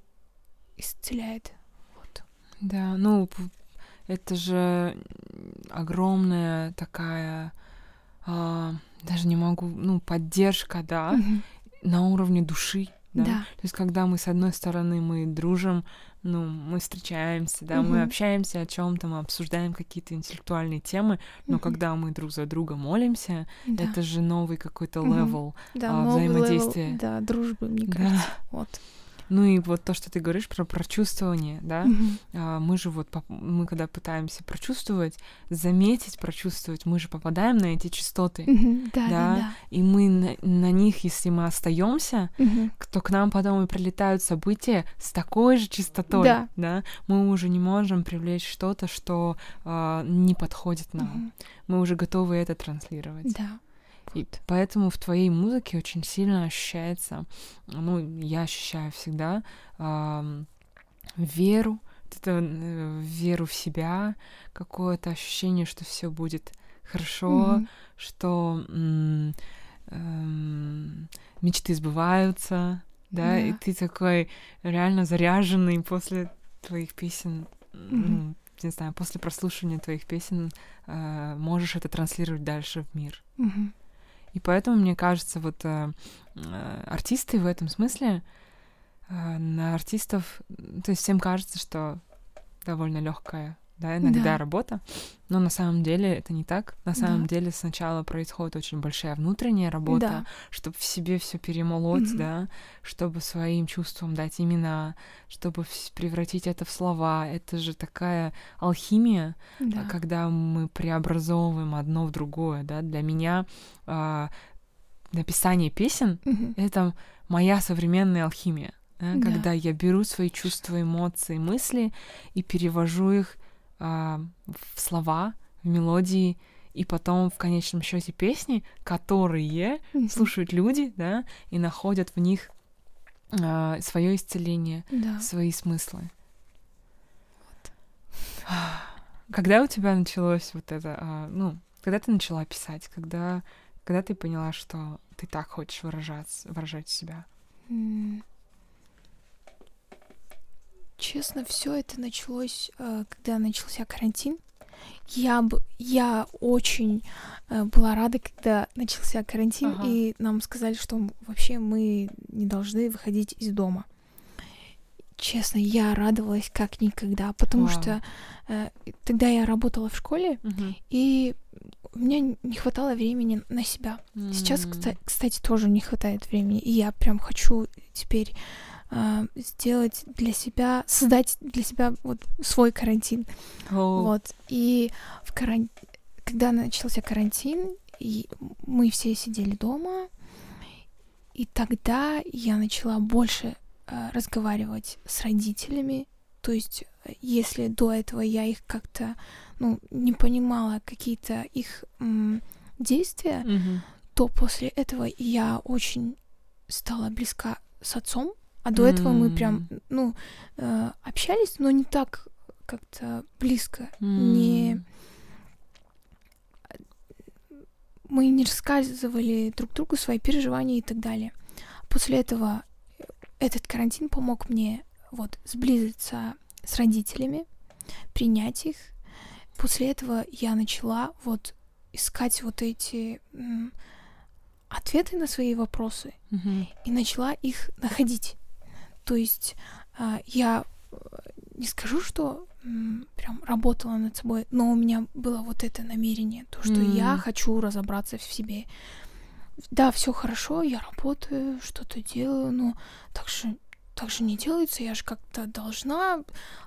исцеляет. 0.77 1.53
Вот. 1.97 2.23
Да, 2.61 2.97
ну, 2.97 3.29
это 4.07 4.35
же 4.35 4.97
огромная 5.71 6.73
такая, 6.73 7.53
а, 8.27 8.75
даже 9.03 9.27
не 9.29 9.37
могу, 9.37 9.67
ну, 9.67 10.01
поддержка, 10.01 10.83
да, 10.83 11.13
Мгм. 11.13 11.43
на 11.83 12.07
уровне 12.09 12.43
души, 12.43 12.89
да. 13.13 13.25
Да. 13.25 13.39
То 13.57 13.63
есть, 13.63 13.75
когда 13.75 14.07
мы, 14.07 14.19
с 14.19 14.29
одной 14.29 14.53
стороны, 14.53 15.01
мы 15.01 15.27
дружим, 15.27 15.85
ну, 16.23 16.45
мы 16.47 16.79
встречаемся, 16.79 17.65
да, 17.65 17.83
мы 17.83 17.97
Мгм. 17.99 18.05
общаемся 18.05 18.61
о 18.61 18.67
чем-то, 18.67 19.07
мы 19.09 19.19
обсуждаем 19.19 19.73
какие-то 19.73 20.15
интеллектуальные 20.15 20.81
темы, 20.81 21.19
но 21.47 21.55
Мгм. 21.55 21.61
когда 21.63 21.95
мы 21.97 22.13
друг 22.13 22.31
за 22.33 22.47
друга 22.47 22.77
молимся, 22.77 23.47
Да. 23.67 23.85
это 23.85 24.03
же 24.03 24.21
новый 24.21 24.57
какой-то 24.57 25.01
level. 25.05 25.55
да, 25.75 25.89
а, 25.91 26.17
level, 26.19 26.33
взаимодействие. 26.33 26.97
да, 27.01 27.21
дружбы, 27.21 27.69
мне 27.69 27.87
Да. 27.87 27.97
кажется. 27.97 28.27
Вот. 28.53 28.69
Ну 29.33 29.45
и 29.45 29.59
вот 29.61 29.83
то, 29.83 29.95
что 29.95 30.11
ты 30.11 30.21
говоришь 30.21 30.47
про 30.47 30.65
прочувствование, 30.65 31.59
да, 31.63 31.87
а, 32.35 32.61
мы 32.61 32.77
же 32.77 32.91
вот, 32.91 33.09
мы 33.29 33.65
когда 33.67 33.87
пытаемся 33.87 34.45
прочувствовать, 34.45 35.19
заметить, 35.49 36.19
прочувствовать, 36.19 36.85
мы 36.85 36.99
же 36.99 37.09
попадаем 37.09 37.57
на 37.57 37.67
эти 37.75 37.89
частоты, 37.89 38.45
Мгм. 38.47 38.91
Да, 38.95 39.09
Да. 39.09 39.37
да, 39.37 39.53
и 39.71 39.83
мы 39.83 40.09
на, 40.09 40.37
на 40.43 40.71
них, 40.71 41.03
если 41.05 41.31
мы 41.31 41.47
остаемся, 41.47 42.29
да. 42.39 42.45
Мгм. 42.45 42.73
то 42.91 43.01
к 43.01 43.11
нам 43.11 43.31
потом 43.31 43.65
и 43.65 43.67
прилетают 43.67 44.23
события 44.23 44.85
с 44.99 45.13
такой 45.13 45.57
же 45.57 45.67
частотой, 45.69 46.25
Да. 46.57 46.83
мы 47.07 47.31
уже 47.31 47.49
не 47.49 47.59
можем 47.59 48.05
привлечь 48.05 48.47
что-то, 48.47 48.87
что 48.87 49.37
а, 49.65 50.03
не 50.05 50.35
подходит 50.35 50.93
нам, 50.93 51.09
Мгм. 51.09 51.33
мы 51.69 51.81
уже 51.81 51.97
готовы 51.97 52.37
это 52.37 52.55
транслировать. 52.55 53.33
Да. 53.33 53.59
И 54.15 54.27
поэтому 54.47 54.91
в 54.91 54.99
твоей 54.99 55.31
музыке 55.31 55.79
очень 55.79 56.05
сильно 56.05 56.45
ощущается, 56.45 57.25
ну, 57.67 57.99
я 58.21 58.43
ощущаю 58.43 58.93
всегда 58.93 59.43
ам, 59.79 60.47
веру, 61.17 61.79
это, 62.15 62.41
э, 62.43 63.01
веру 63.03 63.47
в 63.47 63.55
себя, 63.55 64.17
какое-то 64.53 65.11
ощущение, 65.11 65.65
что 65.65 65.85
все 65.85 66.11
будет 66.11 66.53
хорошо, 66.85 67.55
Мгм. 67.57 67.69
что 67.97 68.65
эм, 68.69 69.35
мечты 71.41 71.75
сбываются, 71.75 72.83
да, 73.11 73.39
и 73.39 73.53
Да. 73.53 73.59
ты 73.59 73.75
такой 73.75 74.29
реально 74.63 75.05
заряженный 75.05 75.83
после 75.83 76.31
твоих 76.61 76.95
песен, 76.95 77.47
ну, 77.73 78.35
не 78.63 78.71
знаю, 78.71 78.93
после 78.93 79.21
прослушивания 79.21 79.79
твоих 79.79 80.07
песен 80.07 80.51
э, 80.87 81.35
можешь 81.37 81.77
это 81.77 81.89
транслировать 81.89 82.45
дальше 82.45 82.85
в 82.85 82.95
мир. 82.95 83.23
Мгм. 83.37 83.75
И 84.33 84.41
поэтому, 84.41 84.77
мне 84.77 84.97
кажется, 84.97 85.41
вот 85.41 85.65
э, 85.65 85.93
э, 86.37 86.83
артисты 86.87 87.39
в 87.39 87.47
этом 87.47 87.69
смысле 87.69 88.23
э, 89.09 89.39
на 89.39 89.75
артистов, 89.75 90.41
то 90.85 90.91
есть 90.91 91.03
всем 91.03 91.21
кажется, 91.21 91.59
что 91.59 91.99
довольно 92.65 92.99
легкая 92.99 93.59
да, 93.83 93.97
иногда 93.99 94.23
Да. 94.23 94.39
работа, 94.39 94.81
но 95.29 95.39
на 95.41 95.51
самом 95.51 95.83
деле 95.83 96.15
это 96.15 96.33
не 96.33 96.45
так. 96.45 96.77
На 96.85 96.95
самом 96.95 97.23
Да. 97.23 97.29
деле 97.35 97.51
сначала 97.51 98.03
происходит 98.03 98.57
очень 98.57 98.81
большая 98.81 99.15
внутренняя 99.17 99.71
работа, 99.71 100.07
Да. 100.09 100.27
чтобы 100.51 100.77
в 100.79 100.85
себе 100.85 101.19
все 101.19 101.39
перемолоть, 101.39 102.09
Мгм. 102.09 102.17
да, 102.19 102.49
чтобы 102.83 103.21
своим 103.21 103.67
чувствам 103.67 104.15
дать 104.15 104.41
имена, 104.41 104.95
чтобы 105.29 105.65
превратить 105.95 106.47
это 106.47 106.65
в 106.65 106.71
слова. 106.71 107.27
Это 107.27 107.59
же 107.59 107.75
такая 107.75 108.33
алхимия, 108.59 109.37
а, 109.61 109.65
Да. 109.65 109.85
когда 109.85 110.29
мы 110.31 110.69
преобразовываем 110.69 111.75
одно 111.75 112.07
в 112.07 112.11
другое, 112.11 112.63
да. 112.63 112.81
Для 112.83 113.03
меня 113.03 113.45
а, 113.87 114.31
написание 115.13 115.71
песен 115.71 116.19
Мгм. 116.25 116.55
это 116.57 116.95
моя 117.29 117.61
современная 117.61 118.25
алхимия. 118.25 118.73
да, 119.01 119.15
Да. 119.17 119.21
Когда 119.23 119.53
я 119.53 119.73
беру 119.73 120.05
свои 120.05 120.31
чувства, 120.31 120.81
эмоции, 120.81 121.37
мысли 121.37 121.93
и 122.35 122.43
перевожу 122.45 123.11
их 123.11 123.37
а, 123.85 124.21
в 124.47 124.81
слова, 124.81 125.35
в 125.63 125.67
мелодии, 125.69 126.39
и 126.73 126.85
потом 126.85 127.29
в 127.31 127.37
конечном 127.37 127.83
счете 127.83 128.13
песни, 128.13 128.63
которые 128.85 129.81
слушают 130.11 130.53
люди, 130.53 130.93
да, 130.97 131.25
и 131.51 131.59
находят 131.59 132.11
в 132.15 132.21
них 132.21 132.51
свое 133.81 134.15
исцеление, 134.15 134.85
Да. 134.91 135.21
свои 135.21 135.51
смыслы. 135.53 136.11
Когда 139.33 139.63
у 139.63 139.67
тебя 139.67 139.95
началось 139.95 140.51
вот 140.55 140.71
это, 140.73 140.97
а, 141.01 141.29
ну, 141.29 141.59
когда 141.83 141.99
ты 141.99 142.11
начала 142.11 142.45
писать, 142.45 142.89
когда, 142.89 143.43
когда 143.85 144.03
ты 144.03 144.15
поняла, 144.15 144.53
что 144.53 145.01
ты 145.17 145.27
так 145.27 145.49
хочешь 145.49 145.83
выражаться, 145.83 146.49
выражать 146.53 146.89
себя? 146.89 147.25
М. 147.71 148.23
Честно, 151.03 151.45
все 151.45 151.75
это 151.75 152.01
началось, 152.01 152.71
э, 152.79 153.05
когда 153.09 153.39
начался 153.41 153.85
карантин. 153.85 154.39
Я, 155.09 155.43
б- 155.43 155.59
я 155.79 156.27
очень 156.41 157.03
э, 157.49 157.65
была 157.65 157.97
рада, 157.97 158.21
когда 158.21 158.69
начался 158.77 159.25
карантин, 159.25 159.71
Ага. 159.71 159.89
и 159.89 160.15
нам 160.19 160.41
сказали, 160.41 160.75
что 160.75 161.01
вообще 161.27 161.59
мы 161.59 162.09
не 162.29 162.47
должны 162.47 162.89
выходить 162.89 163.35
из 163.39 163.51
дома. 163.53 163.85
Честно, 165.17 165.59
я 165.59 165.95
радовалась 165.97 166.51
как 166.53 166.81
никогда, 166.81 167.33
потому 167.33 167.67
Вау. 167.67 167.83
что 167.83 168.03
э, 168.49 168.71
тогда 169.05 169.27
я 169.29 169.45
работала 169.45 169.89
в 169.89 169.97
школе, 169.97 170.39
и 170.89 171.35
у 171.95 171.99
меня 171.99 172.37
не 172.45 172.55
хватало 172.57 172.95
времени 172.95 173.43
на 173.49 173.65
себя. 173.65 173.99
Сейчас, 174.33 174.65
М. 174.67 174.71
кста- 174.71 174.99
кстати, 175.05 175.41
тоже 175.41 175.69
не 175.69 175.81
хватает 175.81 176.29
времени, 176.31 176.61
и 176.61 176.71
я 176.71 176.93
прям 176.93 177.19
хочу 177.19 177.67
теперь 177.93 178.33
а, 178.95 179.25
сделать 179.35 180.05
для 180.17 180.33
себя, 180.33 180.85
создать 180.87 181.39
для 181.41 181.63
себя 181.63 181.95
вот 182.03 182.19
свой 182.43 182.73
карантин. 182.73 183.27
О, 183.71 184.03
Вот. 184.03 184.35
И 184.49 184.91
в 185.25 185.33
каран... 185.33 185.71
когда 186.25 186.53
начался 186.53 187.01
карантин, 187.01 187.75
и 187.99 188.29
мы 188.67 188.91
все 188.91 189.15
сидели 189.15 189.57
дома, 189.57 190.09
и 191.35 191.47
тогда 191.47 192.21
я 192.33 192.57
начала 192.59 192.99
больше 192.99 193.57
а, 193.87 194.11
разговаривать 194.13 194.99
с 195.07 195.23
родителями. 195.23 196.07
То 196.43 196.53
есть, 196.53 196.85
э, 197.05 197.13
если 197.23 197.69
до 197.69 197.93
этого 197.93 198.21
я 198.21 198.45
их 198.45 198.59
как-то, 198.67 199.15
ну, 199.59 199.79
не 199.91 200.13
понимала 200.13 200.81
какие-то 200.85 201.43
их 201.55 201.85
м, 202.01 202.43
действия, 202.79 203.39
Мгм. 203.47 203.83
то 204.15 204.29
после 204.29 204.69
этого 204.69 205.09
я 205.17 205.61
очень 205.65 206.17
стала 206.69 207.09
близка 207.11 207.59
с 207.81 207.97
отцом, 207.97 208.35
а 208.63 208.71
до 208.71 208.87
этого 208.87 209.11
мы 209.13 209.31
прям, 209.31 209.69
ну, 209.89 210.15
э, 210.57 210.91
общались, 211.03 211.59
но 211.59 211.71
не 211.71 211.85
так 211.85 212.29
как-то 212.67 213.25
близко, 213.41 213.89
не 214.01 214.73
М. 214.73 214.87
мы 218.09 218.29
не 218.29 218.45
рассказывали 218.45 219.53
друг 219.57 219.73
другу 219.73 219.97
свои 219.97 220.19
переживания 220.19 220.79
и 220.79 220.83
так 220.83 221.01
далее. 221.01 221.33
После 221.89 222.21
этого 222.21 222.63
э, 222.99 223.05
этот 223.39 223.67
карантин 223.67 224.09
помог 224.09 224.49
мне 224.49 224.85
вот 225.11 225.39
сблизиться 225.45 226.35
с 226.65 226.77
родителями, 226.77 227.45
принять 228.15 228.67
их. 228.67 228.77
После 229.57 229.91
этого 229.91 230.25
я 230.31 230.55
начала 230.55 231.13
вот 231.25 231.55
искать 231.93 232.43
вот 232.43 232.63
эти 232.63 233.21
ответы 234.69 235.19
на 235.19 235.27
свои 235.27 235.55
вопросы 235.55 236.15
Мгм. 236.31 236.67
и 236.87 236.91
начала 236.91 237.33
их 237.35 237.71
находить. 237.77 238.37
То 239.05 239.15
есть 239.17 239.57
а, 239.99 240.21
я 240.27 240.65
э, 240.93 240.97
не 241.57 241.67
скажу, 241.67 242.01
что 242.01 242.47
прям 243.17 243.43
работала 243.45 243.97
над 243.97 244.17
собой, 244.17 244.47
но 244.51 244.71
у 244.71 244.77
меня 244.77 245.07
было 245.15 245.39
вот 245.39 245.65
это 245.65 245.83
намерение, 245.83 246.45
то, 246.51 246.63
что 246.63 246.81
я 246.81 247.15
М. 247.15 247.19
хочу 247.19 247.61
разобраться 247.61 248.19
в 248.19 248.23
себе. 248.23 248.67
Да, 249.71 249.91
все 249.91 250.13
хорошо, 250.13 250.63
я 250.63 250.81
работаю, 250.81 251.61
что-то 251.61 252.01
делаю, 252.01 252.53
но 252.53 252.75
так 253.13 253.29
же, 253.29 253.57
так 253.95 254.11
же 254.11 254.23
не 254.25 254.37
делается, 254.37 254.83
я 254.83 254.95
же 254.95 255.05
как-то 255.05 255.47
должна 255.47 256.23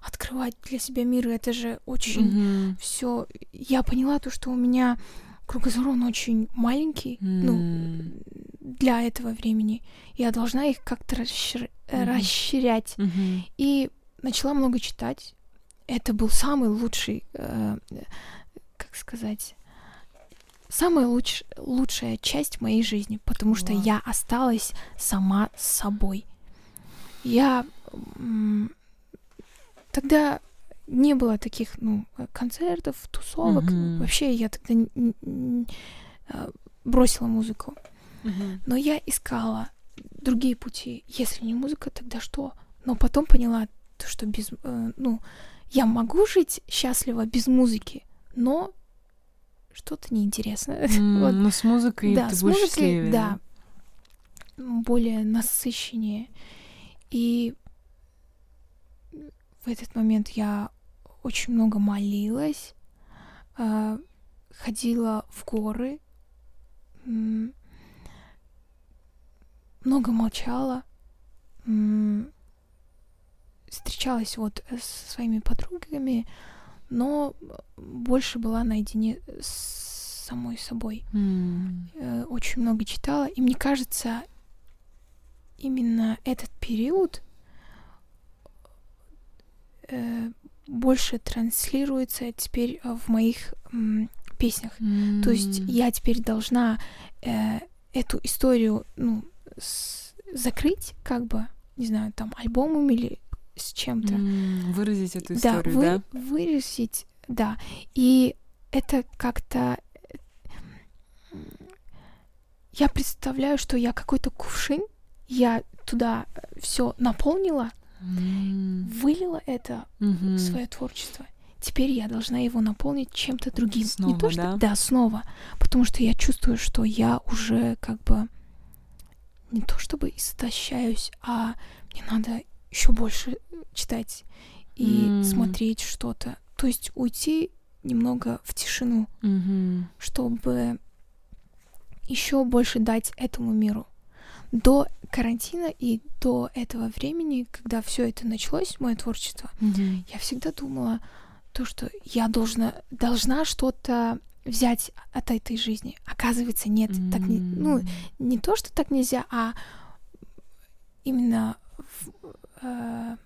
открывать 0.05 0.55
для 0.63 0.79
себя 0.79 1.03
мир, 1.03 1.27
это 1.29 1.53
же 1.53 1.79
очень 1.85 2.27
Мгм. 2.27 2.77
все. 2.79 3.27
Я 3.53 3.81
поняла 3.83 4.19
то, 4.19 4.29
что 4.29 4.51
у 4.51 4.55
меня 4.55 4.97
кругозор 5.45 5.87
он 5.87 6.03
очень 6.03 6.49
маленький, 6.53 7.17
ну, 7.21 7.53
М. 7.55 8.13
для 8.59 9.01
этого 9.03 9.29
времени. 9.29 9.81
Я 10.15 10.31
должна 10.31 10.65
их 10.65 10.83
как-то 10.83 11.15
расшир- 11.15 11.69
э, 11.87 12.03
Мгм. 12.03 12.15
расширять. 12.17 12.95
Мгм. 12.97 13.45
И 13.57 13.89
начала 14.21 14.53
много 14.53 14.79
читать. 14.79 15.35
Это 15.87 16.13
был 16.13 16.29
самый 16.29 16.69
лучший, 16.69 17.23
э, 17.33 17.77
э, 17.91 18.03
как 18.77 18.95
сказать, 18.95 19.55
самая 20.67 21.05
луч- 21.05 21.43
лучшая 21.57 22.17
часть 22.17 22.59
моей 22.59 22.81
жизни, 22.83 23.19
потому 23.23 23.53
что 23.55 23.71
Вау. 23.73 23.83
я 23.83 24.01
осталась 24.05 24.71
сама 24.97 25.49
с 25.55 25.65
собой. 25.67 26.25
Я 27.23 27.65
тогда 29.91 30.39
не 30.87 31.13
было 31.15 31.37
таких, 31.37 31.81
ну, 31.81 32.05
э, 32.17 32.27
концертов, 32.31 32.95
тусовок. 33.11 33.63
Мгм. 33.63 33.99
Вообще 33.99 34.33
я 34.33 34.49
тогда 34.49 34.73
э, 36.29 36.51
бросила 36.83 37.27
музыку. 37.27 37.75
Мгм. 38.23 38.61
Но 38.65 38.75
я 38.75 38.99
искала 39.05 39.69
другие 40.21 40.55
пути. 40.55 41.03
Если 41.07 41.45
не 41.45 41.53
музыка, 41.53 41.89
тогда 41.89 42.19
что? 42.19 42.53
Но 42.85 42.95
потом 42.95 43.25
поняла, 43.25 43.67
то, 43.97 44.07
что 44.07 44.25
без, 44.25 44.49
э, 44.63 44.91
ну, 44.97 45.21
я 45.71 45.85
могу 45.85 46.25
жить 46.27 46.61
счастливо 46.67 47.25
без 47.25 47.47
музыки, 47.47 48.03
но 48.35 48.71
что-то 49.73 50.13
неинтересно. 50.13 50.71
М, 50.97 51.19
Вот. 51.21 51.33
Ну, 51.33 51.49
с 51.51 51.63
музыкой 51.63 52.15
Да, 52.15 52.29
ты 52.29 52.35
с 52.35 52.41
будешь 52.41 52.55
музыкой, 52.61 52.69
счастливее, 52.69 53.11
да, 53.11 53.39
более 54.57 55.23
насыщеннее. 55.23 56.27
И 57.11 57.53
в 59.63 59.67
этот 59.67 59.95
момент 59.95 60.29
я 60.29 60.69
очень 61.25 61.55
много 61.55 61.79
молилась, 61.79 62.75
а, 63.57 63.97
ходила 64.51 65.25
в 65.29 65.43
горы, 65.43 65.99
много 69.83 70.11
молчала, 70.11 70.83
встречалась 73.67 74.37
вот 74.37 74.63
со 74.69 75.11
своими 75.13 75.39
подругами, 75.39 76.27
но 76.91 77.35
больше 77.75 78.37
была 78.37 78.63
наедине 78.63 79.19
с 79.41 80.25
самой 80.27 80.59
собой. 80.59 81.03
Э, 81.13 82.23
очень 82.25 82.61
много 82.61 82.85
читала, 82.85 83.25
и 83.27 83.41
мне 83.41 83.55
кажется, 83.55 84.23
именно 85.57 86.17
этот 86.23 86.49
период 86.59 87.23
э, 89.87 90.31
больше 90.67 91.19
транслируется 91.19 92.31
теперь 92.31 92.79
э, 92.83 92.95
в 92.95 93.07
моих 93.09 93.53
м, 93.71 94.09
песнях. 94.37 94.73
То 95.23 95.31
есть 95.31 95.61
я 95.67 95.91
теперь 95.91 96.21
должна 96.21 96.79
э, 97.21 97.59
эту 97.93 98.19
историю 98.23 98.85
ну, 98.95 99.23
с- 99.57 100.13
закрыть, 100.33 100.93
как 101.03 101.25
бы, 101.25 101.47
не 101.77 101.85
знаю, 101.87 102.11
там 102.13 102.33
альбомом 102.37 102.89
или 102.89 103.19
с 103.55 103.71
чем-то. 103.73 104.15
М, 104.15 104.71
Выразить 104.73 105.15
эту 105.15 105.33
Да, 105.35 105.59
историю, 105.59 105.75
вы- 105.75 105.81
да? 105.81 106.01
выразить, 106.11 107.05
да. 107.27 107.57
И 107.93 108.35
это 108.71 109.03
как-то... 109.17 109.77
м, 111.31 111.39
Я 112.73 112.89
представляю, 112.89 113.57
что 113.57 113.77
я 113.77 113.93
какой-то 113.93 114.31
кувшин, 114.31 114.81
я 115.27 115.63
туда 115.85 116.25
все 116.57 116.93
наполнила, 116.97 117.71
Вылила 119.01 119.41
это 119.45 119.85
в 119.99 120.37
свое 120.39 120.67
творчество. 120.67 121.25
Теперь 121.59 121.89
я 121.91 122.07
должна 122.07 122.37
его 122.39 122.61
наполнить 122.61 123.11
чем-то 123.11 123.51
другим. 123.51 123.87
Снова, 123.87 124.13
Не 124.13 124.19
то, 124.19 124.29
что... 124.29 124.41
да? 124.41 124.55
Да, 124.57 124.75
снова. 124.75 125.23
Потому 125.59 125.83
что 125.85 126.03
я 126.03 126.13
чувствую, 126.13 126.57
что 126.57 126.83
я 126.83 127.19
уже 127.31 127.75
как 127.77 128.01
бы 128.03 128.27
не 129.51 129.61
то 129.61 129.77
чтобы 129.79 130.09
истощаюсь, 130.15 131.11
а 131.21 131.55
мне 131.91 132.03
надо 132.11 132.41
еще 132.69 132.91
больше 132.91 133.37
читать 133.73 134.25
и 134.75 135.05
М. 135.07 135.23
смотреть 135.23 135.79
что-то 135.81 136.37
то 136.57 136.67
есть 136.67 136.91
уйти 136.95 137.51
немного 137.83 138.39
в 138.43 138.53
тишину, 138.53 139.07
Мгм. 139.21 139.89
чтобы 139.97 140.79
еще 142.07 142.43
больше 142.45 142.79
дать 142.79 143.11
этому 143.17 143.51
миру. 143.51 143.87
До 144.63 144.87
карантина 145.11 145.67
и 145.67 145.99
до 146.21 146.49
этого 146.53 146.89
времени, 146.95 147.45
когда 147.51 147.81
все 147.81 148.07
это 148.07 148.25
началось, 148.25 148.79
мое 148.79 148.95
творчество, 148.95 149.51
Мгм. 149.59 150.05
я 150.07 150.17
всегда 150.17 150.51
думала 150.53 150.99
то, 151.51 151.65
что 151.65 151.89
я 152.05 152.27
должна, 152.29 152.73
должна 152.89 153.43
что-то 153.45 154.19
взять 154.45 154.91
от 155.11 155.31
этой 155.31 155.57
жизни. 155.57 155.97
Оказывается, 156.05 156.69
нет, 156.69 156.91
так 157.11 157.21
не, 157.27 157.39
ну, 157.39 157.81
не 158.19 158.37
то, 158.39 158.55
что 158.55 158.71
так 158.71 158.91
нельзя, 158.91 159.25
а 159.29 159.53
именно 161.03 161.57
в- 161.77 162.09
э, 162.61 163.17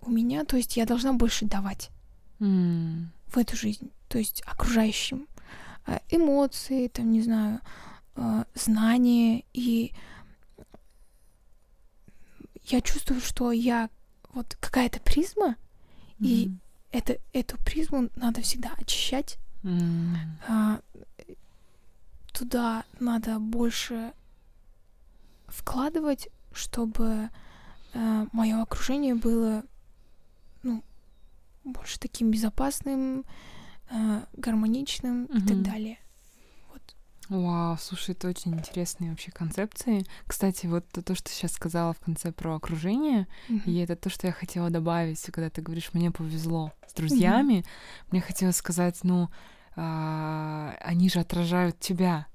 у 0.00 0.10
меня, 0.10 0.44
то 0.44 0.56
есть 0.56 0.76
я 0.76 0.86
должна 0.86 1.12
больше 1.12 1.44
давать 1.44 1.90
М. 2.40 3.10
в 3.26 3.36
эту 3.38 3.56
жизнь, 3.56 3.90
то 4.08 4.18
есть 4.18 4.42
окружающим 4.46 5.26
э, 5.86 5.98
эмоции, 6.10 6.86
там, 6.88 7.10
не 7.10 7.22
знаю, 7.22 7.60
э, 8.16 8.44
знания, 8.54 9.44
и 9.52 9.92
я 12.64 12.80
чувствую, 12.80 13.20
что 13.20 13.52
я 13.52 13.90
вот 14.32 14.56
какая-то 14.60 15.00
призма, 15.00 15.56
и 16.20 16.46
Мгм. 16.46 16.60
это, 16.90 17.18
эту 17.32 17.56
призму 17.58 18.08
надо 18.16 18.40
всегда 18.40 18.72
очищать, 18.76 19.38
М. 19.64 20.16
а, 20.48 20.80
туда 22.32 22.84
надо 23.00 23.38
больше 23.38 24.12
вкладывать, 25.48 26.28
чтобы 26.52 27.28
мое 28.32 28.62
окружение 28.62 29.14
было 29.14 29.64
ну, 30.62 30.82
больше 31.64 31.98
таким 31.98 32.30
безопасным, 32.30 33.24
э, 33.90 34.24
гармоничным 34.34 35.26
и 35.26 35.46
так 35.46 35.62
далее. 35.62 35.98
Вау, 37.28 37.76
слушай, 37.80 38.10
это 38.10 38.28
очень 38.28 38.54
интересные 38.54 39.10
вообще 39.10 39.30
концепции. 39.30 40.04
Кстати, 40.26 40.66
вот 40.66 40.86
то, 40.88 41.02
то, 41.02 41.14
что 41.14 41.30
сейчас 41.30 41.52
сказала 41.52 41.92
в 41.94 42.00
конце 42.00 42.32
про 42.32 42.56
окружение, 42.56 43.26
Мгм. 43.48 43.62
и 43.70 43.78
это 43.78 43.96
то, 43.96 44.10
что 44.10 44.26
я 44.26 44.32
хотела 44.32 44.70
добавить, 44.70 45.20
когда 45.30 45.48
ты 45.48 45.62
говоришь, 45.62 45.90
мне 45.94 46.10
повезло 46.10 46.72
с 46.86 46.92
друзьями, 46.92 47.64
мне 48.10 48.20
хотелось 48.20 48.56
сказать, 48.56 48.98
ну, 49.02 49.30
а, 49.76 50.74
они 50.80 51.08
же 51.08 51.20
отражают 51.20 51.78
тебя 51.78 52.26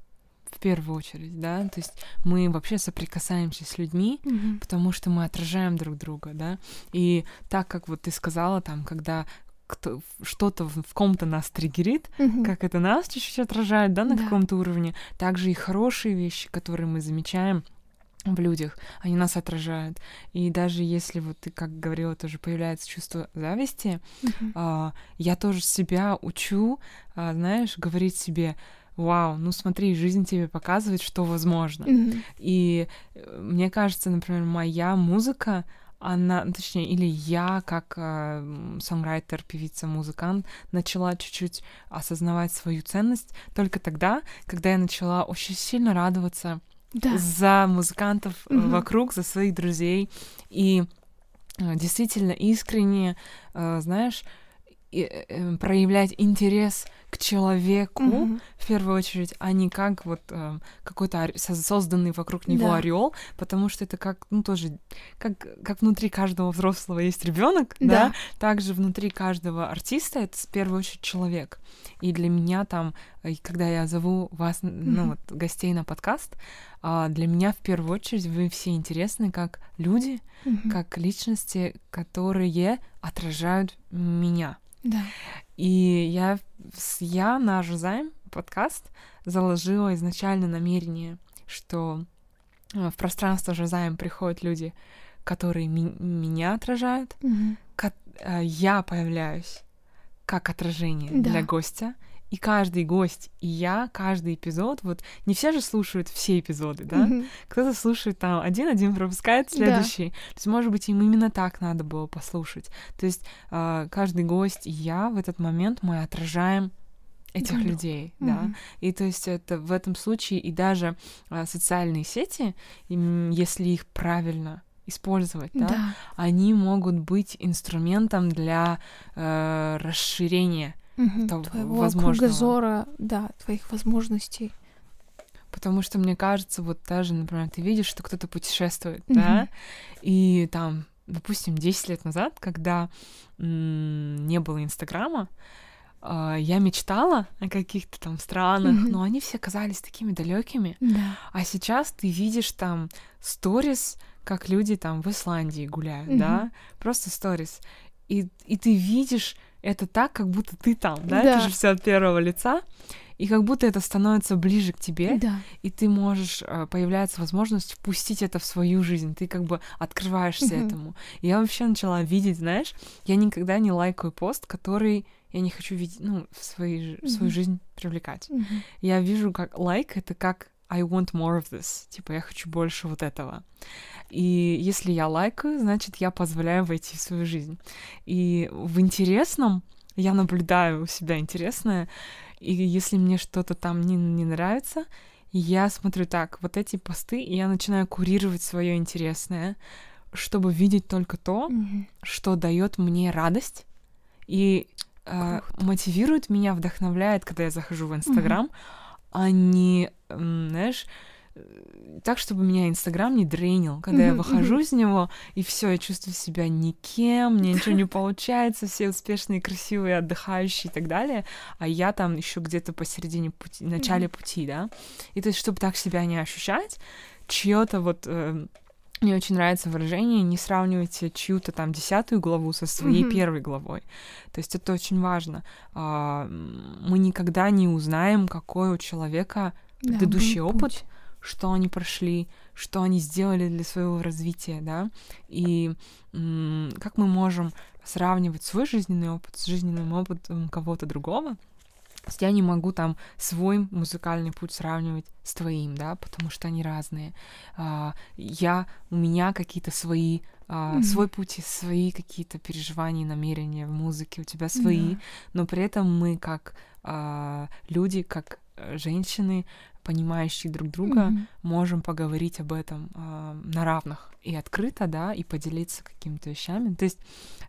в 0.50 0.60
первую 0.60 0.98
очередь, 0.98 1.40
да, 1.40 1.68
то 1.68 1.80
есть 1.80 1.94
мы 2.24 2.50
вообще 2.50 2.78
соприкасаемся 2.80 3.66
с 3.66 3.78
людьми, 3.78 4.20
Мгм. 4.24 4.60
потому 4.60 4.92
что 4.92 5.10
мы 5.12 5.26
отражаем 5.26 5.78
друг 5.78 5.98
друга, 5.98 6.32
да, 6.34 6.58
и 6.94 7.26
так 7.50 7.68
как 7.68 7.88
вот 7.88 8.02
ты 8.02 8.12
сказала 8.12 8.62
там, 8.62 8.84
когда 8.84 9.28
кто, 9.68 10.00
что-то 10.22 10.66
в, 10.66 10.82
в 10.82 10.94
ком-то 10.94 11.26
нас 11.26 11.50
триггерит, 11.50 12.10
Мгм. 12.18 12.44
как 12.46 12.64
это 12.64 12.80
нас 12.80 13.08
чуть-чуть 13.08 13.40
отражает, 13.40 13.94
да, 13.94 14.06
на 14.06 14.16
Да. 14.16 14.24
каком-то 14.24 14.56
уровне, 14.56 14.96
также 15.18 15.52
и 15.52 15.54
хорошие 15.54 16.16
вещи, 16.16 16.50
которые 16.50 16.88
мы 16.88 17.02
замечаем 17.02 17.64
в 18.26 18.40
людях, 18.40 18.78
они 19.02 19.16
нас 19.16 19.38
отражают. 19.38 20.00
И 20.34 20.50
даже 20.50 20.84
если 20.84 21.20
вот 21.20 21.38
ты, 21.40 21.50
как 21.50 21.80
говорила, 21.80 22.16
тоже 22.16 22.40
появляется 22.40 22.88
чувство 22.88 23.30
зависти, 23.34 24.00
Мгм. 24.22 24.52
а, 24.56 24.94
я 25.18 25.36
тоже 25.36 25.62
себя 25.62 26.18
учу, 26.22 26.80
а, 27.16 27.34
знаешь, 27.34 27.78
говорить 27.78 28.18
себе, 28.18 28.56
вау, 28.98 29.38
ну 29.38 29.52
смотри, 29.52 29.96
жизнь 29.96 30.26
тебе 30.26 30.48
показывает, 30.48 31.02
что 31.02 31.24
возможно. 31.24 31.86
Мгм. 31.86 32.24
И 32.38 32.88
э, 33.16 33.40
мне 33.40 33.70
кажется, 33.70 34.10
например, 34.10 34.44
моя 34.44 34.96
музыка, 34.96 35.64
она, 36.00 36.46
ну, 36.46 36.54
точнее, 36.54 36.86
или 36.88 37.06
я, 37.06 37.62
как 37.66 37.94
э, 37.98 38.78
сонграйтер, 38.82 39.44
певица, 39.44 39.88
музыкант, 39.88 40.46
начала 40.72 41.16
чуть-чуть 41.16 41.64
осознавать 41.90 42.52
свою 42.52 42.82
ценность 42.82 43.30
только 43.56 43.80
тогда, 43.80 44.22
когда 44.46 44.72
я 44.72 44.78
начала 44.78 45.24
очень 45.24 45.56
сильно 45.56 45.94
радоваться 45.94 46.60
Да. 46.94 47.18
за 47.18 47.66
музыкантов 47.68 48.34
Мгм. 48.50 48.70
вокруг, 48.70 49.14
за 49.14 49.24
своих 49.24 49.54
друзей. 49.56 50.10
И 50.50 50.84
э, 51.60 51.76
действительно 51.76 52.32
искренне, 52.32 53.16
э, 53.54 53.80
знаешь, 53.82 54.24
и, 54.92 55.02
э, 55.02 55.26
э, 55.28 55.58
проявлять 55.58 56.14
интерес 56.18 56.86
к 57.10 57.18
человеку, 57.18 58.04
Мгм. 58.04 58.42
в 58.58 58.68
первую 58.68 58.98
очередь, 58.98 59.34
а 59.40 59.54
не 59.54 59.70
как 59.70 60.06
вот 60.06 60.22
э, 60.30 60.60
какой-то 60.84 61.32
созданный 61.38 62.12
вокруг 62.12 62.48
него 62.48 62.68
Да. 62.68 62.76
орел, 62.78 63.14
потому 63.38 63.70
что 63.70 63.86
это 63.86 63.96
как, 63.96 64.28
ну 64.30 64.44
тоже, 64.44 64.78
как, 65.18 65.34
как 65.64 65.82
внутри 65.82 66.10
каждого 66.10 66.52
взрослого 66.52 67.00
есть 67.00 67.24
ребенок, 67.24 67.76
Да. 67.80 68.10
да, 68.10 68.14
также 68.40 68.74
внутри 68.74 69.10
каждого 69.10 69.70
артиста 69.70 70.20
это 70.20 70.38
в 70.38 70.48
первую 70.48 70.80
очередь 70.80 71.02
человек. 71.02 71.60
И 72.02 72.12
для 72.12 72.28
меня 72.30 72.66
там, 72.66 72.94
э, 73.24 73.36
когда 73.42 73.68
я 73.70 73.88
зову 73.88 74.28
вас, 74.32 74.60
н- 74.62 74.94
ну 74.94 75.08
вот 75.12 75.20
гостей 75.32 75.74
на 75.74 75.86
подкаст, 75.86 76.36
а, 76.82 77.08
для 77.08 77.28
меня 77.28 77.54
в 77.54 77.58
первую 77.58 77.96
очередь 77.96 78.26
вы 78.28 78.50
все 78.50 78.72
интересны 78.72 79.32
как 79.32 79.60
люди, 79.78 80.22
Мгм. 80.46 80.70
как 80.70 80.98
личности, 80.98 81.76
которые 81.90 82.80
отражают 83.02 83.78
меня. 83.92 84.58
Да. 84.84 85.02
И 85.58 85.68
я, 86.12 86.40
я 87.00 87.40
на 87.40 87.64
Жизайм 87.64 88.12
подкаст 88.32 88.90
заложила 89.26 89.94
изначально 89.96 90.48
намерение, 90.48 91.18
что 91.48 92.06
э, 92.74 92.90
в 92.90 92.96
пространство 92.96 93.54
Жизайм 93.54 93.98
приходят 93.98 94.44
люди, 94.44 94.74
которые 95.24 95.68
ми- 95.68 95.96
меня 96.00 96.54
отражают, 96.54 97.16
э, 98.20 98.42
я 98.44 98.82
появляюсь 98.84 99.62
как 100.26 100.50
отражение 100.50 101.12
Да. 101.22 101.30
для 101.32 101.42
гостя, 101.44 101.96
и 102.30 102.38
каждый 102.38 102.84
гость 102.84 103.30
и 103.40 103.48
я, 103.48 103.90
каждый 103.94 104.34
эпизод, 104.36 104.80
вот 104.84 105.02
не 105.26 105.34
все 105.34 105.52
же 105.52 105.62
слушают 105.62 106.10
все 106.10 106.40
эпизоды, 106.40 106.84
да? 106.84 106.98
Мгм. 106.98 107.26
Кто-то 107.48 107.74
слушает 107.74 108.20
там 108.20 108.42
один, 108.42 108.68
один 108.68 108.94
пропускает 108.96 109.48
Да. 109.52 109.56
следующий. 109.56 110.10
То 110.10 110.36
есть, 110.36 110.48
может 110.48 110.72
быть, 110.72 110.90
им 110.90 111.02
именно 111.02 111.32
так 111.32 111.62
надо 111.62 111.84
было 111.84 112.06
послушать. 112.08 112.70
То 113.00 113.06
есть 113.06 113.24
а, 113.50 113.88
каждый 113.90 114.26
гость 114.26 114.68
и 114.68 114.72
я 114.72 115.10
в 115.10 115.18
этот 115.18 115.40
момент 115.40 115.80
мы 115.84 116.04
отражаем 116.04 116.72
этих 117.34 117.54
друга. 117.56 117.70
людей, 117.70 118.14
да. 118.20 118.34
Мгм. 118.34 118.56
И 118.82 118.92
то 118.92 119.04
есть 119.04 119.28
это 119.28 119.58
в 119.60 119.72
этом 119.72 119.96
случае 119.96 120.40
и 120.40 120.52
даже 120.52 120.98
а, 121.30 121.46
социальные 121.46 122.04
сети, 122.04 122.56
если 122.90 123.66
их 123.70 123.86
правильно 123.88 124.64
использовать, 124.86 125.52
да, 125.54 125.68
Да. 125.68 125.96
они 126.16 126.54
могут 126.54 126.96
быть 127.00 127.36
инструментом 127.40 128.30
для 128.30 128.80
э, 129.16 129.78
расширения 129.82 130.76
Мгм. 130.98 131.28
того 131.28 131.44
Твоего 131.44 131.76
возможного. 131.76 132.14
кругозора, 132.14 132.88
да, 132.98 133.30
твоих 133.44 133.72
возможностей. 133.72 134.52
Потому 135.52 135.82
что 135.82 135.98
мне 135.98 136.16
кажется, 136.16 136.62
вот 136.62 136.80
даже, 136.88 137.14
например, 137.14 137.50
ты 137.50 137.62
видишь, 137.62 137.86
что 137.88 138.04
кто-то 138.04 138.28
путешествует, 138.28 139.08
Мгм. 139.08 139.16
да, 139.22 139.48
и 140.02 140.48
там, 140.52 140.86
допустим, 141.08 141.56
10 141.58 141.88
лет 141.90 142.04
назад, 142.06 142.38
когда 142.40 142.90
м, 143.40 144.28
не 144.28 144.40
было 144.40 144.64
Инстаграма, 144.64 145.30
а, 146.02 146.36
я 146.36 146.60
мечтала 146.60 147.28
о 147.40 147.50
каких-то 147.50 148.00
там 148.00 148.18
странах, 148.20 148.76
но 148.90 149.02
они 149.04 149.20
все 149.20 149.38
казались 149.38 149.80
такими 149.82 150.12
далекими. 150.12 150.76
Да. 150.80 151.18
А 151.34 151.44
сейчас 151.44 151.92
ты 151.92 152.10
видишь 152.10 152.52
там 152.52 152.90
сторис, 153.20 153.98
как 154.24 154.50
люди 154.50 154.76
там 154.76 155.02
в 155.02 155.08
Исландии 155.08 155.66
гуляют, 155.68 156.18
да, 156.18 156.52
просто 156.80 157.10
сторис. 157.10 157.62
И, 158.10 158.28
и 158.46 158.58
ты 158.58 158.76
видишь 158.76 159.36
это 159.68 159.86
так, 159.88 160.14
как 160.14 160.30
будто 160.30 160.56
ты 160.56 160.76
там, 160.76 161.00
да, 161.04 161.22
Да. 161.24 161.30
это 161.36 161.42
же 161.42 161.50
все 161.50 161.70
от 161.70 161.84
первого 161.84 162.20
лица, 162.20 162.62
и 163.18 163.28
как 163.28 163.44
будто 163.44 163.66
это 163.68 163.80
становится 163.80 164.36
ближе 164.36 164.72
к 164.74 164.80
тебе, 164.80 165.18
Да. 165.18 165.40
и 165.62 165.70
ты 165.70 165.90
можешь, 165.90 166.44
э, 166.48 166.68
появляется 166.70 167.20
возможность 167.20 167.74
впустить 167.74 168.22
это 168.22 168.40
в 168.40 168.46
свою 168.46 168.84
жизнь, 168.84 169.14
ты 169.16 169.28
как 169.28 169.44
бы 169.44 169.60
открываешься 169.80 170.56
Мгм. 170.56 170.68
этому. 170.68 170.96
И 171.22 171.28
я 171.28 171.40
вообще 171.40 171.66
начала 171.66 172.02
видеть, 172.04 172.38
знаешь, 172.38 172.74
я 173.06 173.16
никогда 173.16 173.60
не 173.60 173.72
лайкаю 173.72 174.12
пост, 174.12 174.46
который 174.46 175.06
я 175.34 175.42
не 175.42 175.50
хочу 175.50 175.76
видеть, 175.76 176.00
ну, 176.00 176.26
в, 176.32 176.44
своей, 176.44 176.82
жи- 176.82 177.00
в 177.02 177.10
свою 177.10 177.30
жизнь 177.32 177.60
привлекать. 177.76 178.30
Мгм. 178.30 178.46
Я 178.82 179.02
вижу, 179.02 179.32
как 179.34 179.58
лайк 179.60 179.98
это 179.98 180.14
как 180.14 180.50
I 180.70 180.82
want 180.82 181.12
more 181.14 181.40
of 181.40 181.50
this, 181.52 181.88
типа 181.90 182.14
я 182.14 182.22
хочу 182.22 182.50
больше 182.50 182.88
вот 182.88 183.02
этого. 183.02 183.44
И 184.10 184.58
если 184.62 184.92
я 184.92 185.08
лайкаю, 185.08 185.60
значит 185.60 185.98
я 185.98 186.12
позволяю 186.12 186.66
войти 186.66 186.96
в 186.98 187.02
свою 187.02 187.26
жизнь. 187.26 187.58
И 188.06 188.50
в 188.52 188.80
интересном 188.80 189.64
я 189.96 190.14
наблюдаю 190.14 190.84
у 190.84 190.88
себя 190.88 191.18
интересное, 191.18 191.88
и 192.40 192.54
если 192.54 192.98
мне 192.98 193.18
что-то 193.18 193.54
там 193.56 193.82
не, 193.82 193.96
не 193.96 194.26
нравится, 194.26 194.86
я 195.32 195.70
смотрю 195.70 196.06
так, 196.06 196.38
вот 196.42 196.56
эти 196.58 196.76
посты, 196.78 197.22
и 197.22 197.36
я 197.36 197.48
начинаю 197.48 197.88
курировать 197.88 198.42
свое 198.42 198.76
интересное, 198.76 199.56
чтобы 200.14 200.54
видеть 200.54 200.88
только 200.88 201.18
то, 201.18 201.50
Мгм. 201.50 201.88
что 202.04 202.36
дает 202.36 202.78
мне 202.78 203.12
радость 203.12 203.66
и 204.28 204.68
э, 205.06 205.42
мотивирует 205.62 206.30
меня, 206.30 206.54
вдохновляет, 206.54 207.26
когда 207.26 207.44
я 207.44 207.52
захожу 207.52 207.88
в 207.88 207.96
Инстаграм, 207.96 208.50
а 209.12 209.30
не, 209.32 209.92
знаешь, 210.10 210.86
э, 211.36 212.00
так, 212.04 212.18
чтобы 212.18 212.44
меня 212.44 212.70
Инстаграм 212.70 213.16
не 213.16 213.26
дренил, 213.26 213.82
когда 213.82 214.08
я 214.08 214.14
выхожу 214.14 214.60
из 214.60 214.72
него, 214.72 215.10
и 215.36 215.44
все, 215.44 215.72
я 215.72 215.78
чувствую 215.78 216.14
себя 216.14 216.48
никем, 216.48 217.36
мне 217.36 217.54
ничего 217.54 217.76
не 217.76 217.86
получается, 217.88 218.68
все 218.68 218.90
успешные, 218.90 219.42
красивые, 219.42 219.98
отдыхающие 219.98 220.70
и 220.70 220.74
так 220.74 220.88
далее, 220.88 221.26
а 221.58 221.68
я 221.68 221.94
там 221.94 222.16
еще 222.16 222.40
где-то 222.40 222.74
посередине 222.74 223.32
пути, 223.32 223.64
начале 223.64 224.10
пути, 224.10 224.46
да. 224.46 224.70
И 225.14 225.22
то 225.22 225.30
есть, 225.30 225.40
чтобы 225.40 225.60
так 225.60 225.76
себя 225.76 226.06
не 226.06 226.18
ощущать, 226.18 226.80
чье-то 227.28 227.82
вот 227.82 228.06
э, 228.06 228.48
мне 229.02 229.16
очень 229.16 229.36
нравится 229.36 229.70
выражение 229.70 230.22
«не 230.22 230.38
сравнивайте 230.38 231.10
чью-то 231.10 231.52
там 231.52 231.72
десятую 231.72 232.20
главу 232.22 232.54
со 232.54 232.66
своей 232.66 233.04
mm-hmm. 233.04 233.12
первой 233.12 233.42
главой». 233.42 233.82
То 234.32 234.40
есть 234.40 234.56
это 234.56 234.74
очень 234.74 235.00
важно. 235.00 235.44
А, 235.74 236.28
мы 236.28 236.98
никогда 237.00 237.50
не 237.50 237.68
узнаем, 237.68 238.28
какой 238.28 238.72
у 238.72 238.78
человека 238.78 239.54
да, 239.82 239.90
предыдущий 239.90 240.40
опыт, 240.40 240.60
путь. 240.60 240.84
что 241.20 241.52
они 241.52 241.68
прошли, 241.68 242.28
что 242.54 242.82
они 242.82 243.00
сделали 243.00 243.48
для 243.50 243.64
своего 243.64 244.02
развития, 244.02 244.60
да, 244.62 244.90
и 245.28 245.74
как 246.12 246.98
мы 246.98 247.06
можем 247.06 247.52
сравнивать 247.84 248.44
свой 248.44 248.66
жизненный 248.66 249.12
опыт 249.12 249.38
с 249.38 249.46
жизненным 249.46 249.94
опытом 249.94 250.50
кого-то 250.50 250.86
другого, 250.86 251.38
я 252.20 252.32
не 252.32 252.42
могу 252.42 252.72
там 252.72 252.98
свой 253.18 253.68
музыкальный 253.72 254.32
путь 254.32 254.52
сравнивать 254.52 255.06
с 255.24 255.34
твоим, 255.34 255.76
да, 255.76 255.96
потому 255.96 256.30
что 256.30 256.48
они 256.48 256.64
разные. 256.64 257.14
А, 257.56 257.94
я, 258.16 258.68
у 258.90 258.96
меня 258.96 259.34
какие-то 259.34 259.72
свои, 259.72 260.22
а, 260.48 260.76
mm-hmm. 260.76 260.84
свой 260.84 261.08
путь 261.08 261.40
свои 261.46 261.92
какие-то 261.92 262.40
переживания, 262.40 263.06
намерения 263.06 263.68
в 263.68 263.72
музыке, 263.72 264.22
у 264.22 264.24
тебя 264.24 264.50
свои, 264.50 264.96
но 265.34 265.46
при 265.46 265.64
этом 265.64 266.00
мы 266.00 266.18
как 266.18 266.56
а, 266.84 267.50
люди, 267.70 268.02
как 268.02 268.40
э, 268.56 268.78
женщины, 268.78 269.46
понимающие 269.88 270.52
друг 270.52 270.70
друга, 270.70 271.08
mm-hmm. 271.08 271.28
можем 271.44 271.82
поговорить 271.82 272.42
об 272.42 272.52
этом 272.52 272.90
э, 272.94 273.42
на 273.46 273.64
равных 273.64 274.12
и 274.22 274.36
открыто, 274.36 274.86
да, 274.86 275.14
и 275.14 275.24
поделиться 275.24 275.82
какими-то 275.82 276.30
вещами. 276.30 276.74
То 276.74 276.84
есть 276.84 277.00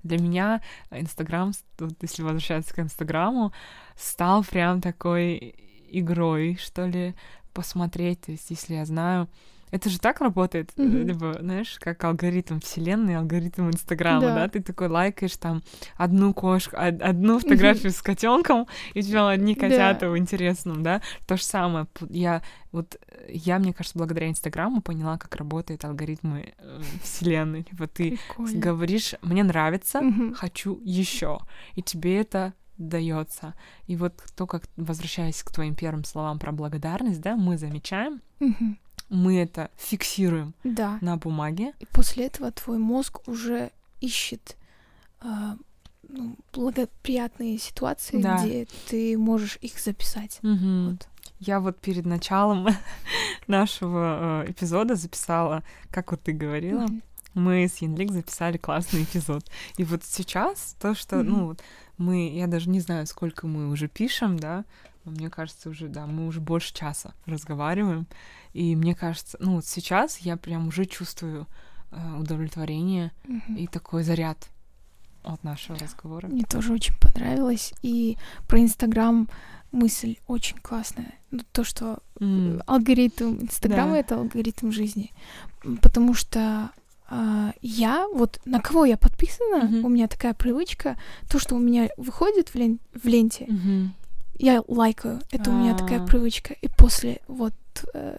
для 0.05 0.18
меня 0.18 0.62
Инстаграм, 0.93 1.51
вот 1.80 1.95
если 2.01 2.22
возвращаться 2.22 2.72
к 2.72 2.78
Инстаграму, 2.78 3.53
стал 3.97 4.45
прям 4.45 4.80
такой 4.80 5.57
игрой, 5.91 6.57
что 6.61 6.86
ли, 6.86 7.16
посмотреть. 7.53 8.20
То 8.20 8.30
есть 8.30 8.49
если 8.51 8.74
я 8.74 8.84
знаю 8.84 9.28
это 9.71 9.89
же 9.91 9.99
так 9.99 10.21
работает, 10.21 10.73
mm-hmm. 10.77 11.05
либо, 11.05 11.37
знаешь, 11.41 11.77
как 11.79 12.03
алгоритм 12.05 12.61
вселенной, 12.61 13.16
алгоритм 13.16 13.69
Инстаграма, 13.69 14.21
да. 14.21 14.35
да, 14.35 14.49
ты 14.49 14.62
такой 14.62 14.89
лайкаешь 14.89 15.37
там 15.37 15.62
одну 15.97 16.33
кошку, 16.35 16.77
одну 16.79 17.39
фотографию 17.39 17.93
mm-hmm. 17.93 17.99
с 17.99 18.03
котенком, 18.03 18.66
и 18.95 19.01
у 19.01 19.03
тебя 19.03 19.29
одни 19.29 19.55
котята 19.55 20.01
да. 20.01 20.11
в 20.11 20.19
интересном, 20.19 20.83
да, 20.83 21.03
то 21.27 21.37
же 21.37 21.43
самое. 21.43 21.87
Я 22.09 22.43
вот 22.73 22.99
я, 23.29 23.59
мне 23.59 23.73
кажется, 23.73 23.99
благодаря 23.99 24.29
Инстаграму 24.29 24.83
поняла, 24.83 25.19
как 25.19 25.35
работают 25.37 25.85
алгоритмы 25.85 26.55
э, 26.59 26.81
вселенной. 27.03 27.66
Либо 27.71 27.87
ты 27.87 28.19
Прикольно. 28.29 28.61
говоришь, 28.61 29.14
мне 29.23 29.43
нравится, 29.43 30.01
mm-hmm. 30.01 30.35
хочу 30.35 30.81
еще, 30.85 31.41
и 31.75 31.83
тебе 31.83 32.21
это 32.21 32.55
дается. 32.77 33.55
И 33.87 33.97
вот 33.97 34.14
то, 34.37 34.47
как 34.47 34.64
возвращаясь 34.77 35.43
к 35.43 35.51
твоим 35.51 35.75
первым 35.75 36.05
словам 36.05 36.39
про 36.39 36.53
благодарность, 36.53 37.21
да, 37.21 37.37
мы 37.37 37.59
замечаем, 37.59 38.21
mm-hmm 38.41 38.77
мы 39.09 39.38
это 39.38 39.70
фиксируем 39.76 40.54
да. 40.64 40.98
на 41.00 41.16
бумаге. 41.16 41.72
И 41.80 41.86
после 41.86 42.26
этого 42.26 42.52
твой 42.52 42.78
мозг 42.78 43.26
уже 43.26 43.70
ищет 44.00 44.56
э, 45.22 45.26
ну, 46.09 46.36
благоприятные 46.52 47.59
ситуации, 47.59 48.20
да. 48.20 48.38
где 48.38 48.66
ты 48.88 49.16
можешь 49.18 49.59
их 49.61 49.78
записать. 49.78 50.38
Угу. 50.42 50.90
Вот. 50.90 51.09
Я 51.38 51.61
вот 51.61 51.78
перед 51.80 52.04
началом 52.04 52.68
нашего 53.46 54.44
э, 54.44 54.50
эпизода 54.50 54.96
записала, 54.96 55.62
как 55.90 56.11
вот 56.11 56.22
ты 56.22 56.32
говорила, 56.32 56.86
mm 56.86 57.02
мы 57.34 57.68
с 57.68 57.76
Янлик 57.76 58.11
записали 58.11 58.56
классный 58.56 59.04
эпизод. 59.04 59.44
И 59.76 59.84
вот 59.84 60.02
сейчас 60.02 60.74
то, 60.80 60.96
что, 60.96 61.16
mm 61.16 61.22
ну, 61.22 61.56
мы, 61.96 62.30
я 62.30 62.48
даже 62.48 62.68
не 62.68 62.80
знаю, 62.80 63.06
сколько 63.06 63.46
мы 63.46 63.68
уже 63.70 63.86
пишем, 63.86 64.38
да, 64.38 64.64
мне 65.09 65.30
кажется, 65.30 65.70
уже, 65.70 65.88
да, 65.88 66.06
мы 66.06 66.26
уже 66.26 66.40
больше 66.40 66.72
часа 66.74 67.14
разговариваем. 67.26 68.06
И 68.52 68.76
мне 68.76 68.94
кажется, 68.94 69.36
ну 69.40 69.56
вот 69.56 69.66
сейчас 69.66 70.18
я 70.18 70.36
прям 70.36 70.68
уже 70.68 70.84
чувствую 70.84 71.46
э, 71.90 72.16
удовлетворение 72.18 73.12
mm-hmm. 73.24 73.56
и 73.56 73.66
такой 73.66 74.02
заряд 74.02 74.48
от 75.22 75.44
нашего 75.44 75.78
разговора. 75.78 76.28
Мне 76.28 76.44
тоже 76.44 76.72
очень 76.72 76.94
понравилось. 76.98 77.74
И 77.82 78.16
про 78.46 78.61
Инстаграм 78.61 79.28
мысль 79.72 80.16
очень 80.26 80.56
классная. 80.59 81.14
Ну, 81.30 81.40
то, 81.52 81.64
что 81.64 81.98
mm. 82.20 82.62
алгоритм 82.66 83.42
Инстаграма 83.42 83.92
да. 83.92 83.98
это 83.98 84.16
алгоритм 84.16 84.70
жизни. 84.70 85.12
Потому 85.82 86.14
что 86.14 86.70
Uh, 87.11 87.54
я, 87.62 88.06
вот 88.12 88.38
на 88.44 88.61
кого 88.61 88.84
я 88.84 88.98
подписана, 88.98 89.64
mm-hmm. 89.64 89.80
у 89.80 89.88
меня 89.88 90.09
такая 90.09 90.34
привычка, 90.34 90.98
то, 91.26 91.38
что 91.38 91.54
у 91.54 91.59
меня 91.59 91.88
выходит 91.96 92.50
в, 92.50 92.54
лен- 92.54 92.80
в 92.92 93.06
ленте, 93.06 93.46
mm-hmm 93.46 93.88
я 94.39 94.62
лайкаю. 94.66 95.20
Это 95.30 95.51
у 95.51 95.55
меня 95.55 95.76
такая 95.76 96.03
а. 96.03 96.07
привычка. 96.07 96.55
И 96.55 96.68
после 96.68 97.20
вот 97.26 97.55
э, 97.95 98.18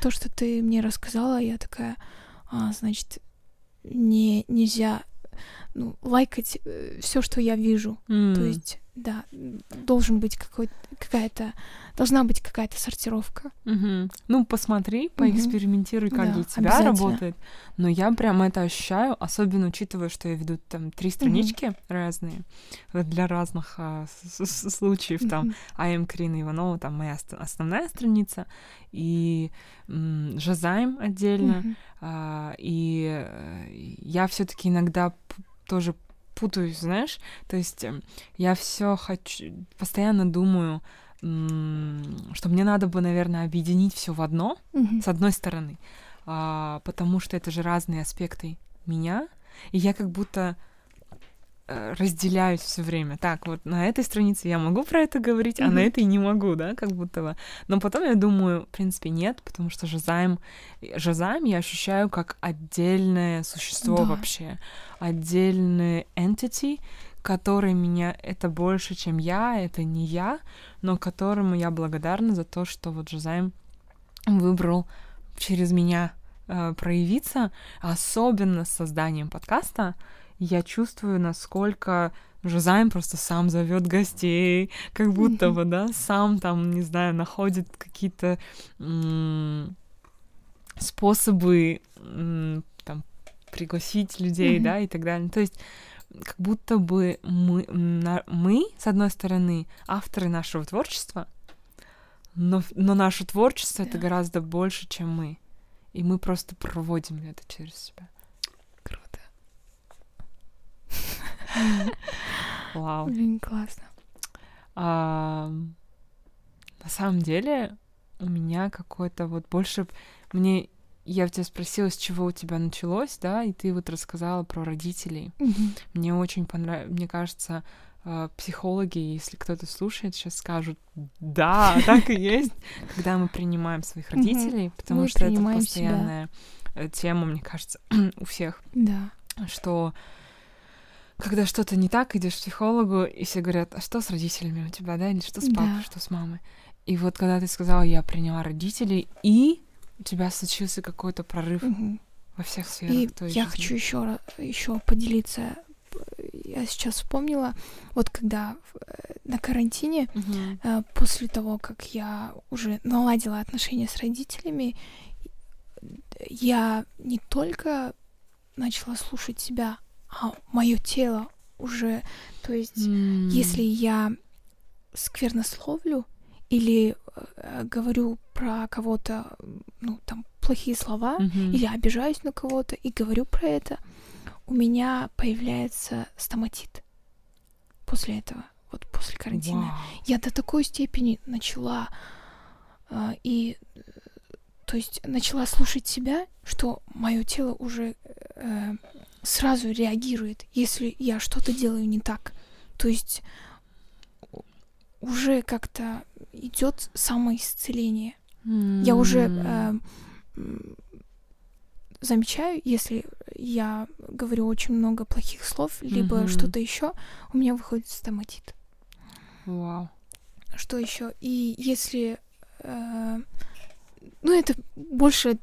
то, 0.00 0.10
что 0.10 0.28
ты 0.30 0.62
мне 0.62 0.80
рассказала, 0.80 1.40
я 1.40 1.58
такая, 1.58 1.96
а, 2.50 2.72
значит, 2.72 3.18
не 3.84 4.44
нельзя 4.48 5.02
ну, 5.74 5.96
лайкать 6.02 6.58
э, 6.64 6.98
все, 7.00 7.22
что 7.22 7.40
я 7.40 7.56
вижу. 7.56 7.98
То 8.06 8.44
есть 8.44 8.80
да, 9.02 9.24
должен 9.86 10.20
быть 10.20 10.36
какой 10.36 10.68
какая-то, 10.98 11.52
должна 11.96 12.24
быть 12.24 12.40
какая-то 12.40 12.78
сортировка. 12.78 13.50
Угу. 13.64 14.10
Ну, 14.28 14.44
посмотри, 14.44 15.08
поэкспериментируй, 15.08 16.10
как 16.10 16.28
да, 16.28 16.34
для 16.34 16.44
тебя 16.44 16.80
работает. 16.82 17.36
Но 17.76 17.88
я 17.88 18.12
прям 18.12 18.42
это 18.42 18.62
ощущаю, 18.62 19.16
особенно 19.22 19.68
учитывая, 19.68 20.08
что 20.08 20.28
я 20.28 20.34
веду 20.34 20.58
там 20.68 20.90
три 20.90 21.10
странички 21.10 21.66
угу. 21.66 21.76
разные 21.88 22.42
для 22.92 23.26
разных 23.26 23.74
а, 23.78 24.06
случаев. 24.44 25.22
Угу. 25.22 25.30
Там 25.30 25.54
I 25.76 25.96
am 25.96 26.06
Крина 26.06 26.40
Иванова, 26.42 26.78
там 26.78 26.94
моя 26.94 27.16
основная 27.38 27.88
страница, 27.88 28.46
и 28.92 29.50
м, 29.88 30.38
Жазайм 30.38 30.98
отдельно. 31.00 31.58
Угу. 31.58 31.74
А, 32.02 32.54
и 32.58 33.26
я 34.02 34.26
все-таки 34.26 34.68
иногда 34.68 35.14
тоже 35.70 35.94
путаюсь, 36.34 36.80
знаешь. 36.80 37.20
То 37.46 37.56
есть 37.56 37.84
эм, 37.84 38.02
я 38.36 38.54
все 38.54 38.96
хочу, 38.96 39.66
постоянно 39.78 40.30
думаю, 40.30 40.82
что 41.20 42.48
мне 42.48 42.64
надо 42.64 42.86
бы, 42.86 43.00
наверное, 43.00 43.44
объединить 43.44 43.94
все 43.94 44.12
в 44.12 44.22
одно, 44.22 44.56
mm-hmm. 44.72 45.02
с 45.02 45.08
одной 45.08 45.32
стороны, 45.32 45.78
а, 46.24 46.80
потому 46.80 47.20
что 47.20 47.36
это 47.36 47.50
же 47.50 47.60
разные 47.60 48.00
аспекты 48.00 48.56
меня, 48.86 49.28
и 49.70 49.76
я 49.76 49.92
как 49.92 50.10
будто 50.10 50.56
разделяюсь 51.70 52.60
все 52.60 52.82
время. 52.82 53.16
Так, 53.16 53.46
вот 53.46 53.64
на 53.64 53.88
этой 53.88 54.02
странице 54.02 54.48
я 54.48 54.58
могу 54.58 54.82
про 54.82 55.00
это 55.00 55.20
говорить, 55.20 55.60
mm-hmm. 55.60 55.66
а 55.66 55.70
на 55.70 55.78
этой 55.80 56.04
не 56.04 56.18
могу, 56.18 56.56
да, 56.56 56.74
как 56.74 56.90
будто 56.90 57.22
бы. 57.22 57.36
Но 57.68 57.78
потом 57.78 58.04
я 58.04 58.14
думаю, 58.14 58.62
в 58.62 58.68
принципе, 58.68 59.10
нет, 59.10 59.40
потому 59.44 59.70
что 59.70 59.86
Жазайм, 59.86 60.40
Жазайм 60.96 61.44
я 61.44 61.58
ощущаю 61.58 62.08
как 62.08 62.36
отдельное 62.40 63.44
существо 63.44 63.98
да. 63.98 64.04
вообще, 64.04 64.58
отдельный 64.98 66.06
entity, 66.16 66.80
который 67.22 67.74
меня, 67.74 68.16
это 68.22 68.48
больше, 68.48 68.94
чем 68.94 69.18
я, 69.18 69.60
это 69.60 69.84
не 69.84 70.04
я, 70.06 70.40
но 70.82 70.96
которому 70.96 71.54
я 71.54 71.70
благодарна 71.70 72.34
за 72.34 72.44
то, 72.44 72.64
что 72.64 72.90
вот 72.90 73.08
Жазайм 73.08 73.52
выбрал 74.26 74.86
через 75.36 75.70
меня 75.72 76.12
э, 76.48 76.74
проявиться, 76.76 77.52
особенно 77.80 78.64
с 78.64 78.70
созданием 78.70 79.28
подкаста, 79.28 79.94
я 80.40 80.62
чувствую, 80.62 81.20
насколько 81.20 82.12
Жозайм 82.42 82.90
просто 82.90 83.18
сам 83.18 83.50
зовет 83.50 83.86
гостей, 83.86 84.70
как 84.94 85.12
будто 85.12 85.50
бы, 85.50 85.66
да, 85.66 85.88
сам 85.92 86.38
там, 86.38 86.72
не 86.72 86.80
знаю, 86.80 87.14
находит 87.14 87.68
какие-то 87.76 88.38
способы 90.78 91.82
там 91.96 93.04
пригласить 93.52 94.18
людей, 94.18 94.58
mm-hmm. 94.58 94.62
да, 94.62 94.78
и 94.80 94.86
так 94.86 95.04
далее. 95.04 95.28
То 95.28 95.40
есть 95.40 95.60
как 96.24 96.36
будто 96.38 96.78
бы 96.78 97.20
мы, 97.22 97.66
на, 97.68 98.22
мы, 98.26 98.64
с 98.78 98.86
одной 98.86 99.10
стороны, 99.10 99.66
авторы 99.86 100.28
нашего 100.28 100.64
творчества, 100.64 101.28
но, 102.34 102.62
но 102.74 102.94
наше 102.94 103.26
творчество 103.26 103.82
yeah. 103.82 103.88
это 103.88 103.98
гораздо 103.98 104.40
больше, 104.40 104.88
чем 104.88 105.10
мы. 105.10 105.38
И 105.92 106.02
мы 106.02 106.18
просто 106.18 106.54
проводим 106.56 107.22
это 107.28 107.42
через 107.48 107.74
себя. 107.74 108.08
Вау. 112.74 113.06
Блин, 113.06 113.40
классно. 113.40 113.84
А, 114.74 115.50
на 116.82 116.88
самом 116.88 117.20
деле 117.20 117.76
у 118.18 118.26
меня 118.26 118.70
какой-то 118.70 119.26
вот 119.26 119.46
больше... 119.50 119.86
Мне... 120.32 120.68
Я 121.04 121.28
тебя 121.28 121.44
спросила, 121.44 121.90
с 121.90 121.96
чего 121.96 122.26
у 122.26 122.32
тебя 122.32 122.58
началось, 122.58 123.18
да, 123.20 123.42
и 123.42 123.52
ты 123.52 123.72
вот 123.72 123.88
рассказала 123.88 124.44
про 124.44 124.64
родителей. 124.64 125.32
Mm-hmm. 125.38 125.78
Мне 125.94 126.14
очень 126.14 126.46
понравилось... 126.46 126.92
Мне 126.92 127.08
кажется, 127.08 127.64
э, 128.04 128.28
психологи, 128.36 128.98
если 128.98 129.36
кто-то 129.36 129.66
слушает, 129.66 130.14
сейчас 130.14 130.36
скажут, 130.36 130.78
да, 131.18 131.80
так 131.86 132.10
и 132.10 132.14
есть, 132.14 132.52
когда 132.94 133.16
мы 133.16 133.28
принимаем 133.28 133.82
своих 133.82 134.10
родителей, 134.10 134.70
потому 134.76 135.08
что 135.08 135.24
это 135.24 135.42
постоянная 135.42 136.28
э, 136.74 136.88
тема, 136.88 137.24
мне 137.24 137.40
кажется, 137.40 137.80
у 138.16 138.24
всех. 138.24 138.62
Да. 138.74 139.10
Что 139.46 139.94
когда 141.20 141.46
что-то 141.46 141.76
не 141.76 141.88
так, 141.88 142.14
идешь 142.16 142.34
к 142.34 142.38
психологу, 142.38 143.04
и 143.04 143.24
все 143.24 143.40
говорят, 143.40 143.74
а 143.74 143.80
что 143.80 144.00
с 144.00 144.10
родителями 144.10 144.66
у 144.66 144.70
тебя, 144.70 144.96
да, 144.96 145.10
или 145.10 145.20
что 145.20 145.40
с 145.40 145.48
папой, 145.48 145.76
да. 145.76 145.82
что 145.82 146.00
с 146.00 146.10
мамой. 146.10 146.40
И 146.86 146.96
вот 146.96 147.16
когда 147.16 147.40
ты 147.40 147.46
сказала, 147.46 147.82
я 147.82 148.02
приняла 148.02 148.42
родителей, 148.42 149.08
и 149.22 149.62
у 149.98 150.02
тебя 150.02 150.30
случился 150.30 150.82
какой-то 150.82 151.22
прорыв 151.22 151.62
угу. 151.62 151.98
во 152.36 152.44
всех 152.44 152.68
сферах. 152.68 152.94
И 152.94 153.10
я 153.20 153.28
жизни. 153.28 153.42
хочу 153.42 153.74
еще 153.74 154.18
еще 154.38 154.78
поделиться. 154.80 155.56
Я 156.32 156.64
сейчас 156.66 156.96
вспомнила, 156.96 157.54
вот 157.94 158.10
когда 158.10 158.56
э, 158.74 159.14
на 159.24 159.38
карантине, 159.38 160.08
угу. 160.14 160.84
после 160.94 161.28
того, 161.28 161.58
как 161.58 161.82
я 161.94 162.32
уже 162.50 162.80
наладила 162.84 163.40
отношения 163.40 163.88
с 163.88 163.96
родителями, 163.96 164.76
я 166.28 166.84
не 166.98 167.18
только 167.18 167.92
начала 168.56 168.96
слушать 168.96 169.40
себя, 169.40 169.78
а 170.10 170.32
мое 170.52 170.76
тело 170.78 171.28
уже, 171.58 172.02
то 172.42 172.52
есть, 172.52 172.78
mm. 172.78 173.28
если 173.28 173.62
я 173.62 174.12
сквернословлю 174.92 176.04
или 176.48 176.96
э, 177.36 177.62
говорю 177.64 178.18
про 178.34 178.66
кого-то, 178.68 179.36
ну, 179.80 180.00
там, 180.04 180.24
плохие 180.40 180.76
слова, 180.76 181.18
mm-hmm. 181.18 181.52
или 181.52 181.66
обижаюсь 181.66 182.24
на 182.24 182.32
кого-то 182.32 182.74
и 182.74 182.90
говорю 182.90 183.24
про 183.24 183.46
это, 183.46 183.78
у 184.46 184.54
меня 184.54 185.10
появляется 185.16 186.08
стоматит 186.16 186.82
после 187.86 188.18
этого, 188.18 188.44
вот 188.72 188.86
после 188.88 189.16
карантина. 189.16 189.62
Wow. 189.62 190.02
Я 190.06 190.18
до 190.18 190.32
такой 190.32 190.64
степени 190.64 191.20
начала 191.26 191.88
э, 192.88 193.14
и 193.22 193.58
то 194.66 194.76
есть 194.76 195.00
начала 195.04 195.46
слушать 195.46 195.86
себя, 195.86 196.26
что 196.44 196.82
мое 196.94 197.24
тело 197.24 197.54
уже 197.54 197.96
э, 198.36 198.74
сразу 199.22 199.70
реагирует, 199.70 200.46
если 200.52 200.94
я 200.98 201.20
что-то 201.20 201.52
делаю 201.52 201.88
не 201.88 202.00
так. 202.00 202.32
То 202.78 202.88
есть 202.88 203.22
уже 205.00 205.42
как-то 205.42 206.02
идет 206.32 206.90
самоисцеление. 206.94 208.14
Mm. 208.44 208.84
Я 208.84 208.96
уже 208.96 209.30
э, 209.30 209.74
замечаю, 212.00 212.60
если 212.64 213.04
я 213.34 213.86
говорю 214.08 214.46
очень 214.46 214.74
много 214.74 215.04
плохих 215.04 215.44
слов, 215.44 215.82
либо 215.82 216.20
mm-hmm. 216.20 216.28
что-то 216.28 216.58
еще, 216.58 216.92
у 217.32 217.38
меня 217.38 217.54
выходит 217.54 217.88
стоматит. 217.88 218.54
Вау. 219.46 219.84
Wow. 219.84 219.88
Что 220.56 220.78
еще? 220.78 221.12
И 221.20 221.54
если 221.58 222.18
э, 222.60 223.20
ну, 224.22 224.38
это 224.38 224.54
больше 224.76 225.38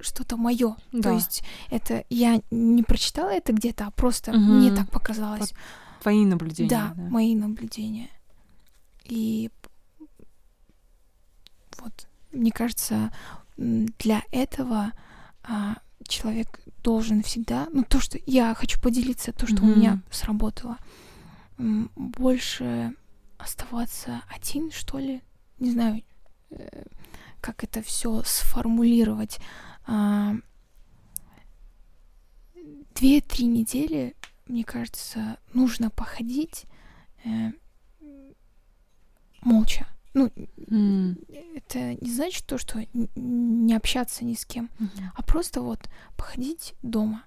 что-то 0.00 0.36
мое. 0.36 0.76
Да. 0.92 1.02
То 1.02 1.12
есть 1.12 1.42
это 1.70 2.04
я 2.10 2.40
не 2.50 2.82
прочитала 2.82 3.30
это 3.30 3.52
где-то, 3.52 3.86
а 3.86 3.90
просто 3.90 4.30
угу. 4.30 4.38
мне 4.40 4.74
так 4.74 4.90
показалось. 4.90 5.52
Твои 6.02 6.24
наблюдения. 6.24 6.70
Да, 6.70 6.92
да, 6.94 7.02
мои 7.02 7.34
наблюдения. 7.34 8.08
И 9.04 9.50
вот, 11.78 12.08
мне 12.32 12.52
кажется, 12.52 13.12
для 13.56 14.22
этого 14.30 14.92
а, 15.42 15.76
человек 16.06 16.60
должен 16.82 17.22
всегда, 17.22 17.68
ну 17.72 17.84
то, 17.84 18.00
что 18.00 18.18
я 18.26 18.54
хочу 18.54 18.80
поделиться, 18.80 19.32
то, 19.32 19.46
что 19.46 19.56
mm-hmm. 19.56 19.72
у 19.72 19.76
меня 19.76 20.02
сработало, 20.10 20.78
больше 21.58 22.94
оставаться 23.36 24.22
один, 24.28 24.70
что 24.70 24.98
ли, 24.98 25.22
не 25.58 25.70
знаю, 25.70 26.02
э, 26.50 26.84
как 27.40 27.64
это 27.64 27.82
все 27.82 28.22
сформулировать. 28.24 29.38
А, 29.90 30.34
две-три 32.94 33.46
недели, 33.46 34.14
мне 34.46 34.62
кажется, 34.62 35.38
нужно 35.54 35.88
походить 35.88 36.66
э, 37.24 37.52
молча. 39.40 39.86
Ну, 40.12 40.26
mm. 40.26 41.56
это 41.56 41.94
не 41.94 42.10
значит 42.10 42.44
то, 42.44 42.58
что 42.58 42.84
не 42.92 43.74
общаться 43.74 44.26
ни 44.26 44.34
с 44.34 44.44
кем, 44.44 44.68
mm-hmm. 44.78 45.04
а 45.14 45.22
просто 45.22 45.62
вот 45.62 45.88
походить 46.18 46.74
дома 46.82 47.24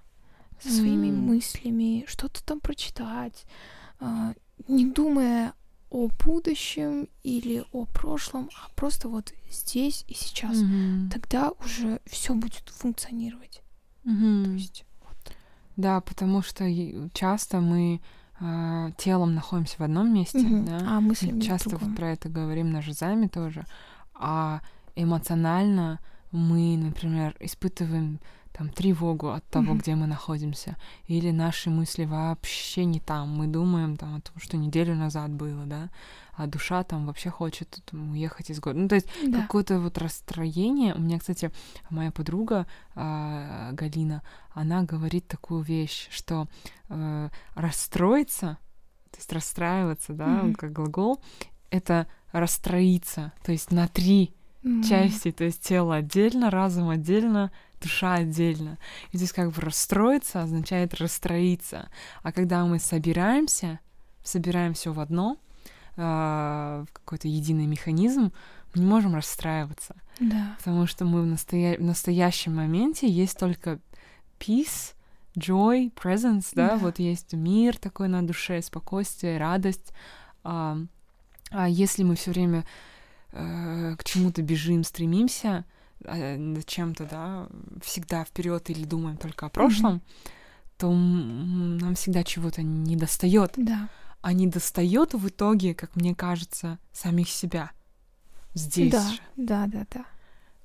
со 0.60 0.70
своими 0.70 1.08
mm. 1.08 1.16
мыслями, 1.16 2.04
что-то 2.06 2.44
там 2.44 2.60
прочитать, 2.60 3.44
э, 3.98 4.34
не 4.68 4.86
думая 4.86 5.54
о 5.92 6.08
будущем 6.24 7.08
или 7.22 7.64
о 7.72 7.84
прошлом, 7.84 8.48
а 8.56 8.70
просто 8.74 9.08
вот 9.08 9.34
здесь 9.50 10.06
и 10.08 10.14
сейчас. 10.14 10.56
Mm-hmm. 10.56 11.10
Тогда 11.10 11.50
уже 11.62 12.00
все 12.06 12.34
будет 12.34 12.66
функционировать. 12.70 13.62
Mm-hmm. 14.04 14.44
То 14.44 14.50
есть 14.52 14.84
вот. 15.00 15.36
Да, 15.76 16.00
потому 16.00 16.40
что 16.40 16.64
часто 17.12 17.60
мы 17.60 18.00
э, 18.40 18.92
телом 18.96 19.34
находимся 19.34 19.76
в 19.76 19.82
одном 19.82 20.14
месте, 20.14 20.38
mm-hmm. 20.38 20.64
да, 20.64 20.96
а 20.96 21.00
мыслями 21.00 21.40
часто 21.40 21.76
вот 21.76 21.94
про 21.94 22.12
это 22.12 22.30
говорим 22.30 22.72
на 22.72 22.80
жизами 22.80 23.26
тоже, 23.26 23.66
а 24.14 24.62
эмоционально 24.96 26.00
мы, 26.30 26.78
например, 26.78 27.36
испытываем 27.38 28.18
там 28.52 28.68
тревогу 28.68 29.30
от 29.30 29.44
того, 29.48 29.74
mm-hmm. 29.74 29.78
где 29.78 29.94
мы 29.94 30.06
находимся, 30.06 30.76
или 31.06 31.30
наши 31.30 31.70
мысли 31.70 32.04
вообще 32.04 32.84
не 32.84 33.00
там. 33.00 33.30
Мы 33.30 33.46
думаем 33.46 33.96
там 33.96 34.16
о 34.16 34.20
том, 34.20 34.34
что 34.38 34.56
неделю 34.56 34.94
назад 34.94 35.30
было, 35.30 35.64
да, 35.64 35.88
а 36.34 36.46
душа 36.46 36.82
там 36.82 37.06
вообще 37.06 37.30
хочет 37.30 37.80
там, 37.84 38.12
уехать 38.12 38.50
из 38.50 38.60
города. 38.60 38.80
Ну, 38.80 38.88
то 38.88 38.94
есть 38.94 39.08
да. 39.26 39.42
какое-то 39.42 39.78
вот 39.80 39.98
расстроение. 39.98 40.94
У 40.94 41.00
меня, 41.00 41.18
кстати, 41.18 41.50
моя 41.90 42.10
подруга 42.10 42.66
э, 42.94 43.70
Галина, 43.72 44.22
она 44.50 44.82
говорит 44.82 45.28
такую 45.28 45.62
вещь, 45.62 46.08
что 46.10 46.46
э, 46.88 47.28
расстроиться, 47.54 48.58
то 49.10 49.18
есть 49.18 49.32
расстраиваться, 49.32 50.12
да, 50.12 50.26
mm-hmm. 50.26 50.54
как 50.54 50.72
глагол, 50.72 51.20
это 51.70 52.06
расстроиться, 52.32 53.32
то 53.44 53.52
есть 53.52 53.70
на 53.70 53.88
три 53.88 54.34
mm-hmm. 54.62 54.82
части, 54.84 55.32
то 55.32 55.44
есть 55.44 55.62
тело 55.62 55.96
отдельно, 55.96 56.50
разум 56.50 56.88
отдельно, 56.88 57.50
душа 57.82 58.14
отдельно. 58.14 58.78
И 59.10 59.16
здесь 59.16 59.32
как 59.32 59.50
бы 59.50 59.60
расстроиться 59.60 60.42
означает 60.42 60.94
расстроиться. 60.94 61.88
А 62.22 62.32
когда 62.32 62.64
мы 62.64 62.78
собираемся, 62.78 63.80
собираем 64.22 64.74
все 64.74 64.92
в 64.92 65.00
одно, 65.00 65.36
э, 65.96 66.00
в 66.88 66.92
какой-то 66.92 67.28
единый 67.28 67.66
механизм, 67.66 68.32
мы 68.74 68.82
не 68.82 68.86
можем 68.86 69.14
расстраиваться. 69.14 69.96
Да. 70.20 70.54
Потому 70.58 70.86
что 70.86 71.04
мы 71.04 71.22
в, 71.22 71.26
настоя... 71.26 71.76
в 71.76 71.82
настоящем 71.82 72.56
моменте 72.56 73.08
есть 73.08 73.38
только 73.38 73.80
peace, 74.38 74.94
joy, 75.36 75.92
presence, 75.92 76.48
да, 76.52 76.70
да, 76.70 76.76
вот 76.76 76.98
есть 76.98 77.32
мир 77.32 77.76
такой 77.76 78.08
на 78.08 78.26
душе, 78.26 78.60
спокойствие, 78.62 79.38
радость. 79.38 79.92
А, 80.44 80.78
а 81.50 81.68
если 81.68 82.02
мы 82.02 82.16
все 82.16 82.30
время 82.30 82.64
э, 83.32 83.96
к 83.98 84.04
чему-то 84.04 84.42
бежим, 84.42 84.84
стремимся, 84.84 85.64
чем-то, 86.64 87.06
да, 87.06 87.48
всегда 87.82 88.24
вперед 88.24 88.70
или 88.70 88.84
думаем 88.84 89.16
только 89.16 89.46
о 89.46 89.50
прошлом, 89.50 89.96
mm-hmm. 89.96 90.30
то 90.78 90.90
нам 90.92 91.94
всегда 91.94 92.24
чего-то 92.24 92.62
не 92.62 92.96
достает. 92.96 93.52
Да. 93.56 93.88
А 94.20 94.32
не 94.32 94.46
достает 94.46 95.14
в 95.14 95.28
итоге, 95.28 95.74
как 95.74 95.96
мне 95.96 96.14
кажется, 96.14 96.78
самих 96.92 97.28
себя. 97.28 97.72
Здесь 98.54 98.92
да, 98.92 99.08
же. 99.08 99.20
Да, 99.36 99.66
да, 99.66 99.86
да. 99.90 100.04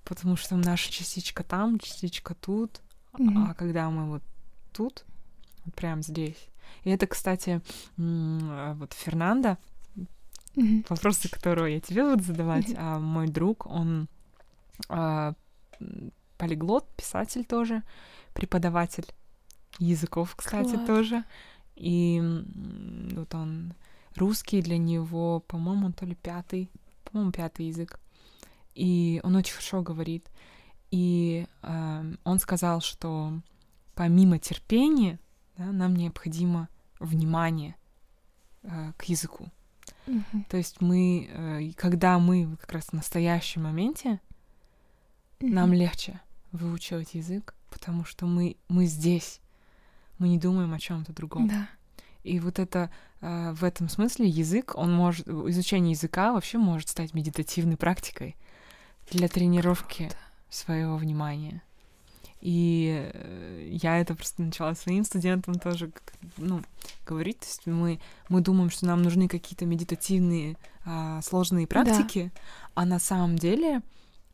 Потому 0.04 0.36
что 0.36 0.56
наша 0.56 0.92
частичка 0.92 1.44
там, 1.44 1.80
частичка 1.80 2.36
тут, 2.36 2.82
mm-hmm. 3.14 3.48
а 3.50 3.54
когда 3.54 3.90
мы 3.90 4.10
вот 4.10 4.24
тут, 4.74 5.06
вот 5.66 5.74
прям 5.76 6.04
здесь. 6.04 6.50
И 6.84 6.90
это, 6.90 7.08
кстати, 7.08 7.62
вот 7.98 8.94
Фернандо, 8.94 9.58
mm-hmm. 10.56 10.86
вопросы, 10.90 11.30
которые 11.30 11.76
я 11.76 11.82
тебе 11.82 12.10
буду 12.10 12.24
задавать, 12.24 12.70
mm-hmm. 12.70 12.78
а 12.78 13.00
мой 13.00 13.28
друг, 13.28 13.66
он 13.66 14.04
а, 14.04 14.17
полиглот, 16.38 16.88
писатель 16.96 17.46
тоже, 17.46 17.84
преподаватель 18.34 19.08
языков, 19.80 20.36
кстати, 20.36 20.76
Класс. 20.76 20.88
тоже. 20.88 21.24
И 21.76 22.22
вот 23.14 23.34
он 23.36 23.74
русский 24.16 24.62
для 24.62 24.78
него, 24.78 25.42
по-моему, 25.42 25.88
он 25.88 25.94
то 25.94 26.06
ли 26.06 26.16
пятый, 26.16 26.72
по-моему, 27.04 27.32
пятый 27.32 27.68
язык. 27.68 28.00
И 28.76 29.20
он 29.24 29.36
очень 29.36 29.54
хорошо 29.54 29.82
говорит. 29.82 30.30
И 30.92 31.48
э, 31.64 32.14
он 32.24 32.40
сказал, 32.40 32.82
что 32.82 33.34
помимо 33.96 34.40
терпения 34.40 35.20
да, 35.58 35.66
нам 35.66 35.96
необходимо 35.96 36.70
внимание 37.00 37.76
э, 38.64 38.94
к 38.98 39.04
языку. 39.04 39.48
Mm-hmm. 40.06 40.46
То 40.50 40.58
есть 40.58 40.82
мы, 40.82 41.28
э, 41.30 41.72
когда 41.76 42.20
мы 42.20 42.56
как 42.58 42.72
раз 42.74 42.86
в 42.86 42.94
настоящем 42.94 43.64
моменте. 43.64 44.20
Нам 45.40 45.74
легче 45.74 46.20
выучивать 46.52 47.14
язык, 47.14 47.54
потому 47.70 48.06
что 48.06 48.26
мы, 48.26 48.56
мы 48.70 48.86
здесь. 48.86 49.40
Мы 50.18 50.30
не 50.30 50.40
думаем 50.40 50.74
о 50.74 50.80
чем-то 50.80 51.14
другом. 51.14 51.48
Да. 51.48 51.68
И 52.24 52.40
вот 52.40 52.60
это 52.60 52.92
э, 53.22 53.52
в 53.54 53.64
этом 53.64 53.88
смысле 53.88 54.28
язык, 54.28 54.74
он 54.76 54.94
может, 54.94 55.28
изучение 55.28 55.92
языка 55.92 56.34
вообще 56.34 56.58
может 56.58 56.90
стать 56.90 57.14
медитативной 57.14 57.78
практикой 57.78 58.36
для 59.12 59.28
тренировки 59.28 60.10
своего 60.50 60.98
внимания. 60.98 61.62
И 62.42 63.12
э, 63.14 63.70
я 63.72 64.00
это 64.00 64.14
просто 64.16 64.42
начала 64.42 64.76
своим 64.76 65.04
студентам 65.04 65.56
тоже 65.56 65.92
ну, 66.38 66.62
говорить. 67.06 67.40
То 67.40 67.46
есть 67.46 67.66
мы, 67.66 68.00
мы 68.30 68.42
думаем, 68.42 68.70
что 68.70 68.86
нам 68.86 69.02
нужны 69.02 69.28
какие-то 69.28 69.66
медитативные 69.66 70.58
а, 70.86 71.22
сложные 71.22 71.68
практики, 71.68 72.32
да. 72.34 72.42
а 72.76 72.86
на 72.86 73.00
самом 73.00 73.38
деле 73.38 73.82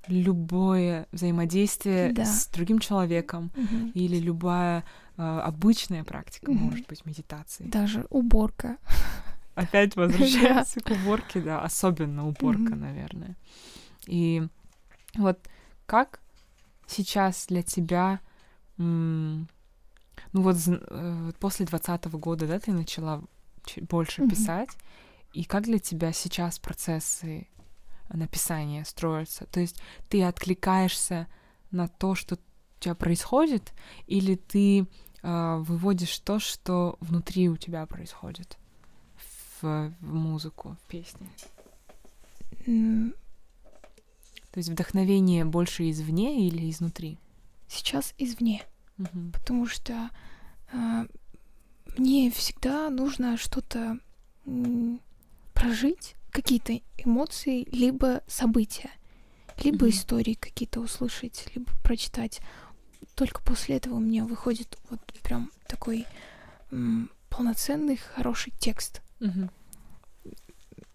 любое 0.07 1.07
взаимодействие 1.11 2.11
да. 2.11 2.25
с 2.25 2.47
другим 2.47 2.80
человеком 2.80 3.51
угу. 3.55 3.91
или 3.93 4.17
любая 4.17 4.84
а, 5.17 5.41
обычная 5.41 6.03
практика 6.03 6.49
угу. 6.49 6.59
может 6.59 6.88
быть 6.88 7.05
медитацией. 7.05 7.69
Даже 7.69 8.05
уборка. 8.09 8.77
Опять 9.55 9.95
возвращаемся 9.95 10.80
к 10.81 10.89
уборке, 10.89 11.39
да, 11.39 11.61
особенно 11.61 12.27
уборка, 12.27 12.75
наверное. 12.75 13.35
И 14.07 14.47
вот 15.15 15.39
как 15.85 16.19
сейчас 16.88 17.45
для 17.47 17.61
тебя, 17.61 18.19
ну 18.77 19.45
вот 20.34 20.57
э, 20.67 21.31
после 21.39 21.65
двадцатого 21.65 22.17
года, 22.17 22.47
да, 22.47 22.59
ты 22.59 22.71
начала 22.71 23.23
больше 23.81 24.27
писать, 24.27 24.69
и 25.34 25.43
как 25.43 25.63
для 25.63 25.80
тебя 25.80 26.11
сейчас 26.11 26.59
процессы 26.59 27.47
написания 28.18 28.85
строятся? 28.85 29.45
То 29.48 29.60
есть 29.60 29.81
ты 30.10 30.23
откликаешься 30.23 31.27
на 31.72 31.88
то, 31.88 32.15
что 32.15 32.35
у 32.35 32.80
тебя 32.80 32.95
происходит, 32.95 33.73
или 34.07 34.35
ты 34.35 34.81
э, 34.81 35.57
выводишь 35.60 36.18
то, 36.19 36.40
что 36.40 36.98
внутри 36.99 37.49
у 37.49 37.57
тебя 37.57 37.85
происходит 37.85 38.57
в, 39.61 39.94
в 39.99 40.14
музыку, 40.14 40.77
в 40.84 40.88
песни? 40.88 41.30
То 44.52 44.60
есть 44.60 44.69
вдохновение 44.69 45.45
больше 45.45 45.90
извне 45.90 46.48
или 46.48 46.69
изнутри? 46.69 47.18
Сейчас 47.68 48.14
извне, 48.19 48.64
угу. 48.99 49.31
потому 49.34 49.65
что 49.65 50.10
э, 50.72 51.06
мне 51.98 52.31
всегда 52.31 52.90
нужно 52.90 53.38
что-то 53.38 53.98
прожить, 55.53 56.15
какие-то 56.34 56.81
эмоции, 56.97 57.65
либо 57.72 58.23
события, 58.27 58.89
либо 59.64 59.85
угу. 59.85 59.91
истории 59.91 60.34
какие-то 60.34 60.81
услышать, 60.81 61.45
либо 61.55 61.72
прочитать. 61.84 62.41
Только 63.15 63.41
после 63.43 63.77
этого 63.77 63.95
у 63.95 63.99
меня 63.99 64.26
выходит 64.26 64.77
вот 64.89 64.99
прям 65.22 65.51
такой 65.68 66.05
м, 66.72 67.11
полноценный 67.30 67.97
хороший 67.97 68.51
текст. 68.60 69.01
Угу. 69.22 69.49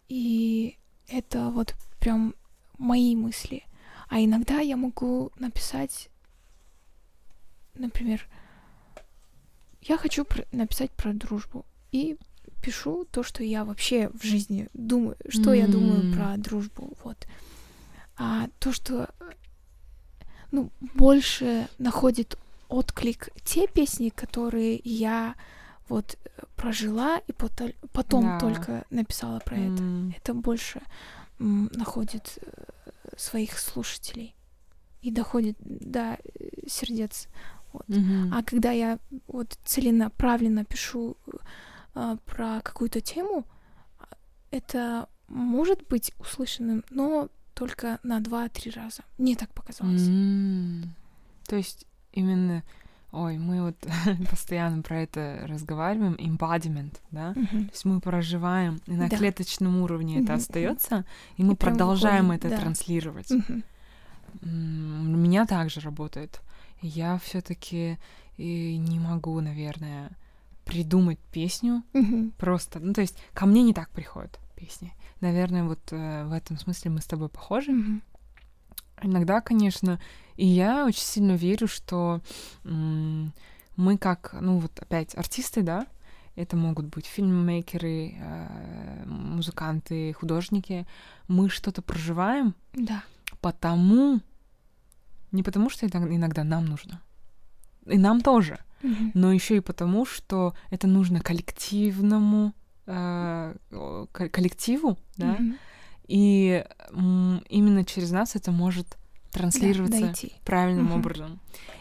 И 0.09 0.77
это 1.07 1.51
вот 1.51 1.75
прям 2.01 2.35
мои 2.77 3.15
мысли. 3.15 3.65
А 4.09 4.21
иногда 4.21 4.59
я 4.59 4.77
могу 4.77 5.31
написать, 5.39 6.09
например, 7.75 8.27
я 9.83 9.97
хочу 9.99 10.25
пр- 10.25 10.49
написать 10.51 10.91
про 10.91 11.13
дружбу. 11.13 11.65
И 11.93 12.17
пишу 12.61 13.07
то, 13.11 13.23
что 13.23 13.43
я 13.43 13.65
вообще 13.65 14.11
в 14.11 14.25
жизни 14.25 14.69
думаю, 14.75 15.17
что 15.29 15.53
mm-hmm. 15.53 15.59
я 15.59 15.67
думаю 15.67 16.15
про 16.15 16.37
дружбу. 16.37 16.97
Вот. 17.05 17.27
А 18.17 18.49
то, 18.59 18.73
что 18.73 19.09
ну, 20.51 20.71
больше 20.81 21.69
находит 21.79 22.39
отклик 22.69 23.31
те 23.45 23.67
песни, 23.67 24.11
которые 24.11 24.81
я 24.85 25.35
вот 25.89 26.19
прожила 26.57 27.19
и 27.27 27.33
потом, 27.33 27.73
потом 27.93 28.25
да. 28.25 28.39
только 28.39 28.85
написала 28.91 29.39
про 29.41 29.57
mm. 29.57 29.75
это. 29.75 30.17
Это 30.19 30.35
больше 30.35 30.83
находит 31.39 32.39
э, 32.43 32.65
своих 33.17 33.59
слушателей 33.59 34.35
и 35.01 35.11
доходит 35.11 35.57
до 35.61 36.19
э, 36.19 36.67
сердец. 36.67 37.29
Вот. 37.73 37.89
Mm-hmm. 37.89 38.31
А 38.33 38.43
когда 38.43 38.73
я 38.73 38.99
вот 39.29 39.59
целенаправленно 39.65 40.65
пишу 40.65 41.17
э, 41.27 41.31
про 42.25 42.61
какую-то 42.63 43.01
тему, 43.01 43.45
это 44.51 45.09
может 45.29 45.87
быть 45.89 46.13
услышанным, 46.19 46.85
но 46.91 47.29
только 47.55 47.99
на 48.03 48.21
два-три 48.21 48.71
раза. 48.71 49.03
Мне 49.19 49.37
так 49.37 49.53
показалось. 49.53 50.03
Mm-hmm. 50.03 50.85
То 51.47 51.57
есть 51.57 51.87
именно 52.13 52.63
Ой, 53.11 53.39
мы 53.39 53.63
вот 53.63 53.77
постоянно 54.31 54.83
про 54.83 55.01
это 55.01 55.45
разговариваем, 55.47 56.15
embodiment, 56.15 56.95
да? 57.11 57.33
Uh-huh. 57.33 57.47
То 57.47 57.71
есть 57.73 57.85
мы 57.87 58.01
проживаем, 58.01 58.81
и 58.87 58.93
на 58.93 59.09
да. 59.09 59.17
клеточном 59.17 59.81
уровне 59.81 60.19
uh-huh. 60.19 60.25
это 60.25 60.35
остается, 60.35 61.05
и 61.37 61.43
мы 61.43 61.55
и 61.55 61.57
продолжаем 61.57 62.33
это 62.33 62.51
да. 62.51 62.59
транслировать. 62.59 63.31
Uh-huh. 63.31 63.63
У 64.43 64.47
меня 64.47 65.47
также 65.47 65.81
работает. 65.81 66.43
Я 66.83 67.19
все-таки 67.19 67.99
не 68.37 69.01
могу, 69.01 69.41
наверное, 69.41 70.11
придумать 70.69 71.19
песню 71.33 71.83
uh-huh. 71.95 72.33
просто. 72.37 72.79
Ну, 72.79 72.93
то 72.93 73.01
есть 73.01 73.17
ко 73.33 73.47
мне 73.47 73.63
не 73.63 73.73
так 73.73 73.89
приходят 73.91 74.39
песни. 74.55 74.93
Наверное, 75.21 75.65
вот 75.65 75.81
э, 75.91 76.25
в 76.25 76.33
этом 76.33 76.59
смысле 76.59 76.91
мы 76.91 77.01
с 77.01 77.07
тобой 77.07 77.29
похожи. 77.29 77.73
Uh-huh. 77.73 78.01
Иногда, 79.03 79.41
конечно, 79.41 79.99
и 80.37 80.47
я 80.47 80.85
очень 80.85 81.03
сильно 81.03 81.33
верю, 81.33 81.69
что 81.69 82.21
мы 82.65 83.99
как, 83.99 84.35
ну 84.41 84.59
вот 84.59 84.79
опять 84.79 85.17
артисты, 85.17 85.63
да, 85.63 85.87
это 86.35 86.57
могут 86.57 86.87
быть 86.87 87.07
фильммейкеры, 87.07 88.15
э, 88.17 89.05
музыканты, 89.07 90.13
художники, 90.13 90.87
мы 91.29 91.49
что-то 91.49 91.81
проживаем, 91.81 92.55
да. 92.75 93.03
потому 93.41 94.21
не 95.33 95.43
потому, 95.43 95.71
что 95.71 95.87
иногда 95.87 96.45
нам 96.45 96.67
нужно, 96.67 97.01
и 97.87 97.99
нам 97.99 98.21
тоже, 98.21 98.59
угу. 98.83 98.95
но 99.15 99.33
еще 99.33 99.57
и 99.57 99.61
потому, 99.61 100.07
что 100.07 100.55
это 100.71 100.87
нужно 100.87 101.21
коллективному 101.21 102.53
э, 102.87 103.55
коллективу, 104.13 104.99
да, 105.17 105.33
угу. 105.33 105.55
и 106.07 106.65
именно 106.91 107.85
через 107.85 108.11
нас 108.11 108.37
это 108.37 108.51
может 108.51 108.97
транслироваться 109.31 110.01
да, 110.01 110.29
правильным 110.45 110.91
угу. 110.91 110.99
образом. 111.01 111.41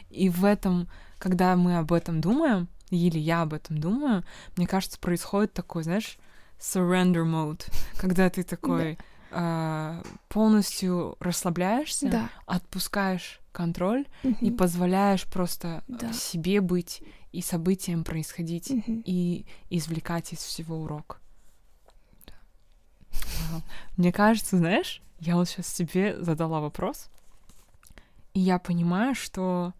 И 0.10 0.30
в 0.30 0.45
этом, 0.45 0.88
когда 1.18 1.56
мы 1.56 1.78
об 1.78 1.94
этом 1.94 2.22
думаем, 2.22 2.68
или 2.90 3.19
я 3.19 3.41
об 3.41 3.53
этом 3.53 3.80
думаю, 3.80 4.24
мне 4.56 4.68
кажется, 4.68 4.99
происходит 4.99 5.53
такой, 5.53 5.84
знаешь, 5.84 6.18
surrender 6.60 7.26
mode, 7.26 7.65
когда 7.98 8.30
ты 8.30 8.44
такой 8.44 8.98
да. 9.32 10.02
э, 10.03 10.07
полностью 10.30 11.15
расслабляешься, 11.19 12.10
да. 12.10 12.30
отпускаешь 12.45 13.40
контроль 13.58 14.06
угу. 14.24 14.38
и 14.40 14.52
позволяешь 14.52 15.26
просто 15.26 15.84
да. 15.88 16.14
себе 16.14 16.62
быть 16.62 17.02
и 17.32 17.42
событиям 17.42 18.04
происходить 18.04 18.70
угу. 18.70 19.02
и 19.04 19.48
извлекать 19.72 20.32
из 20.32 20.40
всего 20.40 20.84
урок. 20.84 21.20
Да. 22.28 23.62
Мне 23.98 24.14
кажется, 24.14 24.58
знаешь, 24.58 25.02
я 25.20 25.36
вот 25.36 25.50
сейчас 25.50 25.68
себе 25.68 26.22
задала 26.22 26.60
вопрос, 26.60 27.10
и 28.36 28.40
я 28.40 28.60
понимаю, 28.60 29.16
что 29.16 29.74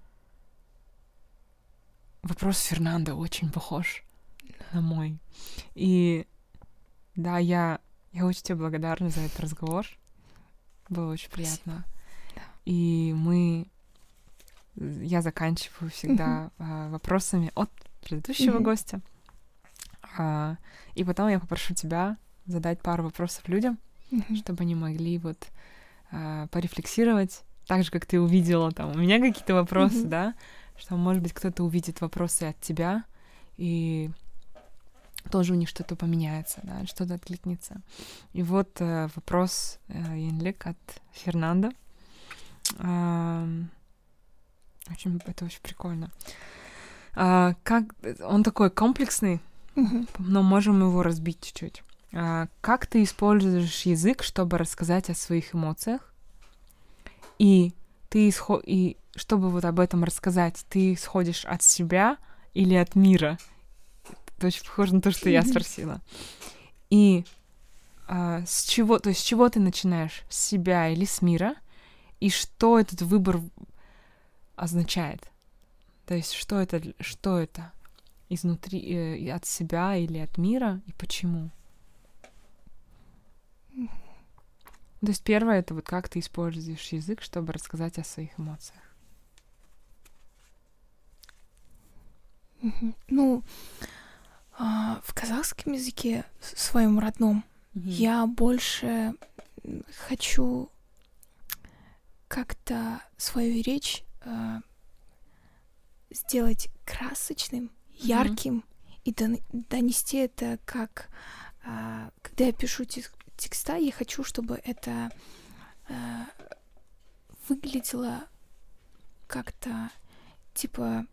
вопрос 2.24 2.60
Фернандо 2.62 3.14
очень 3.14 3.52
похож 3.52 4.04
на 4.74 4.82
мой. 4.82 5.20
И 5.76 6.26
да, 7.16 7.38
я, 7.38 7.80
я 8.12 8.26
очень 8.26 8.41
тебе 8.41 8.56
благодарна 8.56 9.10
за 9.10 9.22
этот 9.22 9.40
разговор. 9.40 9.86
Было 10.90 11.12
очень 11.12 11.30
приятно. 11.30 11.86
И 12.68 13.14
мы... 13.15 13.68
Я 14.76 15.22
заканчиваю 15.22 15.89
всегда 15.89 16.52
uh-huh. 16.60 16.91
вопросами 16.91 17.52
от 17.56 17.69
предыдущего 18.03 18.57
uh-huh. 18.57 18.64
гостя. 18.64 18.99
А, 20.18 20.57
и 20.94 21.06
потом 21.06 21.30
я 21.30 21.39
попрошу 21.39 21.73
тебя 21.73 22.18
задать 22.45 22.81
пару 22.81 23.03
вопросов 23.03 23.48
людям, 23.48 23.77
uh-huh. 24.11 24.35
чтобы 24.35 24.64
они 24.64 24.76
могли 24.76 25.18
вот 25.18 25.48
а, 26.11 26.48
порефлексировать 26.48 27.44
так 27.68 27.84
же, 27.84 27.91
как 27.91 28.06
ты 28.06 28.19
увидела 28.19 28.72
там 28.72 28.91
у 28.91 28.98
меня 28.98 29.19
какие-то 29.19 29.53
вопросы, 29.53 30.03
mm-hmm. 30.03 30.10
да, 30.10 30.34
что, 30.77 30.95
может 30.95 31.22
быть, 31.22 31.34
кто-то 31.34 31.64
увидит 31.64 32.02
вопросы 32.02 32.44
от 32.44 32.60
тебя, 32.61 33.03
и 33.57 34.10
тоже 35.31 35.53
у 35.53 35.56
них 35.56 35.68
что-то 35.68 35.95
поменяется, 35.95 36.61
да, 36.64 36.85
что-то 36.85 37.15
откликнется. 37.15 37.81
И 38.34 38.41
вот 38.41 38.80
э, 38.80 39.10
вопрос 39.15 39.80
э, 39.89 39.98
Янлик 39.99 40.65
от 40.65 40.77
Фернандо. 41.11 41.72
Очень, 44.89 45.22
это 45.26 45.45
очень 45.45 45.61
прикольно. 45.61 46.11
А, 47.14 47.56
как 47.64 47.85
он 48.22 48.44
такой 48.44 48.69
комплексный, 48.69 49.41
mm-hmm. 49.76 50.07
но 50.19 50.44
можем 50.44 50.81
его 50.81 51.03
разбить 51.03 51.41
чуть-чуть. 51.41 51.84
А, 52.14 52.48
как 52.61 52.88
ты 52.88 53.03
используешь 53.03 53.81
язык, 53.81 54.23
чтобы 54.23 54.57
рассказать 54.57 55.10
о 55.10 55.15
своих 55.15 55.56
эмоциях? 55.56 56.14
И 57.39 57.73
ты 58.10 58.30
исход... 58.30 58.64
и 58.65 58.98
чтобы 59.15 59.49
вот 59.49 59.65
об 59.65 59.80
этом 59.80 60.03
рассказать, 60.03 60.64
ты 60.69 60.94
исходишь 60.94 61.44
от 61.45 61.64
себя 61.64 62.18
или 62.53 62.76
от 62.76 62.95
мира? 62.95 63.38
это 64.38 64.48
очень 64.48 64.64
похоже 64.64 64.95
на 64.95 65.02
то, 65.02 65.11
что 65.11 65.30
я 65.30 65.41
спросила. 65.45 66.02
И 66.89 67.26
а, 68.07 68.44
с 68.45 68.64
чего, 68.65 68.99
то 68.99 69.10
есть 69.10 69.22
с 69.22 69.23
чего 69.23 69.49
ты 69.49 69.60
начинаешь? 69.60 70.23
С 70.30 70.39
себя 70.39 70.89
или 70.89 71.06
с 71.06 71.22
мира? 71.22 71.56
И 72.19 72.30
что 72.30 72.80
этот 72.80 73.02
выбор 73.02 73.39
означает? 74.56 75.30
То 76.06 76.15
есть 76.15 76.34
что 76.34 76.60
это, 76.60 76.81
что 76.99 77.38
это? 77.38 77.72
Изнутри, 78.30 78.80
э, 78.80 79.31
от 79.31 79.45
себя 79.45 79.95
или 79.95 80.18
от 80.18 80.38
мира? 80.38 80.81
И 80.85 80.94
почему? 80.94 81.49
То 85.02 85.07
есть 85.07 85.23
первое 85.23 85.60
это 85.60 85.73
вот 85.76 85.85
как 85.85 86.10
ты 86.10 86.19
используешь 86.19 86.91
язык, 86.91 87.22
чтобы 87.22 87.53
рассказать 87.53 87.99
о 87.99 88.03
своих 88.03 88.38
эмоциях. 88.39 88.81
Ну, 93.07 93.44
а, 94.57 94.99
в 95.03 95.14
казахском 95.14 95.73
языке, 95.73 96.26
своем 96.41 96.98
родном, 96.98 97.44
mm-hmm. 97.76 97.89
я 97.89 98.26
больше 98.26 99.14
хочу 100.07 100.72
как-то 102.28 103.02
свою 103.18 103.64
речь 103.64 104.04
э, 104.22 104.60
сделать 106.10 106.70
красочным, 106.86 107.72
ярким 107.94 108.60
mm-hmm. 108.60 109.02
и 109.06 109.12
дон- 109.14 109.44
донести 109.52 110.18
это 110.18 110.60
как, 110.66 111.10
э, 111.64 112.10
когда 112.22 112.45
я 112.45 112.54
пишу 112.54 112.84
тек- 112.84 113.14
текста, 113.38 113.76
я 113.76 113.91
хочу, 113.91 114.24
чтобы 114.24 114.60
это 114.64 115.12
э, 115.88 116.24
выглядело 117.48 118.24
как-то 119.28 119.90
типа 120.54 121.06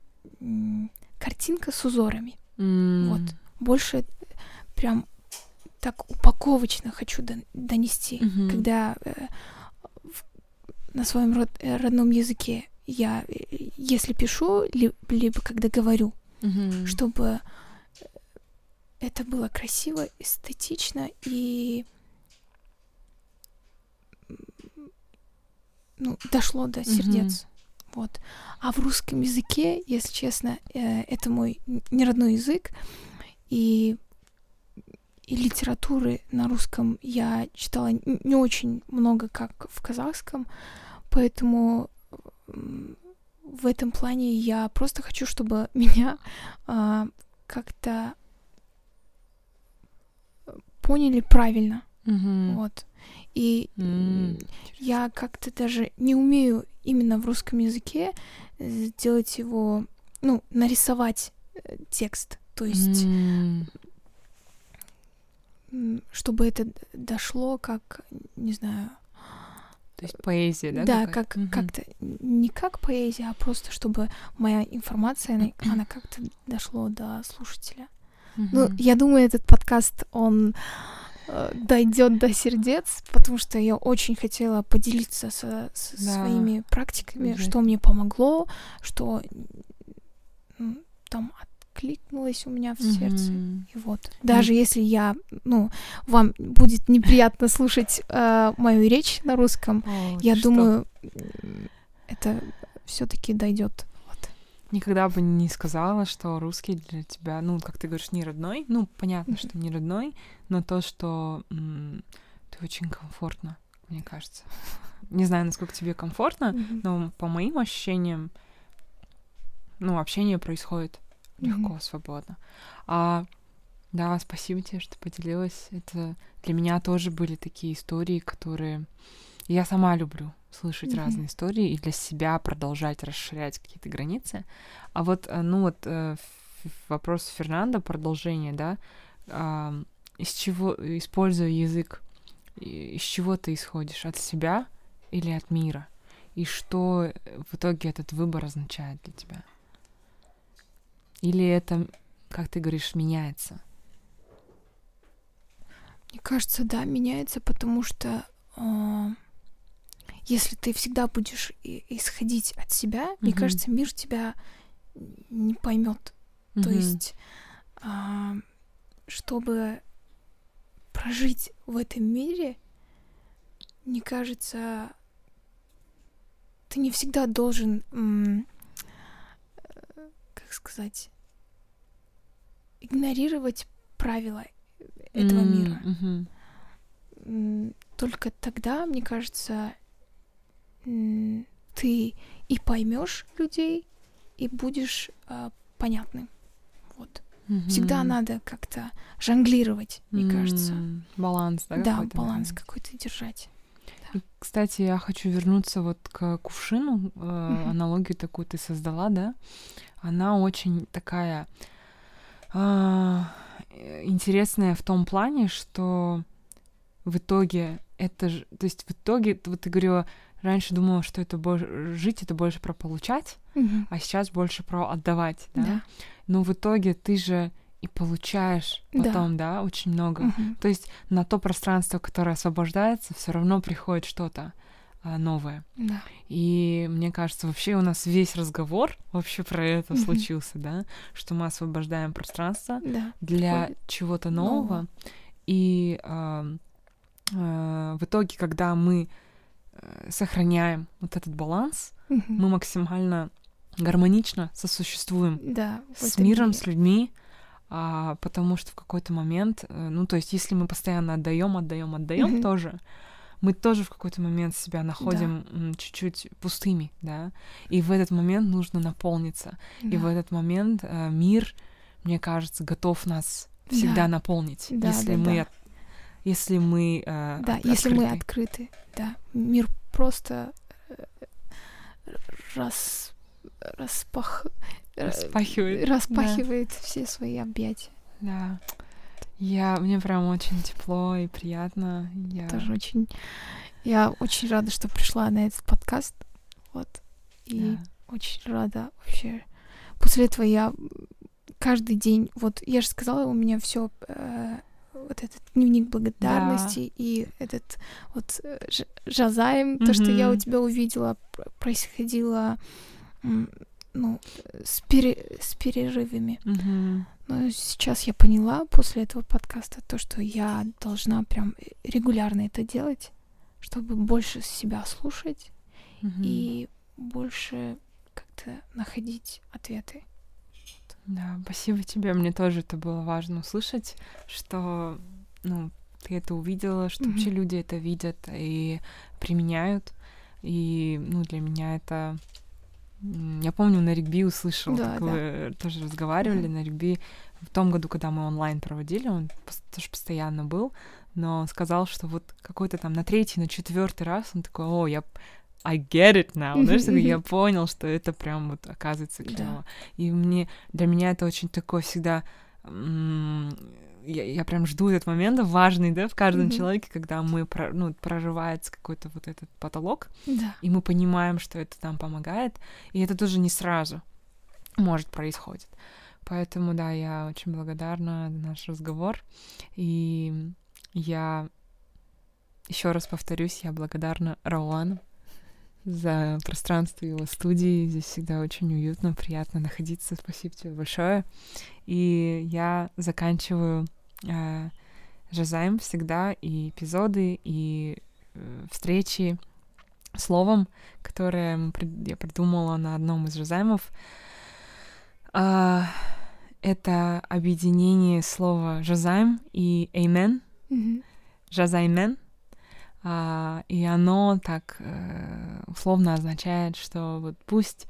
картинка 1.19 1.71
с 1.71 1.85
узорами. 1.85 2.39
Mm. 2.57 3.09
Вот. 3.09 3.35
Больше 3.61 4.05
прям 4.75 5.07
так 5.81 6.11
упаковочно 6.11 6.91
хочу 6.91 7.23
дон- 7.23 7.47
донести, 7.53 8.19
mm-hmm. 8.19 8.51
когда 8.51 8.97
э, 9.05 9.29
на 10.95 11.05
своем 11.05 11.35
род, 11.35 11.51
э, 11.59 11.77
родном 11.77 12.11
языке 12.11 12.69
я, 12.87 13.25
э, 13.29 13.35
если 13.77 14.13
пишу, 14.13 14.65
ли, 14.73 14.93
либо 15.09 15.41
когда 15.41 15.69
говорю, 15.69 16.13
mm-hmm. 16.41 16.87
чтобы 16.87 17.41
это 19.01 19.25
было 19.25 19.49
красиво, 19.49 20.09
эстетично 20.19 21.11
и 21.27 21.85
ну, 25.99 26.19
дошло 26.31 26.67
до 26.67 26.85
сердец. 26.85 27.43
Mm-hmm. 27.43 27.47
Вот. 27.95 28.21
А 28.61 28.73
в 28.73 28.79
русском 28.79 29.21
языке, 29.21 29.83
если 29.87 30.13
честно, 30.13 30.59
э, 30.73 31.03
это 31.03 31.31
мой 31.31 31.61
неродной 31.91 32.35
язык, 32.35 32.71
и, 33.51 33.97
и 35.27 35.37
литературы 35.37 36.21
на 36.33 36.49
русском 36.49 36.99
я 37.03 37.49
читала 37.55 37.91
не 37.93 38.35
очень 38.35 38.83
много, 38.89 39.29
как 39.29 39.69
в 39.71 39.81
казахском, 39.81 40.47
поэтому 41.15 41.91
в 42.47 43.67
этом 43.67 43.93
плане 43.93 44.35
я 44.35 44.69
просто 44.69 45.01
хочу, 45.03 45.27
чтобы 45.27 45.69
меня 45.75 46.19
э, 46.67 47.07
как-то 47.47 48.15
поняли 50.83 51.21
правильно. 51.21 51.85
Mm-hmm. 52.05 52.55
Вот. 52.55 52.85
И 53.35 53.71
mm, 53.77 54.45
я 54.79 55.09
как-то 55.09 55.53
даже 55.53 55.93
не 55.97 56.15
умею 56.15 56.67
именно 56.83 57.19
в 57.19 57.27
русском 57.27 57.59
языке 57.61 58.13
сделать 58.59 59.39
его, 59.39 59.87
ну, 60.21 60.43
нарисовать 60.51 61.33
э, 61.55 61.77
текст. 61.91 62.39
То 62.55 62.65
есть, 62.65 63.05
mm. 63.05 63.71
чтобы 66.13 66.49
это 66.49 66.67
дошло 66.93 67.57
как, 67.57 68.01
не 68.37 68.53
знаю... 68.53 68.91
То 69.97 70.05
есть 70.05 70.17
поэзия, 70.23 70.73
да? 70.73 70.85
Да, 70.85 71.07
как, 71.07 71.37
mm-hmm. 71.37 71.49
как-то 71.51 71.83
не 72.01 72.49
как 72.49 72.81
поэзия, 72.81 73.29
а 73.31 73.35
просто 73.35 73.71
чтобы 73.71 74.09
моя 74.39 74.63
информация, 74.63 75.37
она, 75.37 75.53
она 75.73 75.85
как-то 75.85 76.21
дошло 76.47 76.89
до 76.89 77.23
слушателя. 77.25 77.89
Mm-hmm. 78.37 78.49
Ну, 78.53 78.71
я 78.77 78.97
думаю, 78.97 79.25
этот 79.25 79.45
подкаст, 79.45 80.05
он 80.11 80.55
Э, 81.27 81.53
дойдет 81.55 82.19
до 82.19 82.33
сердец, 82.35 83.03
потому 83.13 83.39
что 83.39 83.59
я 83.59 83.77
очень 83.77 84.15
хотела 84.15 84.63
поделиться 84.63 85.31
со, 85.31 85.71
со 85.73 85.97
да. 85.97 86.15
своими 86.15 86.63
практиками, 86.69 87.33
да. 87.33 87.43
что 87.43 87.61
мне 87.61 87.79
помогло, 87.79 88.47
что 88.83 89.23
там 91.09 91.33
откликнулось 91.75 92.47
у 92.47 92.51
меня 92.51 92.75
в 92.75 92.81
mm-hmm. 92.81 92.99
сердце. 92.99 93.33
И 93.75 93.79
вот. 93.79 94.11
Даже 94.23 94.53
mm-hmm. 94.53 94.57
если 94.57 94.81
я, 94.81 95.15
ну, 95.45 95.71
вам 96.07 96.35
будет 96.39 96.89
неприятно 96.89 97.49
слушать 97.49 98.03
э, 98.09 98.53
мою 98.57 98.89
речь 98.89 99.21
на 99.25 99.37
русском, 99.37 99.85
oh, 99.87 100.19
я 100.21 100.37
думаю, 100.37 100.87
это 102.07 102.41
все-таки 102.85 103.35
дойдет 103.35 103.87
никогда 104.71 105.09
бы 105.09 105.23
не 105.23 105.49
сказала, 105.49 106.05
что 106.05 106.41
русский 106.41 106.75
для 106.75 107.05
тебя, 107.05 107.41
ну, 107.41 107.61
как 107.61 107.79
ты 107.79 107.87
говоришь, 107.87 108.11
не 108.11 108.25
родной. 108.25 108.65
Ну, 108.67 108.89
понятно, 108.97 109.37
что 109.37 109.57
не 109.57 109.71
родной, 109.71 110.17
но 110.49 110.63
то, 110.63 110.81
что 110.81 111.45
м- 111.51 112.03
ты 112.51 112.65
очень 112.65 112.89
комфортно, 112.91 113.57
мне 113.89 114.03
кажется. 114.03 114.43
Не 115.11 115.27
знаю, 115.27 115.45
насколько 115.45 115.73
тебе 115.73 115.95
комфортно, 115.95 116.57
но 116.83 117.13
по 117.19 117.29
моим 117.29 117.59
ощущениям, 117.59 118.33
ну, 119.79 120.01
общение 120.01 120.41
происходит 120.41 120.99
легко, 121.39 121.79
свободно. 121.81 122.37
А 122.87 123.25
да, 123.93 124.19
спасибо 124.19 124.61
тебе, 124.61 124.81
что 124.81 124.99
поделилась. 124.99 125.69
Это 125.71 126.17
для 126.43 126.55
меня 126.55 126.81
тоже 126.81 127.11
были 127.11 127.37
такие 127.37 127.75
истории, 127.75 128.19
которые 128.19 128.85
я 129.47 129.65
сама 129.65 129.95
люблю 129.97 130.33
слышать 130.51 130.91
mm-hmm. 130.95 130.99
разные 130.99 131.27
истории 131.27 131.71
и 131.71 131.79
для 131.79 131.93
себя 131.93 132.39
продолжать 132.39 133.03
расширять 133.03 133.59
какие-то 133.59 133.89
границы. 133.89 134.45
А 134.93 135.05
вот, 135.05 135.27
э, 135.29 135.43
ну 135.43 135.63
вот 135.63 135.79
э, 135.85 136.17
вопрос 136.89 137.27
Фернандо, 137.29 137.81
продолжение, 137.81 138.53
да, 138.53 138.79
из 140.19 140.33
чего, 140.33 140.75
используя 140.79 141.49
язык, 141.49 142.03
из 142.57 143.01
чего 143.01 143.37
ты 143.37 143.55
исходишь? 143.55 144.05
От 144.07 144.17
себя 144.17 144.67
или 145.11 145.31
от 145.31 145.51
мира? 145.51 145.89
И 146.35 146.45
что 146.45 147.13
в 147.51 147.55
итоге 147.55 147.91
этот 147.91 148.13
выбор 148.13 148.45
означает 148.45 149.01
для 149.03 149.13
тебя? 149.13 149.45
Или 151.25 151.49
это, 151.49 151.89
как 152.29 152.51
ты 152.51 152.61
говоришь, 152.61 152.95
меняется? 152.95 153.59
Мне 156.11 156.21
кажется, 156.21 156.65
да, 156.65 156.85
меняется, 156.85 157.41
потому 157.41 157.83
что 157.83 158.27
э, 158.59 159.07
если 160.27 160.55
ты 160.55 160.75
всегда 160.75 161.09
будешь 161.09 161.53
исходить 161.63 162.53
от 162.59 162.73
себя, 162.73 163.05
mm-hmm. 163.07 163.19
мне 163.23 163.33
кажется, 163.33 163.71
мир 163.71 163.91
тебя 163.91 164.35
не 165.31 165.55
поймет. 165.55 166.13
Mm-hmm. 166.57 166.63
То 166.63 166.71
есть, 166.71 167.15
а, 167.77 168.35
чтобы 169.07 169.81
прожить 170.93 171.53
в 171.65 171.79
этом 171.79 172.05
мире, 172.05 172.59
мне 173.87 174.03
кажется, 174.03 174.93
ты 176.69 176.81
не 176.81 176.91
всегда 176.91 177.27
должен, 177.27 178.47
как 180.35 180.53
сказать, 180.53 181.09
игнорировать 182.85 183.67
правила 183.97 184.45
этого 185.13 185.41
mm-hmm. 185.41 185.57
мира. 185.57 186.27
Mm-hmm. 187.25 187.75
Только 187.97 188.31
тогда, 188.31 188.87
мне 188.87 189.03
кажется, 189.03 189.73
ты 190.85 192.15
и 192.49 192.59
поймешь 192.65 193.27
людей, 193.39 193.87
и 194.37 194.49
будешь 194.49 195.11
э, 195.29 195.51
понятным. 195.79 196.29
Вот. 196.97 197.23
Mm-hmm. 197.49 197.69
Всегда 197.69 198.05
надо 198.05 198.41
как-то 198.45 198.91
жонглировать, 199.21 200.03
мне 200.11 200.25
mm-hmm. 200.25 200.33
кажется. 200.33 200.75
Баланс, 201.17 201.67
да? 201.69 201.77
Да, 201.77 202.03
баланс 202.13 202.53
какой-то 202.53 202.97
держать. 202.99 203.49
И, 204.13 204.21
кстати, 204.39 204.83
я 204.83 204.99
хочу 204.99 205.29
вернуться 205.29 205.83
вот 205.83 205.99
к 206.11 206.39
кувшину. 206.39 207.13
Э, 207.15 207.19
mm-hmm. 207.19 207.71
Аналогию 207.71 208.17
такую 208.17 208.47
ты 208.47 208.59
создала, 208.59 209.09
да? 209.09 209.35
Она 210.01 210.39
очень 210.39 210.87
такая 210.87 211.47
э, 212.55 214.05
интересная 214.05 214.75
в 214.75 214.83
том 214.83 215.05
плане, 215.05 215.49
что 215.49 216.23
в 217.05 217.19
итоге 217.19 217.81
это 217.99 218.29
же, 218.29 218.47
то 218.59 218.65
есть 218.65 218.85
в 218.87 218.91
итоге, 218.91 219.39
вот 219.45 219.61
ты 219.61 219.71
говорила, 219.71 220.07
раньше 220.43 220.75
думала, 220.75 221.03
что 221.03 221.21
это 221.21 221.39
больше 221.39 221.95
жить 221.95 222.23
это 222.23 222.35
больше 222.35 222.61
про 222.61 222.73
получать, 222.73 223.39
угу. 223.55 223.87
а 223.91 223.99
сейчас 223.99 224.31
больше 224.31 224.63
про 224.63 224.91
отдавать, 224.91 225.49
да? 225.55 225.63
да. 225.63 225.83
Но 226.27 226.43
в 226.43 226.53
итоге 226.53 226.95
ты 226.95 227.17
же 227.17 227.53
и 227.81 227.89
получаешь 227.89 228.83
потом, 228.93 229.37
да, 229.37 229.55
да 229.57 229.63
очень 229.63 229.93
много. 229.93 230.23
Угу. 230.23 230.57
То 230.61 230.69
есть 230.69 230.89
на 231.11 231.25
то 231.25 231.39
пространство, 231.39 231.99
которое 231.99 232.33
освобождается, 232.33 233.13
все 233.15 233.33
равно 233.33 233.61
приходит 233.61 234.07
что-то. 234.07 234.55
А, 235.05 235.19
новое. 235.19 235.63
Да. 235.77 236.01
И 236.29 236.87
мне 236.91 237.13
кажется, 237.13 237.47
вообще 237.47 237.77
у 237.77 237.83
нас 237.83 238.07
весь 238.07 238.35
разговор 238.37 238.97
вообще 239.13 239.43
про 239.45 239.65
это 239.65 239.93
Мгм. 239.95 240.03
случился, 240.03 240.59
да, 240.59 240.85
что 241.13 241.35
мы 241.35 241.47
освобождаем 241.47 242.13
пространство 242.13 242.81
Да. 242.83 243.13
для 243.21 243.65
Входит 243.65 243.79
чего-то 243.87 244.31
нового. 244.31 244.55
нового. 244.63 244.87
И 245.47 246.01
ам, 246.03 246.59
а, 247.35 247.97
в 247.99 248.03
итоге, 248.05 248.37
когда 248.39 248.75
мы 248.75 249.09
э, 249.77 250.11
сохраняем 250.11 250.87
вот 251.01 251.17
этот 251.17 251.35
баланс, 251.35 251.93
Мгм. 252.09 252.25
мы 252.29 252.49
максимально 252.49 253.29
гармонично 253.77 254.51
сосуществуем 254.55 255.39
Да. 255.43 255.83
с 255.97 256.17
миром, 256.17 256.47
мире. 256.51 256.59
с 256.59 256.67
людьми, 256.67 257.13
а, 257.69 258.15
потому 258.21 258.57
что 258.57 258.71
в 258.71 258.75
какой-то 258.77 259.13
момент, 259.13 259.65
э, 259.69 259.89
ну, 259.91 260.07
то 260.07 260.15
есть, 260.17 260.33
если 260.33 260.55
мы 260.55 260.69
постоянно 260.69 261.15
отдаем, 261.15 261.57
отдаем, 261.57 261.95
отдаем 261.97 262.35
Мгм. 262.35 262.43
тоже, 262.43 262.81
мы 263.41 263.53
тоже 263.53 263.85
в 263.85 263.91
какой-то 263.91 264.21
момент 264.23 264.55
себя 264.57 264.83
находим 264.83 265.47
м, 265.51 265.75
чуть-чуть 265.75 266.29
пустыми, 266.41 266.91
да, 267.03 267.33
и 267.69 267.83
в 267.83 267.91
этот 267.91 268.11
момент 268.11 268.49
нужно 268.49 268.81
наполниться, 268.81 269.59
и 269.83 269.97
в 269.97 270.03
Да. 270.03 270.13
этот 270.13 270.31
момент 270.31 270.81
э, 270.83 271.09
мир, 271.11 271.55
мне 272.05 272.19
кажется, 272.19 272.65
готов 272.65 273.07
нас 273.07 273.49
всегда 273.71 274.03
Да. 274.03 274.09
наполнить, 274.09 274.67
Да, 274.71 274.89
если 274.89 275.13
да, 275.17 275.17
мы, 275.19 275.37
да. 275.37 275.47
если 276.25 276.59
мы, 276.59 277.03
э, 277.05 277.41
Да, 277.45 277.57
от- 277.57 277.65
если 277.65 277.95
мы 277.95 278.05
открыты. 278.11 278.65
открыты, 278.65 278.71
да. 278.97 279.17
Мир 279.33 279.69
просто 279.93 280.53
э, 280.89 281.05
рас, 282.55 283.13
распах, 283.61 284.47
э, 284.97 285.07
Распахивает, 285.07 285.89
распахивает 285.89 286.73
все 286.73 287.07
свои 287.07 287.39
объятия. 287.39 287.91
Да. 288.21 288.61
Я, 289.39 289.77
мне 289.79 290.01
прям 290.01 290.27
очень 290.29 290.61
тепло 290.63 291.17
и 291.17 291.27
приятно. 291.27 292.11
Я... 292.31 292.49
Тоже 292.49 292.73
очень... 292.73 293.09
Я 293.83 294.11
очень 294.21 294.49
рада, 294.49 294.71
что 294.71 294.89
пришла 294.89 295.29
на 295.31 295.47
этот 295.47 295.63
подкаст. 295.65 296.15
Вот. 296.73 296.89
И 297.45 297.77
Да. 297.77 298.15
очень 298.15 298.41
рада 298.51 298.91
вообще. 298.99 299.43
После 299.99 300.27
этого 300.27 300.45
я 300.47 300.73
каждый 301.59 301.97
день... 301.97 302.31
Вот 302.35 302.63
я 302.67 302.81
же 302.81 302.89
сказала, 302.89 303.27
у 303.27 303.35
меня 303.35 303.59
все 303.59 303.91
вот 304.95 305.23
этот 305.23 305.43
дневник 305.55 305.89
благодарности 305.91 306.91
и 306.97 307.29
этот 307.39 307.79
вот 308.15 308.41
э, 308.43 308.59
ж- 308.71 308.87
жазаем, 309.05 309.79
то, 309.79 309.93
что 309.93 310.11
я 310.11 310.31
у 310.31 310.37
тебя 310.37 310.61
увидела, 310.61 311.19
пр- 311.33 311.51
происходило 311.61 312.57
ну, 313.93 314.19
с, 314.65 314.81
пере- 314.89 315.37
с 315.41 315.55
перерывами. 315.57 316.41
Мгм. 316.45 317.07
Но 317.27 317.49
сейчас 317.51 318.03
я 318.03 318.13
поняла 318.15 318.67
после 318.67 319.05
этого 319.05 319.23
подкаста 319.23 319.81
то, 319.87 319.97
что 319.99 320.21
я 320.21 320.67
должна 320.81 321.23
прям 321.23 321.55
регулярно 321.83 322.43
это 322.43 322.63
делать, 322.63 323.13
чтобы 323.61 323.97
больше 323.97 324.43
себя 324.43 324.85
слушать 324.85 325.51
Мгм. 326.03 326.23
и 326.23 326.69
больше 326.97 327.79
как-то 328.13 328.61
находить 328.75 329.41
ответы. 329.53 330.03
Да, 331.07 331.39
спасибо 331.45 331.83
тебе. 331.83 332.13
Мне 332.15 332.33
тоже 332.33 332.61
это 332.61 332.77
было 332.77 333.03
важно 333.03 333.41
услышать, 333.41 333.97
что, 334.27 334.99
ну, 335.43 335.71
ты 336.03 336.17
это 336.17 336.35
увидела, 336.35 336.89
что 336.89 337.05
вообще 337.05 337.29
Мгм. 337.31 337.37
люди 337.37 337.57
это 337.57 337.77
видят 337.77 338.17
и 338.29 338.81
применяют. 339.21 339.93
И, 340.43 341.01
ну, 341.03 341.23
для 341.23 341.41
меня 341.41 341.77
это... 341.77 342.19
Я 343.43 343.53
помню, 343.53 343.81
на 343.81 343.93
регби 343.95 344.25
услышала, 344.25 344.77
Да, 344.77 344.93
как 344.95 345.01
да. 345.01 345.07
вы 345.13 345.55
тоже 345.59 345.83
разговаривали 345.85 346.47
Мгм. 346.47 346.55
на 346.55 346.65
регби. 346.65 346.99
В 347.43 347.51
том 347.51 347.71
году, 347.71 347.89
когда 347.89 348.11
мы 348.11 348.27
онлайн 348.27 348.61
проводили, 348.61 349.09
он 349.09 349.29
тоже 349.75 349.91
постоянно 349.91 350.45
был, 350.45 350.73
но 351.15 351.41
он 351.41 351.47
сказал, 351.49 351.87
что 351.87 352.07
вот 352.07 352.23
какой-то 352.41 352.79
там 352.79 352.95
на 352.95 353.05
третий, 353.05 353.41
на 353.41 353.49
четвертый 353.49 354.05
раз 354.05 354.31
он 354.35 354.43
такой, 354.43 354.65
о, 354.67 354.87
я 354.87 355.03
I 355.63 355.79
get 355.79 356.15
it 356.15 356.33
now, 356.35 356.63
знаешь, 356.65 356.85
такой, 356.85 357.03
я 357.03 357.19
понял, 357.21 357.67
что 357.67 357.87
это 357.87 358.13
прям 358.13 358.51
вот 358.51 358.67
оказывается 358.67 359.23
Да. 359.23 359.31
клево. 359.35 359.65
И 359.99 360.11
мне, 360.11 360.49
для 360.73 360.87
меня 360.87 361.11
это 361.11 361.27
очень 361.27 361.49
такой 361.49 361.83
всегда... 361.83 362.23
Я, 364.07 364.25
я 364.25 364.45
прям 364.45 364.67
жду 364.67 364.89
этот 364.89 365.07
момент 365.07 365.41
важный, 365.41 365.91
да, 365.93 366.09
в 366.09 366.15
каждом 366.15 366.47
Мгм. 366.47 366.57
человеке, 366.57 366.89
когда 366.93 367.23
мы, 367.23 367.47
про- 367.47 367.73
ну, 367.73 367.95
прорывается 367.95 368.71
какой-то 368.71 369.09
вот 369.15 369.29
этот 369.29 369.49
потолок, 369.59 370.09
Да. 370.27 370.55
и 370.61 370.71
мы 370.71 370.83
понимаем, 370.83 371.39
что 371.39 371.59
это 371.59 371.77
нам 371.83 371.97
помогает, 371.99 372.59
и 372.93 373.01
это 373.01 373.17
тоже 373.17 373.39
не 373.39 373.49
сразу 373.49 374.03
может 374.77 375.07
происходить. 375.09 375.69
Поэтому, 376.27 376.75
да, 376.75 376.91
я 376.91 377.27
очень 377.29 377.53
благодарна 377.53 378.31
за 378.31 378.39
наш 378.39 378.67
разговор, 378.69 379.23
и 379.77 380.51
я 380.93 381.49
еще 382.69 382.93
раз 382.93 383.07
повторюсь, 383.07 383.61
я 383.63 383.73
благодарна 383.73 384.39
Ролану 384.43 384.99
за 385.85 386.39
пространство 386.45 387.05
его 387.05 387.27
студии. 387.27 387.87
Здесь 387.87 388.05
всегда 388.05 388.41
очень 388.41 388.73
уютно, 388.73 389.13
приятно 389.13 389.61
находиться. 389.61 390.17
Спасибо 390.17 390.55
тебе 390.55 390.73
большое. 390.73 391.25
И 391.87 392.47
я 392.51 392.91
заканчиваю 392.97 393.87
э, 394.27 394.71
Жазаем 395.31 395.79
всегда 395.79 396.33
и 396.33 396.71
эпизоды, 396.71 397.41
и 397.45 397.99
э, 398.35 398.67
встречи 398.71 399.39
словом, 400.17 400.69
которое 401.03 401.73
я 402.07 402.17
придумала 402.17 402.77
на 402.77 402.95
одном 402.95 403.27
из 403.27 403.35
Жазаймов. 403.35 403.91
А, 405.33 405.87
это 406.63 407.21
объединение 407.29 408.23
слова 408.23 408.83
Жазайм 408.83 409.41
и 409.53 409.91
Эймен. 409.93 410.41
Жазаймен. 411.51 412.17
А, 413.07 413.65
и 413.69 413.85
оно 413.85 414.41
так 414.43 414.77
э, 414.79 415.63
условно 415.67 416.15
означает, 416.15 416.75
что 416.77 417.19
вот 417.21 417.37
пусть 417.45 417.87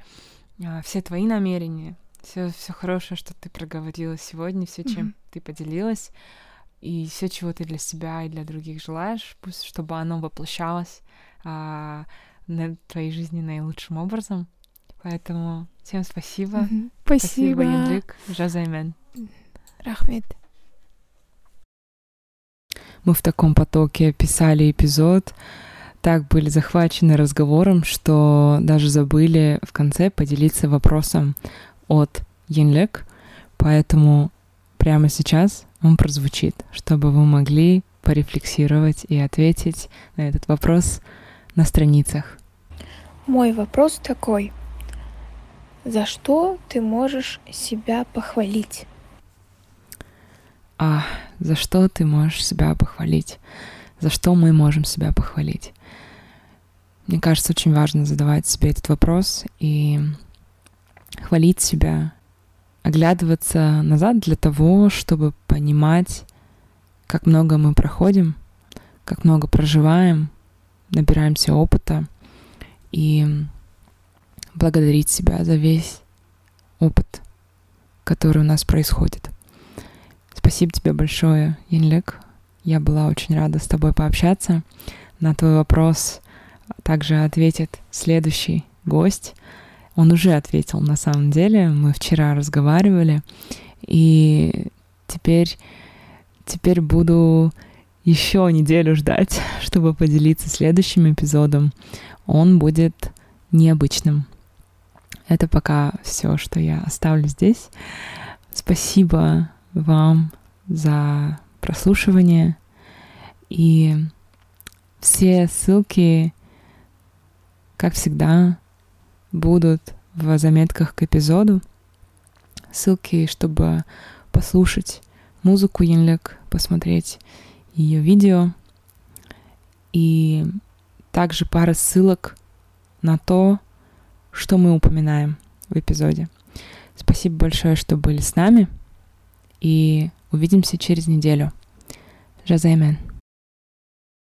а, 0.64 0.82
все 0.82 1.02
твои 1.02 1.24
намерения, 1.24 1.96
все, 2.20 2.48
все 2.50 2.72
хорошее, 2.72 3.16
что 3.16 3.32
ты 3.34 3.48
проговорила 3.48 4.18
сегодня, 4.18 4.66
все, 4.66 4.82
чем 4.82 5.06
Мгм. 5.06 5.14
ты 5.30 5.40
поделилась, 5.40 6.10
и 6.80 7.06
все, 7.06 7.28
чего 7.28 7.52
ты 7.52 7.64
для 7.64 7.78
себя 7.78 8.24
и 8.24 8.28
для 8.28 8.44
других 8.44 8.82
желаешь, 8.82 9.36
пусть 9.40 9.62
чтобы 9.62 9.96
оно 9.96 10.18
воплощалось 10.18 11.00
а, 11.44 12.06
на 12.48 12.74
твоей 12.88 13.12
жизни 13.12 13.40
наилучшим 13.40 13.98
образом. 13.98 14.48
Поэтому 15.02 15.68
всем 15.84 16.02
спасибо. 16.02 16.62
Мгм. 16.62 16.90
Спасибо, 17.04 17.62
Спасибо. 17.62 17.62
Юндрик. 17.62 18.16
Жазаймен. 18.28 18.94
Рахмет. 19.84 20.24
Мы 23.04 23.12
в 23.14 23.22
таком 23.22 23.54
потоке 23.54 24.12
писали 24.12 24.70
эпизод, 24.70 25.34
так 26.00 26.26
были 26.28 26.48
захвачены 26.48 27.16
разговором, 27.16 27.84
что 27.84 28.58
даже 28.60 28.88
забыли 28.88 29.58
в 29.62 29.72
конце 29.72 30.10
поделиться 30.10 30.68
вопросом 30.68 31.34
от 31.88 32.22
Янлек, 32.48 33.06
поэтому 33.56 34.30
прямо 34.78 35.08
сейчас 35.08 35.64
он 35.82 35.96
прозвучит, 35.96 36.54
чтобы 36.72 37.10
вы 37.10 37.24
могли 37.24 37.82
порефлексировать 38.02 39.04
и 39.08 39.18
ответить 39.18 39.88
на 40.16 40.28
этот 40.28 40.48
вопрос 40.48 41.00
на 41.54 41.64
страницах. 41.64 42.38
Мой 43.26 43.52
вопрос 43.52 44.00
такой. 44.02 44.52
За 45.84 46.06
что 46.06 46.58
ты 46.68 46.80
можешь 46.80 47.40
себя 47.50 48.04
похвалить? 48.12 48.86
А 50.78 51.04
за 51.38 51.54
что 51.54 51.88
ты 51.88 52.04
можешь 52.04 52.44
себя 52.44 52.74
похвалить? 52.74 53.38
За 54.00 54.10
что 54.10 54.34
мы 54.34 54.52
можем 54.52 54.84
себя 54.84 55.12
похвалить? 55.12 55.72
Мне 57.06 57.20
кажется, 57.20 57.52
очень 57.52 57.74
важно 57.74 58.06
задавать 58.06 58.46
себе 58.46 58.70
этот 58.70 58.88
вопрос 58.88 59.44
и 59.58 60.00
хвалить 61.22 61.60
себя, 61.60 62.12
оглядываться 62.82 63.82
назад 63.82 64.20
для 64.20 64.36
того, 64.36 64.90
чтобы 64.90 65.32
понимать, 65.46 66.24
как 67.06 67.26
много 67.26 67.58
мы 67.58 67.74
проходим, 67.74 68.34
как 69.04 69.24
много 69.24 69.46
проживаем, 69.46 70.30
набираемся 70.90 71.54
опыта 71.54 72.06
и 72.90 73.26
благодарить 74.54 75.08
себя 75.08 75.44
за 75.44 75.56
весь 75.56 76.00
опыт, 76.78 77.22
который 78.04 78.40
у 78.40 78.46
нас 78.46 78.64
происходит. 78.64 79.33
Спасибо 80.34 80.72
тебе 80.72 80.92
большое, 80.92 81.56
Янлек. 81.70 82.20
Я 82.64 82.80
была 82.80 83.06
очень 83.06 83.34
рада 83.34 83.58
с 83.58 83.66
тобой 83.66 83.92
пообщаться. 83.92 84.62
На 85.20 85.34
твой 85.34 85.54
вопрос 85.54 86.20
также 86.82 87.24
ответит 87.24 87.78
следующий 87.90 88.64
гость. 88.84 89.34
Он 89.96 90.12
уже 90.12 90.32
ответил 90.32 90.80
на 90.80 90.96
самом 90.96 91.30
деле. 91.30 91.68
Мы 91.68 91.92
вчера 91.92 92.34
разговаривали. 92.34 93.22
И 93.86 94.66
теперь, 95.06 95.56
теперь 96.46 96.80
буду 96.80 97.52
еще 98.04 98.50
неделю 98.50 98.96
ждать, 98.96 99.40
чтобы 99.62 99.94
поделиться 99.94 100.48
следующим 100.48 101.12
эпизодом. 101.12 101.72
Он 102.26 102.58
будет 102.58 103.12
необычным. 103.52 104.26
Это 105.28 105.48
пока 105.48 105.92
все, 106.02 106.36
что 106.36 106.60
я 106.60 106.80
оставлю 106.80 107.28
здесь. 107.28 107.68
Спасибо 108.52 109.50
вам 109.74 110.32
за 110.68 111.38
прослушивание. 111.60 112.56
И 113.50 113.96
все 115.00 115.46
ссылки 115.48 116.32
как 117.84 117.92
всегда, 117.92 118.58
будут 119.30 119.80
в 120.14 120.38
заметках 120.38 120.94
к 120.94 121.02
эпизоду 121.02 121.60
ссылки, 122.72 123.26
чтобы 123.26 123.84
послушать 124.32 125.02
музыку 125.42 125.82
Янлек, 125.82 126.38
посмотреть 126.48 127.18
ее 127.74 128.00
видео. 128.00 128.52
И 129.92 130.46
также 131.12 131.44
пара 131.44 131.74
ссылок 131.74 132.36
на 133.02 133.18
то, 133.18 133.58
что 134.30 134.56
мы 134.56 134.72
упоминаем 134.72 135.36
в 135.68 135.76
эпизоде. 135.76 136.28
Спасибо 136.96 137.36
большое, 137.36 137.76
что 137.76 137.96
были 137.96 138.22
с 138.22 138.34
нами. 138.34 138.66
И 139.64 140.10
увидимся 140.30 140.76
через 140.76 141.08
неделю. 141.08 141.50
Жазаймен. 142.44 142.98